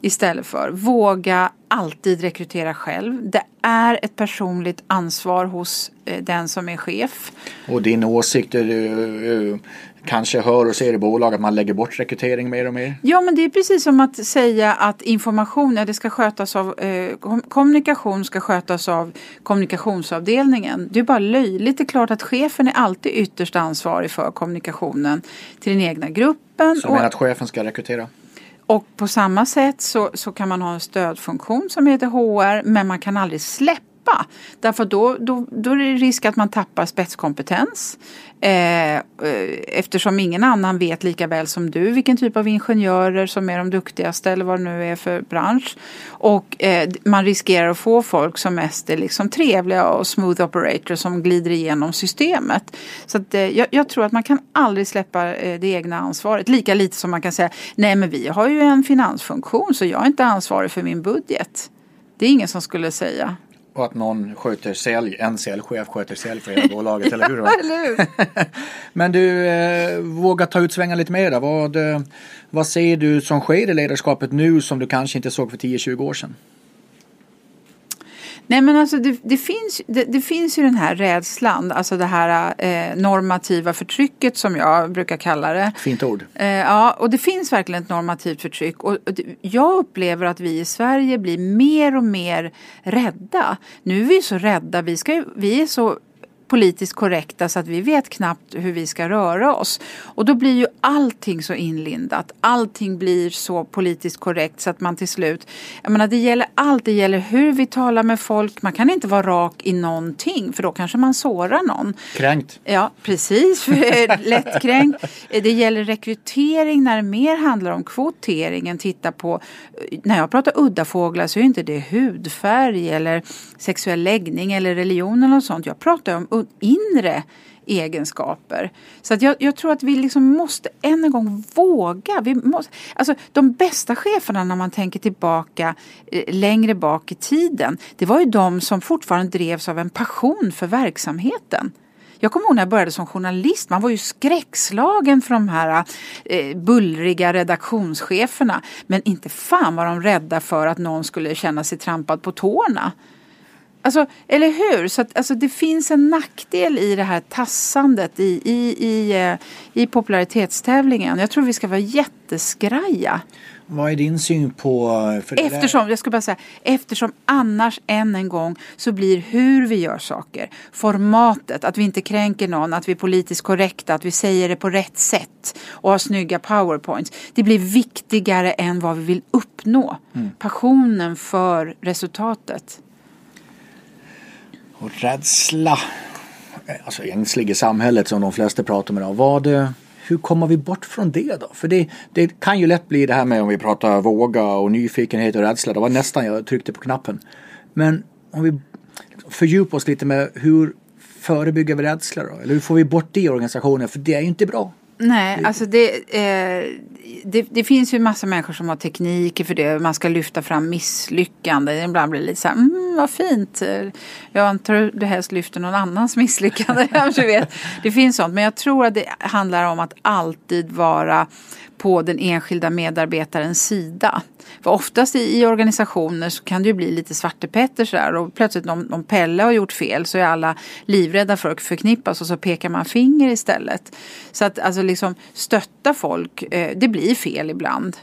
Istället 0.00 0.46
för 0.46 0.70
våga 0.70 1.52
alltid 1.68 2.20
rekrytera 2.20 2.74
själv. 2.74 3.30
Det 3.30 3.42
är 3.62 3.98
ett 4.02 4.16
personligt 4.16 4.82
ansvar 4.86 5.44
hos 5.44 5.90
eh, 6.04 6.22
den 6.24 6.48
som 6.48 6.68
är 6.68 6.76
chef. 6.76 7.32
Och 7.68 7.82
din 7.82 8.04
åsikt, 8.04 8.54
är, 8.54 8.68
eh, 8.70 9.52
eh, 9.52 9.58
kanske 10.04 10.40
hör 10.40 10.66
och 10.66 10.76
ser 10.76 10.92
i 10.92 10.98
bolag 10.98 11.34
att 11.34 11.40
man 11.40 11.54
lägger 11.54 11.74
bort 11.74 11.98
rekrytering 11.98 12.50
mer 12.50 12.66
och 12.66 12.74
mer? 12.74 12.94
Ja, 13.02 13.20
men 13.20 13.34
det 13.34 13.44
är 13.44 13.48
precis 13.48 13.84
som 13.84 14.00
att 14.00 14.26
säga 14.26 14.72
att 14.72 15.02
information, 15.02 15.76
ja, 15.76 15.84
det 15.84 15.94
ska 15.94 16.10
skötas 16.10 16.56
av, 16.56 16.80
eh, 16.80 17.16
kommunikation 17.48 18.24
ska 18.24 18.40
skötas 18.40 18.88
av 18.88 19.12
kommunikationsavdelningen. 19.42 20.88
Det 20.90 20.98
är 20.98 21.04
bara 21.04 21.18
löjligt. 21.18 21.78
Det 21.78 21.82
är 21.82 21.86
klart 21.86 22.10
att 22.10 22.22
chefen 22.22 22.68
är 22.68 22.72
alltid 22.72 23.12
ytterst 23.12 23.56
ansvarig 23.56 24.10
för 24.10 24.30
kommunikationen 24.30 25.22
till 25.60 25.72
den 25.72 25.82
egna 25.82 26.08
gruppen. 26.08 26.76
Så 26.76 26.88
du 26.88 26.94
menar 26.94 27.06
att 27.06 27.14
chefen 27.14 27.46
ska 27.46 27.64
rekrytera? 27.64 28.08
Och 28.66 28.86
på 28.96 29.08
samma 29.08 29.46
sätt 29.46 29.80
så, 29.80 30.10
så 30.14 30.32
kan 30.32 30.48
man 30.48 30.62
ha 30.62 30.74
en 30.74 30.80
stödfunktion 30.80 31.68
som 31.70 31.86
heter 31.86 32.06
HR 32.06 32.62
men 32.64 32.86
man 32.86 32.98
kan 32.98 33.16
aldrig 33.16 33.40
släppa 33.40 33.91
Därför 34.60 34.84
då, 34.84 35.16
då, 35.20 35.46
då 35.50 35.70
är 35.70 35.76
det 35.76 35.94
risk 35.94 36.24
att 36.24 36.36
man 36.36 36.48
tappar 36.48 36.86
spetskompetens. 36.86 37.98
Eh, 38.40 38.96
eh, 38.96 39.00
eftersom 39.68 40.20
ingen 40.20 40.44
annan 40.44 40.78
vet 40.78 41.04
lika 41.04 41.26
väl 41.26 41.46
som 41.46 41.70
du 41.70 41.90
vilken 41.90 42.16
typ 42.16 42.36
av 42.36 42.48
ingenjörer 42.48 43.26
som 43.26 43.50
är 43.50 43.58
de 43.58 43.70
duktigaste 43.70 44.30
eller 44.30 44.44
vad 44.44 44.60
det 44.60 44.64
nu 44.64 44.84
är 44.84 44.96
för 44.96 45.20
bransch. 45.20 45.76
Och 46.08 46.62
eh, 46.62 46.88
man 47.04 47.24
riskerar 47.24 47.68
att 47.68 47.78
få 47.78 48.02
folk 48.02 48.38
som 48.38 48.54
mest 48.54 48.90
är 48.90 48.96
liksom 48.96 49.28
trevliga 49.28 49.88
och 49.88 50.06
smooth 50.06 50.42
operators 50.42 50.98
som 50.98 51.22
glider 51.22 51.50
igenom 51.50 51.92
systemet. 51.92 52.76
Så 53.06 53.18
att, 53.18 53.34
eh, 53.34 53.40
jag, 53.40 53.66
jag, 53.70 53.88
tror 53.88 54.04
att 54.04 54.12
man 54.12 54.22
kan 54.22 54.38
aldrig 54.52 54.86
släppa 54.86 55.34
eh, 55.34 55.60
det 55.60 55.68
egna 55.68 55.98
ansvaret. 55.98 56.48
Lika 56.48 56.74
lite 56.74 56.96
som 56.96 57.10
man 57.10 57.22
kan 57.22 57.32
säga 57.32 57.50
nej 57.74 57.96
men 57.96 58.10
vi 58.10 58.28
har 58.28 58.48
ju 58.48 58.60
en 58.60 58.82
finansfunktion 58.82 59.74
så 59.74 59.84
jag 59.84 60.02
är 60.02 60.06
inte 60.06 60.24
ansvarig 60.24 60.70
för 60.70 60.82
min 60.82 61.02
budget. 61.02 61.70
Det 62.18 62.26
är 62.26 62.30
ingen 62.30 62.48
som 62.48 62.62
skulle 62.62 62.90
säga. 62.90 63.36
Och 63.74 63.84
att 63.84 63.94
någon 63.94 64.34
sköter 64.34 64.74
sälj, 64.74 65.16
en 65.18 65.38
säljchef 65.38 65.88
sköter 65.88 66.14
sälj 66.14 66.40
för 66.40 66.52
hela 66.52 66.68
bolaget, 66.68 67.12
eller 67.12 67.28
hur? 67.28 67.38
eller 67.60 67.86
hur? 67.86 68.06
Men 68.92 69.12
du, 69.12 69.46
eh, 69.46 69.98
våga 69.98 70.46
ta 70.46 70.60
ut 70.60 70.72
svänga 70.72 70.94
lite 70.94 71.12
mer 71.12 71.40
vad, 71.40 71.76
eh, 71.76 72.00
vad 72.50 72.66
ser 72.66 72.96
du 72.96 73.20
som 73.20 73.40
sker 73.40 73.70
i 73.70 73.74
ledarskapet 73.74 74.32
nu 74.32 74.60
som 74.60 74.78
du 74.78 74.86
kanske 74.86 75.18
inte 75.18 75.30
såg 75.30 75.50
för 75.50 75.58
10-20 75.58 76.00
år 76.00 76.14
sedan? 76.14 76.34
Nej 78.52 78.60
men 78.60 78.76
alltså 78.76 78.98
det, 78.98 79.16
det 79.22 79.36
finns, 79.36 79.82
det, 79.86 80.04
det, 80.04 80.20
finns 80.20 80.58
ju 80.58 80.62
den 80.62 80.74
här 80.74 80.96
rädslan, 80.96 81.72
alltså 81.72 81.96
det 81.96 82.04
här 82.04 82.54
eh, 82.58 82.96
normativa 82.96 83.72
förtrycket 83.72 84.36
som 84.36 84.56
jag 84.56 84.92
brukar 84.92 85.16
kalla 85.16 85.52
det. 85.52 85.72
Fint 85.76 86.02
ord. 86.02 86.24
Eh, 86.34 86.46
ja, 86.46 86.92
och 86.92 87.10
det 87.10 87.18
finns 87.18 87.52
verkligen 87.52 87.82
ett 87.82 87.88
normativt 87.88 88.42
förtryck. 88.42 88.84
Och, 88.84 88.92
och 89.06 89.14
det, 89.14 89.24
jag 89.40 89.78
upplever 89.78 90.26
att 90.26 90.40
vi 90.40 90.60
i 90.60 90.64
Sverige 90.64 91.18
blir 91.18 91.38
mer 91.38 91.96
och 91.96 92.04
mer 92.04 92.52
rädda. 92.82 93.56
Nu 93.82 94.00
är 94.00 94.04
vi 94.04 94.22
så 94.22 94.38
rädda, 94.38 94.82
vi, 94.82 94.96
ska, 94.96 95.24
vi 95.36 95.62
är 95.62 95.66
så 95.66 95.98
politiskt 96.52 96.92
korrekta 96.92 97.48
så 97.48 97.58
att 97.58 97.68
vi 97.68 97.80
vet 97.80 98.08
knappt 98.08 98.54
hur 98.54 98.72
vi 98.72 98.86
ska 98.86 99.08
röra 99.08 99.54
oss. 99.54 99.80
Och 100.00 100.24
då 100.24 100.34
blir 100.34 100.52
ju 100.52 100.66
allting 100.80 101.42
så 101.42 101.54
inlindat. 101.54 102.32
Allting 102.40 102.98
blir 102.98 103.30
så 103.30 103.64
politiskt 103.64 104.16
korrekt 104.16 104.60
så 104.60 104.70
att 104.70 104.80
man 104.80 104.96
till 104.96 105.08
slut, 105.08 105.46
jag 105.82 105.92
menar 105.92 106.06
det 106.06 106.16
gäller 106.16 106.46
allt, 106.54 106.84
det 106.84 106.92
gäller 106.92 107.18
hur 107.18 107.52
vi 107.52 107.66
talar 107.66 108.02
med 108.02 108.20
folk. 108.20 108.62
Man 108.62 108.72
kan 108.72 108.90
inte 108.90 109.06
vara 109.06 109.22
rak 109.22 109.54
i 109.64 109.72
någonting 109.72 110.52
för 110.52 110.62
då 110.62 110.72
kanske 110.72 110.98
man 110.98 111.14
sårar 111.14 111.62
någon. 111.62 111.94
Kränkt. 112.16 112.60
Ja, 112.64 112.90
precis. 113.02 113.68
Lättkränkt. 114.24 115.04
Det 115.28 115.52
gäller 115.52 115.84
rekrytering 115.84 116.82
när 116.84 116.96
det 116.96 117.02
mer 117.02 117.36
handlar 117.36 117.70
om 117.70 117.84
kvotering 117.84 118.68
än 118.68 118.78
titta 118.78 119.12
på, 119.12 119.40
när 120.04 120.18
jag 120.18 120.30
pratar 120.30 120.52
udda 120.56 120.84
fåglar 120.84 121.26
så 121.26 121.38
är 121.38 121.42
inte 121.42 121.62
det 121.62 121.84
hudfärg 121.90 122.90
eller 122.90 123.22
sexuell 123.58 124.02
läggning 124.02 124.52
eller 124.52 124.74
religion 124.74 125.22
eller 125.22 125.34
något 125.34 125.44
sånt. 125.44 125.66
Jag 125.66 125.78
pratar 125.78 126.16
om 126.16 126.41
inre 126.60 127.22
egenskaper. 127.66 128.72
Så 129.02 129.14
att 129.14 129.22
jag, 129.22 129.36
jag, 129.38 129.56
tror 129.56 129.72
att 129.72 129.82
vi 129.82 129.96
liksom 129.96 130.24
måste 130.24 130.68
än 130.82 131.04
en 131.04 131.10
gång 131.10 131.44
våga. 131.54 132.20
Vi 132.20 132.34
måste, 132.34 132.72
alltså, 132.94 133.14
de 133.32 133.52
bästa 133.52 133.96
cheferna 133.96 134.44
när 134.44 134.56
man 134.56 134.70
tänker 134.70 134.98
tillbaka 134.98 135.74
eh, 136.06 136.34
längre 136.34 136.74
bak 136.74 137.12
i 137.12 137.14
tiden 137.14 137.78
det 137.96 138.06
var 138.06 138.20
ju 138.20 138.26
de 138.26 138.60
som 138.60 138.80
fortfarande 138.80 139.38
drevs 139.38 139.68
av 139.68 139.78
en 139.78 139.90
passion 139.90 140.52
för 140.54 140.66
verksamheten. 140.66 141.72
Jag 142.18 142.32
kommer 142.32 142.46
ihåg 142.46 142.54
när 142.54 142.62
jag 142.62 142.68
började 142.68 142.90
som 142.90 143.06
journalist, 143.06 143.70
man 143.70 143.80
var 143.82 143.90
ju 143.90 143.98
skräckslagen 143.98 145.22
för 145.22 145.34
de 145.34 145.48
här 145.48 145.84
eh, 146.24 146.56
bullriga 146.56 147.32
redaktionscheferna. 147.32 148.62
Men 148.86 149.02
inte 149.04 149.28
fan 149.28 149.76
var 149.76 149.86
de 149.86 150.02
rädda 150.02 150.40
för 150.40 150.66
att 150.66 150.78
någon 150.78 151.04
skulle 151.04 151.34
känna 151.34 151.64
sig 151.64 151.78
trampad 151.78 152.22
på 152.22 152.32
tårna. 152.32 152.92
Alltså, 153.82 154.06
eller 154.28 154.48
hur? 154.48 154.88
Så 154.88 155.02
att, 155.02 155.16
alltså, 155.16 155.34
det 155.34 155.48
finns 155.48 155.90
en 155.90 156.08
nackdel 156.08 156.78
i 156.78 156.96
det 156.96 157.02
här 157.02 157.20
tassandet 157.20 158.20
i, 158.20 158.40
i, 158.44 158.86
i, 158.86 159.26
eh, 159.30 159.36
i 159.72 159.86
popularitetstävlingen. 159.86 161.18
Jag 161.18 161.30
tror 161.30 161.44
vi 161.44 161.52
ska 161.52 161.68
vara 161.68 161.78
jätteskraja. 161.78 163.20
Vad 163.66 163.92
är 163.92 163.96
din 163.96 164.18
syn 164.18 164.50
på... 164.50 164.90
eftersom, 165.36 165.88
jag 165.88 165.98
ska 165.98 166.10
bara 166.10 166.20
säga, 166.20 166.36
eftersom 166.62 167.12
annars 167.24 167.80
än 167.86 168.14
en 168.14 168.28
gång 168.28 168.56
så 168.76 168.92
blir 168.92 169.18
hur 169.18 169.66
vi 169.66 169.76
gör 169.76 169.98
saker, 169.98 170.50
formatet, 170.72 171.64
att 171.64 171.78
vi 171.78 171.82
inte 171.82 172.00
kränker 172.00 172.48
någon, 172.48 172.72
att 172.72 172.88
vi 172.88 172.92
är 172.92 172.96
politiskt 172.96 173.42
korrekta, 173.42 173.94
att 173.94 174.04
vi 174.04 174.10
säger 174.10 174.48
det 174.48 174.56
på 174.56 174.70
rätt 174.70 174.98
sätt 174.98 175.58
och 175.68 175.90
har 175.90 175.98
snygga 175.98 176.38
powerpoints. 176.38 177.12
Det 177.34 177.42
blir 177.42 177.58
viktigare 177.58 178.52
än 178.52 178.80
vad 178.80 178.96
vi 178.96 179.04
vill 179.04 179.22
uppnå. 179.30 179.96
Mm. 180.14 180.30
Passionen 180.38 181.16
för 181.16 181.74
resultatet 181.80 182.80
och 184.82 184.90
rädsla. 185.02 185.78
Alltså 186.84 187.04
ängslig 187.04 187.50
i 187.50 187.54
samhället 187.54 188.08
som 188.08 188.20
de 188.20 188.32
flesta 188.32 188.62
pratar 188.62 188.94
med. 188.94 189.16
Vad, 189.16 189.46
hur 190.06 190.18
kommer 190.18 190.46
vi 190.46 190.56
bort 190.56 190.84
från 190.84 191.10
det 191.10 191.40
då? 191.40 191.50
För 191.54 191.68
det, 191.68 191.88
det 192.12 192.40
kan 192.40 192.58
ju 192.58 192.66
lätt 192.66 192.88
bli 192.88 193.06
det 193.06 193.14
här 193.14 193.24
med 193.24 193.42
om 193.42 193.48
vi 193.48 193.58
pratar 193.58 194.00
våga 194.00 194.44
och 194.44 194.72
nyfikenhet 194.72 195.36
och 195.36 195.42
rädsla. 195.42 195.72
Det 195.72 195.80
var 195.80 195.88
nästan 195.88 196.26
jag 196.26 196.46
tryckte 196.46 196.72
på 196.72 196.80
knappen. 196.80 197.20
Men 197.74 198.04
om 198.30 198.42
vi 198.42 198.60
fördjupar 199.28 199.76
oss 199.76 199.88
lite 199.88 200.06
med 200.06 200.30
hur 200.34 200.72
förebygger 201.20 201.74
vi 201.74 201.82
rädsla 201.82 202.24
då? 202.24 202.38
Eller 202.42 202.54
hur 202.54 202.60
får 202.60 202.74
vi 202.74 202.84
bort 202.84 203.08
det 203.12 203.20
i 203.20 203.28
organisationen? 203.28 203.88
För 203.88 203.98
det 203.98 204.14
är 204.14 204.20
ju 204.20 204.26
inte 204.26 204.46
bra. 204.46 204.72
Nej, 204.98 205.44
alltså 205.44 205.66
det, 205.66 205.88
eh, 205.90 206.64
det, 207.24 207.46
det, 207.50 207.64
finns 207.64 207.94
ju 207.94 207.98
massa 207.98 208.26
människor 208.26 208.52
som 208.52 208.68
har 208.68 208.76
tekniker 208.76 209.44
för 209.44 209.54
det. 209.54 209.78
Man 209.78 209.94
ska 209.94 210.08
lyfta 210.08 210.42
fram 210.42 210.68
misslyckanden. 210.68 211.84
Ibland 211.84 212.10
blir 212.10 212.20
det 212.20 212.26
lite 212.26 212.40
så 212.40 212.48
här, 212.48 212.54
mm, 212.54 212.94
vad 212.96 213.10
fint. 213.10 213.62
Jag 214.32 214.46
antar 214.46 214.74
att 214.74 214.90
du 215.00 215.06
helst 215.06 215.32
lyfter 215.32 215.60
någon 215.60 215.74
annans 215.74 216.16
misslyckande. 216.16 216.88
du 217.14 217.22
vet. 217.26 217.52
Det 217.82 217.92
finns 217.92 218.16
sånt. 218.16 218.34
Men 218.34 218.44
jag 218.44 218.54
tror 218.54 218.86
att 218.86 218.94
det 218.94 219.06
handlar 219.18 219.64
om 219.64 219.80
att 219.80 219.94
alltid 220.02 220.72
vara 220.72 221.26
på 221.82 222.02
den 222.02 222.18
enskilda 222.18 222.70
medarbetarens 222.70 223.66
sida. 223.66 224.22
För 224.62 224.70
oftast 224.70 225.16
i, 225.16 225.40
i 225.40 225.46
organisationer 225.46 226.28
så 226.28 226.44
kan 226.44 226.62
det 226.62 226.66
ju 226.66 226.72
bli 226.72 226.90
lite 226.90 227.14
svartepetter 227.14 227.84
sådär 227.84 228.14
och 228.14 228.34
plötsligt 228.34 228.66
om, 228.66 228.88
om 228.92 229.04
Pelle 229.04 229.42
har 229.42 229.52
gjort 229.52 229.72
fel 229.72 230.06
så 230.06 230.18
är 230.18 230.24
alla 230.24 230.56
livrädda 230.86 231.36
för 231.36 231.48
att 231.48 231.60
förknippas 231.60 232.20
och 232.20 232.26
så 232.26 232.36
pekar 232.36 232.68
man 232.68 232.84
finger 232.84 233.28
istället. 233.28 233.96
Så 234.32 234.44
att 234.44 234.58
alltså 234.58 234.82
liksom 234.82 235.14
stötta 235.32 235.94
folk, 235.94 236.42
eh, 236.42 236.70
det 236.76 236.88
blir 236.92 237.14
fel 237.14 237.50
ibland 237.50 237.96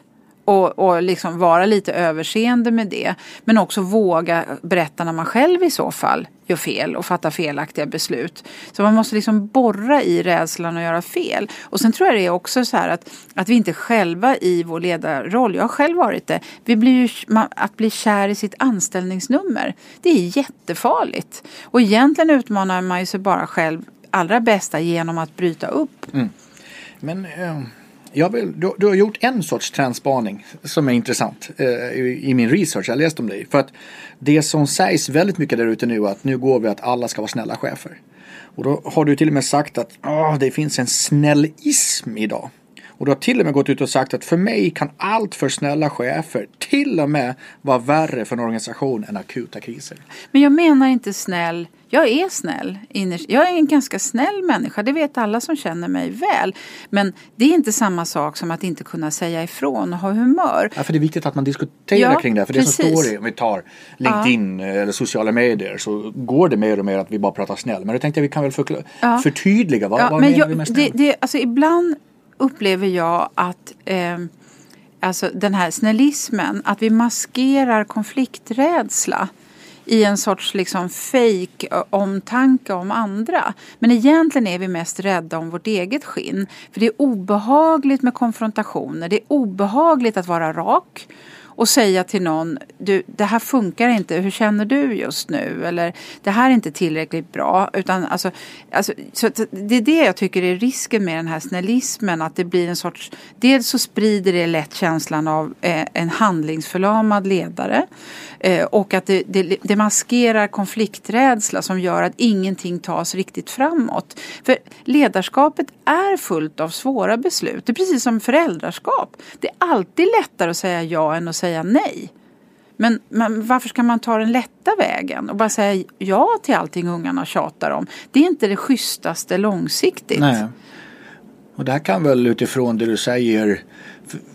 och, 0.49 0.79
och 0.79 1.03
liksom 1.03 1.39
vara 1.39 1.65
lite 1.65 1.93
överseende 1.93 2.71
med 2.71 2.87
det. 2.87 3.15
Men 3.43 3.57
också 3.57 3.81
våga 3.81 4.45
berätta 4.61 5.03
när 5.03 5.13
man 5.13 5.25
själv 5.25 5.63
i 5.63 5.71
så 5.71 5.91
fall 5.91 6.27
gör 6.47 6.55
fel 6.55 6.95
och 6.95 7.05
fattar 7.05 7.31
felaktiga 7.31 7.85
beslut. 7.85 8.43
Så 8.71 8.83
man 8.83 8.93
måste 8.93 9.15
liksom 9.15 9.47
borra 9.47 10.03
i 10.03 10.23
rädslan 10.23 10.77
att 10.77 10.83
göra 10.83 11.01
fel. 11.01 11.49
Och 11.61 11.79
sen 11.79 11.91
tror 11.91 12.07
jag 12.07 12.17
det 12.17 12.25
är 12.25 12.29
också 12.29 12.65
så 12.65 12.77
här 12.77 12.89
att, 12.89 13.09
att 13.33 13.49
vi 13.49 13.53
inte 13.53 13.73
själva 13.73 14.37
i 14.37 14.63
vår 14.63 14.79
ledarroll, 14.79 15.55
jag 15.55 15.63
har 15.63 15.67
själv 15.67 15.97
varit 15.97 16.27
det, 16.27 16.39
vi 16.65 16.75
blir 16.75 16.91
ju, 16.91 17.09
att 17.55 17.77
bli 17.77 17.89
kär 17.89 18.29
i 18.29 18.35
sitt 18.35 18.55
anställningsnummer. 18.59 19.75
Det 20.01 20.09
är 20.09 20.37
jättefarligt. 20.37 21.43
Och 21.63 21.81
egentligen 21.81 22.29
utmanar 22.29 22.81
man 22.81 22.99
ju 22.99 23.05
sig 23.05 23.19
bara 23.19 23.47
själv 23.47 23.81
allra 24.11 24.39
bästa 24.39 24.79
genom 24.79 25.17
att 25.17 25.37
bryta 25.37 25.67
upp. 25.67 26.13
Mm. 26.13 26.29
Men... 26.99 27.25
Uh 27.25 27.63
jag 28.13 28.31
vill, 28.31 28.59
du, 28.59 28.73
du, 28.77 28.87
har 28.87 28.95
gjort 28.95 29.17
en 29.21 29.43
sorts 29.43 29.71
trendspaning 29.71 30.45
som 30.63 30.87
är 30.87 30.93
intressant 30.93 31.49
eh, 31.57 31.67
i, 31.67 32.19
i, 32.23 32.33
min 32.33 32.49
research. 32.49 32.89
Jag 32.89 32.97
läst 32.97 33.19
om 33.19 33.27
dig. 33.27 33.47
För 33.51 33.59
att 33.59 33.67
det 34.19 34.41
som 34.41 34.67
sägs 34.67 35.09
väldigt 35.09 35.37
mycket 35.37 35.57
där 35.57 35.67
ute 35.67 35.85
nu 35.85 36.05
är 36.05 36.07
att 36.07 36.23
nu 36.23 36.37
går 36.37 36.59
vi 36.59 36.67
att 36.67 36.81
alla 36.81 37.07
ska 37.07 37.21
vara 37.21 37.29
snälla 37.29 37.55
chefer. 37.55 37.91
Och 38.55 38.63
då 38.63 38.81
har 38.85 39.05
du 39.05 39.15
till 39.15 39.27
och 39.27 39.33
med 39.33 39.45
sagt 39.45 39.77
att 39.77 39.91
oh, 40.03 40.37
det 40.39 40.51
finns 40.51 40.79
en 40.79 40.87
snällism 40.87 42.17
idag. 42.17 42.49
Och 42.99 43.05
du 43.05 43.11
har 43.11 43.19
till 43.19 43.39
och 43.39 43.45
med 43.45 43.53
gått 43.53 43.69
ut 43.69 43.81
och 43.81 43.89
sagt 43.89 44.13
att 44.13 44.25
för 44.25 44.37
mig 44.37 44.69
kan 44.69 44.89
allt 44.97 45.35
för 45.35 45.49
snälla 45.49 45.89
chefer 45.89 46.47
till 46.57 46.99
och 46.99 47.09
med 47.09 47.35
vara 47.61 47.77
värre 47.77 48.25
för 48.25 48.35
en 48.35 48.39
organisation 48.39 49.05
än 49.09 49.17
akuta 49.17 49.59
kriser. 49.59 49.97
Men 50.31 50.41
jag 50.41 50.51
menar 50.51 50.87
inte 50.87 51.13
snäll 51.13 51.67
jag 51.91 52.07
är 52.07 52.29
snäll. 52.29 52.79
Jag 53.27 53.49
är 53.49 53.55
en 53.55 53.67
ganska 53.67 53.99
snäll 53.99 54.43
människa, 54.43 54.83
det 54.83 54.91
vet 54.91 55.17
alla 55.17 55.41
som 55.41 55.55
känner 55.55 55.87
mig 55.87 56.09
väl. 56.09 56.55
Men 56.89 57.13
det 57.35 57.45
är 57.45 57.53
inte 57.53 57.71
samma 57.71 58.05
sak 58.05 58.37
som 58.37 58.51
att 58.51 58.63
inte 58.63 58.83
kunna 58.83 59.11
säga 59.11 59.43
ifrån 59.43 59.93
och 59.93 59.99
ha 59.99 60.11
humör. 60.11 60.69
Ja, 60.75 60.83
för 60.83 60.93
det 60.93 60.97
är 60.97 61.01
viktigt 61.01 61.25
att 61.25 61.35
man 61.35 61.43
diskuterar 61.43 62.13
ja, 62.13 62.19
kring 62.19 62.35
det. 62.35 62.45
För 62.45 62.53
precis. 62.53 62.77
det 62.77 62.83
som 62.83 62.95
står 62.95 63.13
i, 63.13 63.17
om 63.17 63.23
vi 63.23 63.31
tar 63.31 63.63
LinkedIn 63.97 64.59
ja. 64.59 64.67
eller 64.67 64.91
sociala 64.91 65.31
medier 65.31 65.77
så 65.77 66.13
går 66.15 66.49
det 66.49 66.57
mer 66.57 66.79
och 66.79 66.85
mer 66.85 66.97
att 66.97 67.11
vi 67.11 67.19
bara 67.19 67.31
pratar 67.31 67.55
snäll. 67.55 67.85
Men 67.85 67.95
då 67.95 67.99
tänkte 67.99 68.19
jag 68.19 68.23
vi 68.23 68.29
kan 68.29 68.43
väl 68.43 68.51
förklara, 68.51 68.83
ja. 69.01 69.17
förtydliga, 69.17 69.87
vad, 69.87 70.01
ja, 70.01 70.07
vad 70.11 70.21
men 70.21 70.31
menar 70.31 70.39
jag, 70.39 70.47
vi 70.47 70.55
med 70.55 70.67
snäll? 70.67 70.91
Det, 70.93 71.03
det, 71.03 71.15
alltså 71.19 71.37
ibland 71.37 71.95
upplever 72.39 72.87
jag 72.87 73.29
att 73.35 73.73
eh, 73.85 74.17
alltså 74.99 75.29
den 75.33 75.53
här 75.53 75.71
snällismen, 75.71 76.61
att 76.65 76.81
vi 76.81 76.89
maskerar 76.89 77.83
konflikträdsla 77.83 79.29
i 79.85 80.03
en 80.03 80.17
sorts 80.17 80.53
liksom 80.53 80.89
fake 80.89 81.83
omtanke 81.89 82.73
om 82.73 82.91
andra. 82.91 83.53
Men 83.79 83.91
egentligen 83.91 84.47
är 84.47 84.59
vi 84.59 84.67
mest 84.67 84.99
rädda 84.99 85.37
om 85.37 85.49
vårt 85.49 85.67
eget 85.67 86.05
skinn. 86.05 86.47
För 86.71 86.79
det 86.79 86.85
är 86.85 87.01
obehagligt 87.01 88.01
med 88.01 88.13
konfrontationer. 88.13 89.09
Det 89.09 89.15
är 89.15 89.25
obehagligt 89.27 90.17
att 90.17 90.27
vara 90.27 90.53
rak 90.53 91.07
och 91.59 91.69
säga 91.69 92.03
till 92.03 92.21
någon, 92.21 92.57
du, 92.77 93.03
det 93.05 93.23
här 93.23 93.39
funkar 93.39 93.89
inte, 93.89 94.15
hur 94.15 94.31
känner 94.31 94.65
du 94.65 94.93
just 94.93 95.29
nu? 95.29 95.65
Eller 95.65 95.93
det 96.23 96.31
här 96.31 96.49
är 96.49 96.53
inte 96.53 96.71
tillräckligt 96.71 97.31
bra. 97.31 97.69
Utan, 97.73 98.05
alltså, 98.05 98.31
alltså, 98.71 98.93
så 99.13 99.29
det 99.51 99.75
är 99.75 99.81
det 99.81 100.05
jag 100.05 100.15
tycker 100.15 100.43
är 100.43 100.55
risken 100.55 101.05
med 101.05 101.17
den 101.17 101.27
här 101.27 101.39
snällismen, 101.39 102.21
att 102.21 102.35
det 102.35 102.43
blir 102.43 102.67
en 102.67 102.75
sorts, 102.75 103.11
dels 103.35 103.67
så 103.67 103.79
sprider 103.79 104.33
det 104.33 104.47
lätt 104.47 104.73
känslan 104.73 105.27
av 105.27 105.53
eh, 105.61 105.85
en 105.93 106.09
handlingsförlamad 106.09 107.27
ledare. 107.27 107.87
Eh, 108.39 108.65
och 108.65 108.93
att 108.93 109.05
det, 109.05 109.23
det, 109.27 109.57
det, 109.61 109.75
maskerar 109.75 110.47
konflikträdsla 110.47 111.61
som 111.61 111.79
gör 111.79 112.03
att 112.03 112.13
ingenting 112.17 112.79
tas 112.79 113.15
riktigt 113.15 113.49
framåt. 113.49 114.19
För 114.43 114.57
ledarskapet 114.83 115.67
är 115.85 116.17
fullt 116.17 116.59
av 116.59 116.69
svåra 116.69 117.17
beslut. 117.17 117.65
Det 117.65 117.71
är 117.71 117.75
precis 117.75 118.03
som 118.03 118.19
föräldraskap. 118.19 119.17
Det 119.39 119.47
är 119.47 119.55
alltid 119.57 120.07
lättare 120.21 120.49
att 120.49 120.57
säga 120.57 120.83
ja 120.83 121.15
än 121.15 121.27
att 121.27 121.35
säga 121.35 121.48
nej. 121.49 122.13
Men, 122.77 122.99
men, 123.09 123.45
varför 123.45 123.69
ska 123.69 123.83
man 123.83 123.99
ta 123.99 124.17
den 124.17 124.31
lätta 124.31 124.71
vägen 124.77 125.29
och 125.29 125.35
bara 125.35 125.49
säga 125.49 125.83
ja 125.97 126.27
till 126.43 126.55
allting 126.55 126.87
ungarna 126.87 127.25
tjatar 127.25 127.71
om? 127.71 127.87
Det 128.11 128.19
är 128.19 128.27
inte 128.27 128.47
det 128.47 128.55
schysstaste 128.55 129.37
långsiktigt. 129.37 130.19
Nej. 130.19 130.45
Och 131.55 131.65
det 131.65 131.71
här 131.71 131.79
kan 131.79 132.03
väl 132.03 132.27
utifrån 132.27 132.77
det 132.77 132.85
du 132.85 132.97
säger, 132.97 133.63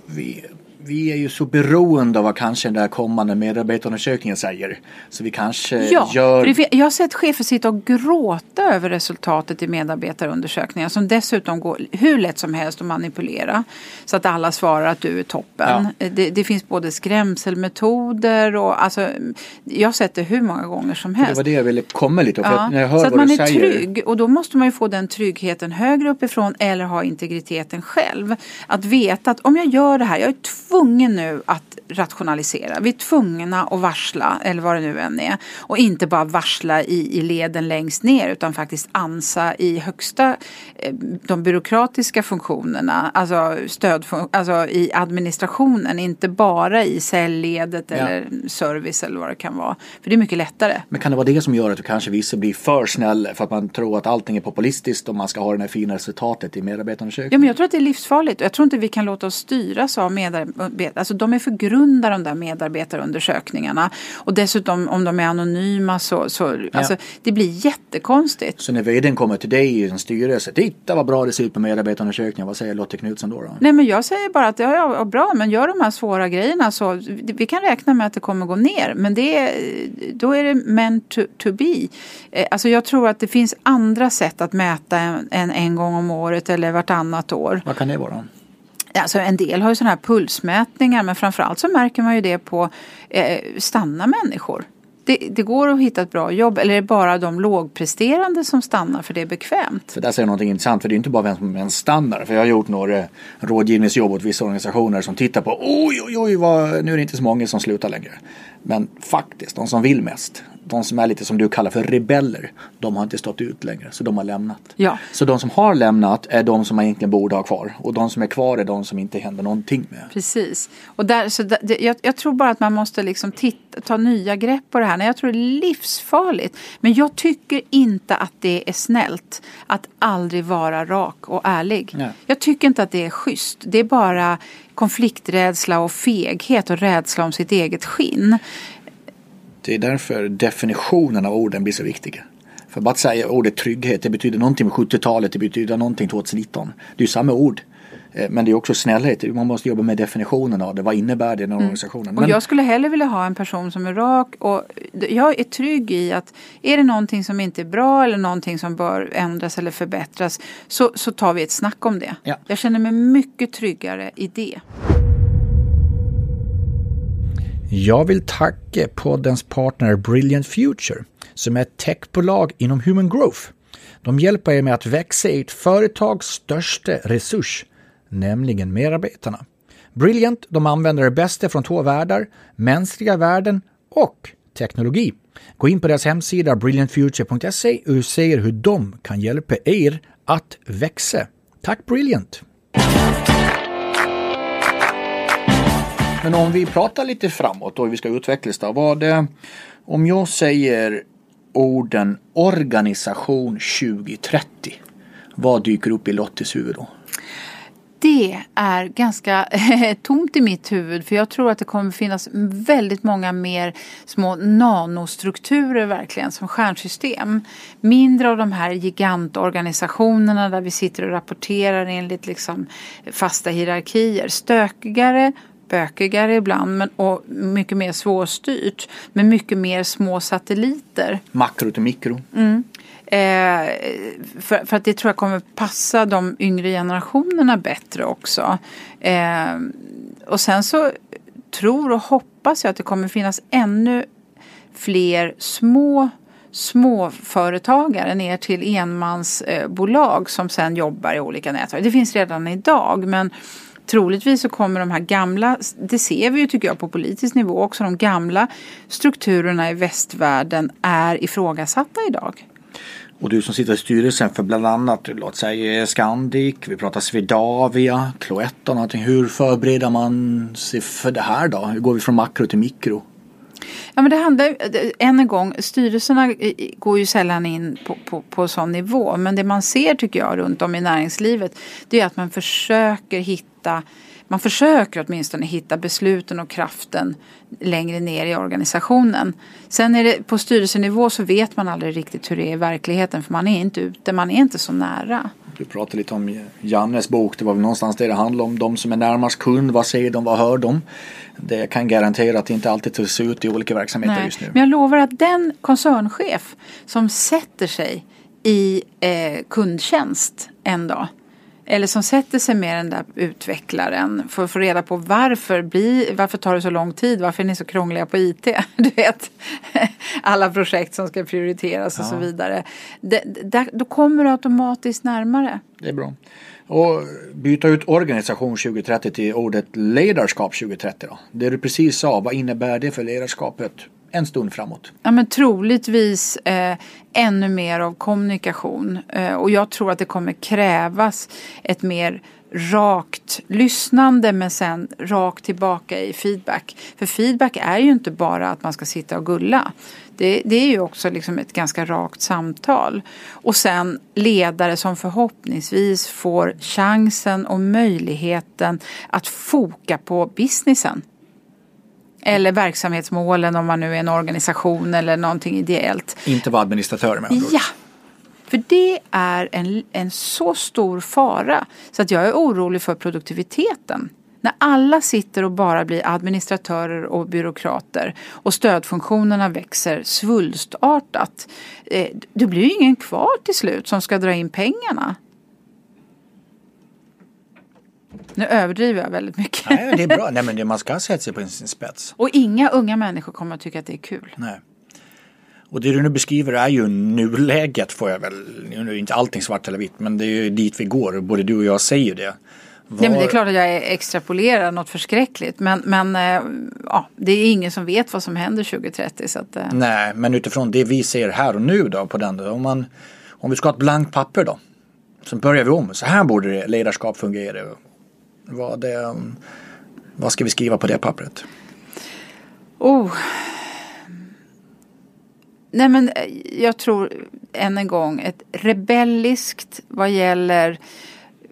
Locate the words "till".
69.36-69.50, 231.70-231.82, 248.36-248.76, 272.46-272.58, 329.10-329.34, 383.44-383.54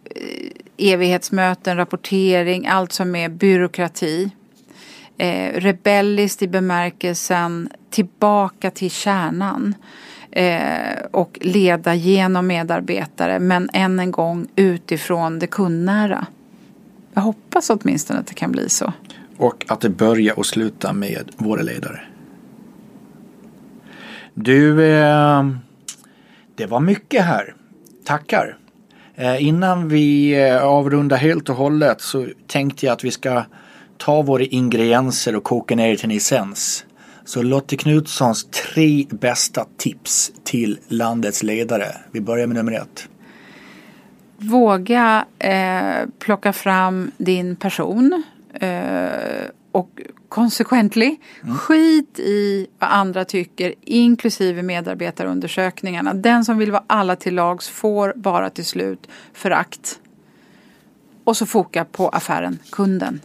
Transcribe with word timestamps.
eh, 0.04 0.50
evighetsmöten, 0.82 1.76
rapportering, 1.76 2.66
allt 2.66 2.92
som 2.92 3.16
är 3.16 3.28
byråkrati. 3.28 4.30
Eh, 5.18 5.60
rebelliskt 5.60 6.42
i 6.42 6.48
bemärkelsen 6.48 7.68
tillbaka 7.90 8.70
till 8.70 8.90
kärnan. 8.90 9.74
Eh, 10.30 11.04
och 11.10 11.38
leda 11.40 11.94
genom 11.94 12.46
medarbetare 12.46 13.38
men 13.38 13.70
än 13.72 14.00
en 14.00 14.10
gång 14.10 14.48
utifrån 14.56 15.38
det 15.38 15.46
kundnära. 15.46 16.26
Jag 17.14 17.22
hoppas 17.22 17.70
åtminstone 17.70 18.20
att 18.20 18.26
det 18.26 18.34
kan 18.34 18.52
bli 18.52 18.68
så. 18.68 18.92
Och 19.36 19.64
att 19.68 19.80
det 19.80 19.88
börjar 19.88 20.38
och 20.38 20.46
slutar 20.46 20.92
med 20.92 21.30
våra 21.36 21.62
ledare. 21.62 22.00
Du, 24.34 24.84
eh, 24.84 25.46
det 26.54 26.66
var 26.66 26.80
mycket 26.80 27.24
här. 27.24 27.54
Tackar. 28.04 28.58
Eh, 29.14 29.46
innan 29.46 29.88
vi 29.88 30.40
eh, 30.42 30.64
avrundar 30.64 31.16
helt 31.16 31.48
och 31.48 31.56
hållet 31.56 32.00
så 32.00 32.26
tänkte 32.46 32.86
jag 32.86 32.92
att 32.92 33.04
vi 33.04 33.10
ska 33.10 33.44
ta 33.98 34.22
våra 34.22 34.42
ingredienser 34.42 35.36
och 35.36 35.44
koka 35.44 35.76
ner 35.76 35.96
till 35.96 36.10
en 36.10 36.16
essens. 36.16 36.84
Så 37.24 37.42
Lotte 37.42 37.76
Knutssons 37.76 38.44
tre 38.44 39.06
bästa 39.10 39.66
tips 39.76 40.32
till 40.44 40.78
landets 40.88 41.42
ledare. 41.42 41.86
Vi 42.10 42.20
börjar 42.20 42.46
med 42.46 42.56
nummer 42.56 42.72
ett. 42.72 43.08
Våga 44.36 45.24
eh, 45.38 46.08
plocka 46.18 46.52
fram 46.52 47.10
din 47.16 47.56
person 47.56 48.22
eh, 48.54 48.68
och 49.72 50.00
consequently 50.28 51.16
mm. 51.42 51.56
skit 51.56 52.18
i 52.18 52.66
vad 52.78 52.90
andra 52.90 53.24
tycker 53.24 53.74
inklusive 53.80 54.62
medarbetarundersökningarna. 54.62 56.14
Den 56.14 56.44
som 56.44 56.58
vill 56.58 56.72
vara 56.72 56.84
alla 56.86 57.16
till 57.16 57.34
lags 57.34 57.68
får 57.68 58.12
bara 58.16 58.50
till 58.50 58.64
slut 58.64 59.08
förakt. 59.32 59.98
Och 61.24 61.36
så 61.36 61.46
foka 61.46 61.84
på 61.84 62.08
affären, 62.08 62.58
kunden. 62.70 63.20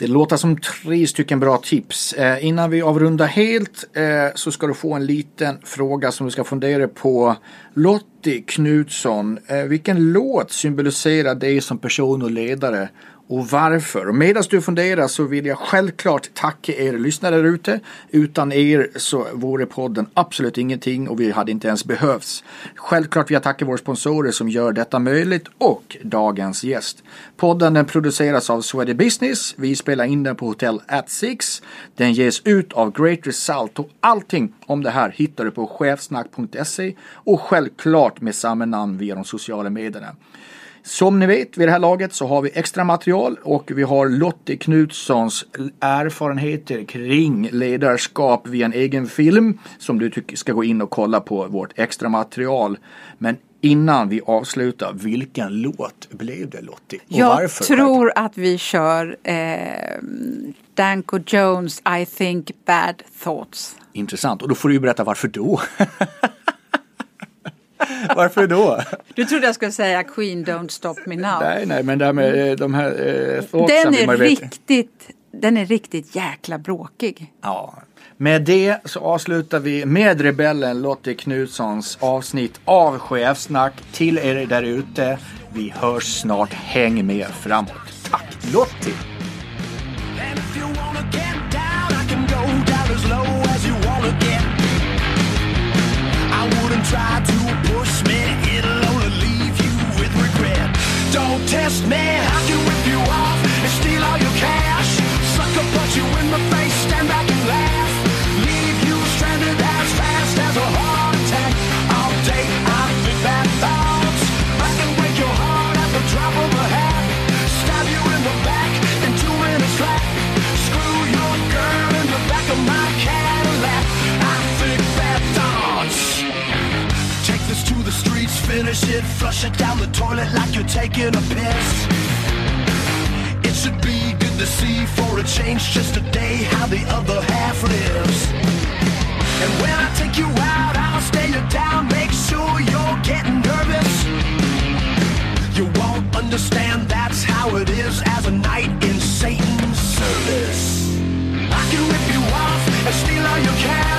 Det 0.00 0.06
låter 0.06 0.36
som 0.36 0.60
tre 0.60 1.06
stycken 1.06 1.40
bra 1.40 1.56
tips. 1.56 2.12
Eh, 2.12 2.44
innan 2.44 2.70
vi 2.70 2.82
avrundar 2.82 3.26
helt 3.26 3.84
eh, 3.92 4.02
så 4.34 4.52
ska 4.52 4.66
du 4.66 4.74
få 4.74 4.94
en 4.94 5.06
liten 5.06 5.58
fråga 5.64 6.12
som 6.12 6.26
du 6.26 6.30
ska 6.30 6.44
fundera 6.44 6.88
på. 6.88 7.36
Lottie 7.74 8.42
Knutsson, 8.46 9.38
eh, 9.46 9.62
vilken 9.62 10.12
låt 10.12 10.52
symboliserar 10.52 11.34
dig 11.34 11.60
som 11.60 11.78
person 11.78 12.22
och 12.22 12.30
ledare 12.30 12.88
och 13.30 13.46
varför. 13.48 14.08
Och 14.08 14.14
medan 14.14 14.42
du 14.50 14.60
funderar 14.60 15.08
så 15.08 15.24
vill 15.24 15.46
jag 15.46 15.58
självklart 15.58 16.34
tacka 16.34 16.72
er 16.72 16.98
lyssnare 16.98 17.36
där 17.36 17.44
ute. 17.44 17.80
Utan 18.10 18.52
er 18.52 18.90
så 18.96 19.26
vore 19.32 19.66
podden 19.66 20.06
absolut 20.14 20.58
ingenting 20.58 21.08
och 21.08 21.20
vi 21.20 21.30
hade 21.30 21.50
inte 21.50 21.68
ens 21.68 21.84
behövts. 21.84 22.44
Självklart 22.74 23.30
vill 23.30 23.34
jag 23.34 23.42
tacka 23.42 23.64
våra 23.64 23.78
sponsorer 23.78 24.30
som 24.30 24.48
gör 24.48 24.72
detta 24.72 24.98
möjligt 24.98 25.48
och 25.58 25.96
dagens 26.02 26.64
gäst. 26.64 27.02
Podden 27.36 27.74
den 27.74 27.84
produceras 27.84 28.50
av 28.50 28.60
Swedish 28.60 28.96
Business. 28.96 29.54
Vi 29.58 29.76
spelar 29.76 30.04
in 30.04 30.22
den 30.22 30.36
på 30.36 30.46
Hotel 30.46 30.80
at 30.86 31.10
Six. 31.10 31.62
Den 31.96 32.12
ges 32.12 32.42
ut 32.44 32.72
av 32.72 32.92
Great 32.92 33.26
Result 33.26 33.78
och 33.78 33.90
allting 34.00 34.54
om 34.66 34.82
det 34.82 34.90
här 34.90 35.10
hittar 35.10 35.44
du 35.44 35.50
på 35.50 35.66
chefsnack.se 35.66 36.94
och 37.12 37.40
självklart 37.40 38.20
med 38.20 38.34
samma 38.34 38.64
namn 38.64 38.98
via 38.98 39.14
de 39.14 39.24
sociala 39.24 39.70
medierna. 39.70 40.16
Som 40.82 41.18
ni 41.18 41.26
vet 41.26 41.58
vid 41.58 41.68
det 41.68 41.72
här 41.72 41.78
laget 41.78 42.12
så 42.12 42.26
har 42.26 42.42
vi 42.42 42.50
extra 42.54 42.84
material 42.84 43.36
och 43.42 43.70
vi 43.74 43.82
har 43.82 44.08
Lottie 44.08 44.56
Knutssons 44.56 45.44
erfarenheter 45.80 46.84
kring 46.84 47.48
ledarskap 47.52 48.46
via 48.48 48.66
en 48.66 48.72
egen 48.72 49.06
film 49.06 49.58
som 49.78 49.98
du 49.98 50.10
tycker 50.10 50.36
ska 50.36 50.52
gå 50.52 50.64
in 50.64 50.82
och 50.82 50.90
kolla 50.90 51.20
på 51.20 51.46
vårt 51.46 51.78
extra 51.78 52.08
material. 52.08 52.78
Men 53.18 53.36
innan 53.60 54.08
vi 54.08 54.20
avslutar, 54.26 54.92
vilken 54.92 55.60
låt 55.60 56.08
blev 56.10 56.50
det 56.50 56.60
Lottie? 56.60 56.98
Och 56.98 57.04
Jag 57.08 57.28
varför? 57.28 57.64
tror 57.64 58.12
att 58.16 58.38
vi 58.38 58.58
kör 58.58 59.16
eh, 59.22 59.34
Danko 60.74 61.18
Jones 61.26 61.82
I 62.00 62.06
think 62.06 62.50
bad 62.66 63.02
thoughts. 63.22 63.76
Intressant. 63.92 64.42
Och 64.42 64.48
då 64.48 64.54
får 64.54 64.68
du 64.68 64.74
ju 64.74 64.80
berätta 64.80 65.04
varför 65.04 65.28
då? 65.28 65.60
varför 68.16 68.46
då? 68.46 68.80
Du 69.14 69.24
trodde 69.24 69.46
jag 69.46 69.54
skulle 69.54 69.72
säga 69.72 70.02
Queen 70.02 70.44
Don't 70.44 70.68
Stop 70.68 70.94
Me 71.06 71.16
Now. 71.16 71.40
Nej, 71.40 71.66
nej, 71.66 71.82
men 71.82 71.98
det 71.98 72.04
här 72.04 72.12
med 72.12 72.50
eh, 72.50 72.56
de 72.56 72.74
här 72.74 72.90
eh, 72.90 73.66
Den 73.66 73.94
är, 73.94 74.16
riktigt, 74.16 75.10
den 75.32 75.56
är 75.56 75.66
riktigt 75.66 76.16
jäkla 76.16 76.58
bråkig. 76.58 77.32
Ja. 77.42 77.74
Med 78.16 78.42
det 78.42 78.78
så 78.84 79.00
avslutar 79.00 79.58
vi 79.58 79.86
med 79.86 80.20
rebellen 80.20 80.82
Lottie 80.82 81.14
Knutssons 81.14 81.98
avsnitt 82.00 82.60
av 82.64 82.98
Chefsnack. 82.98 83.74
Till 83.92 84.18
er 84.18 84.46
där 84.46 84.62
ute, 84.62 85.18
vi 85.52 85.72
hörs 85.76 86.20
snart. 86.20 86.52
Häng 86.52 87.06
med 87.06 87.26
framåt. 87.26 88.10
Tack 88.10 88.52
Lottie! 88.54 88.94
And 96.92 97.29
Don't 101.12 101.48
test 101.48 101.84
me, 101.86 101.96
I 101.96 102.44
can 102.46 102.58
rip 102.68 102.86
you 102.86 103.00
off 103.10 103.29
finish 128.50 128.82
it, 128.88 129.04
flush 129.20 129.44
it 129.44 129.56
down 129.56 129.78
the 129.78 129.86
toilet 130.02 130.28
like 130.34 130.52
you're 130.56 130.72
taking 130.80 131.14
a 131.20 131.22
piss. 131.34 131.68
It 133.48 133.54
should 133.60 133.80
be 133.80 133.98
good 134.22 134.36
to 134.42 134.46
see 134.58 134.86
for 134.96 135.10
a 135.20 135.22
change 135.22 135.62
just 135.70 135.96
a 135.96 136.04
day 136.10 136.34
how 136.52 136.66
the 136.66 136.82
other 136.98 137.20
half 137.34 137.62
lives. 137.62 138.18
And 139.42 139.50
when 139.62 139.76
I 139.86 139.88
take 140.00 140.16
you 140.22 140.28
out, 140.54 140.74
I'll 140.86 141.04
stay 141.12 141.28
you 141.36 141.42
down, 141.48 141.86
make 141.98 142.12
sure 142.28 142.52
you're 142.72 142.98
getting 143.10 143.38
nervous. 143.50 143.92
You 145.56 145.66
won't 145.80 146.08
understand 146.22 146.88
that's 146.88 147.22
how 147.22 147.56
it 147.56 147.70
is 147.70 148.02
as 148.16 148.26
a 148.26 148.32
knight 148.32 148.72
in 148.88 148.96
Satan's 148.98 149.78
service. 149.78 150.64
I 151.60 151.62
can 151.70 151.82
rip 151.92 152.06
you 152.16 152.22
off 152.44 152.62
and 152.86 152.94
steal 153.02 153.24
all 153.30 153.40
you 153.48 153.54
can. 153.64 153.89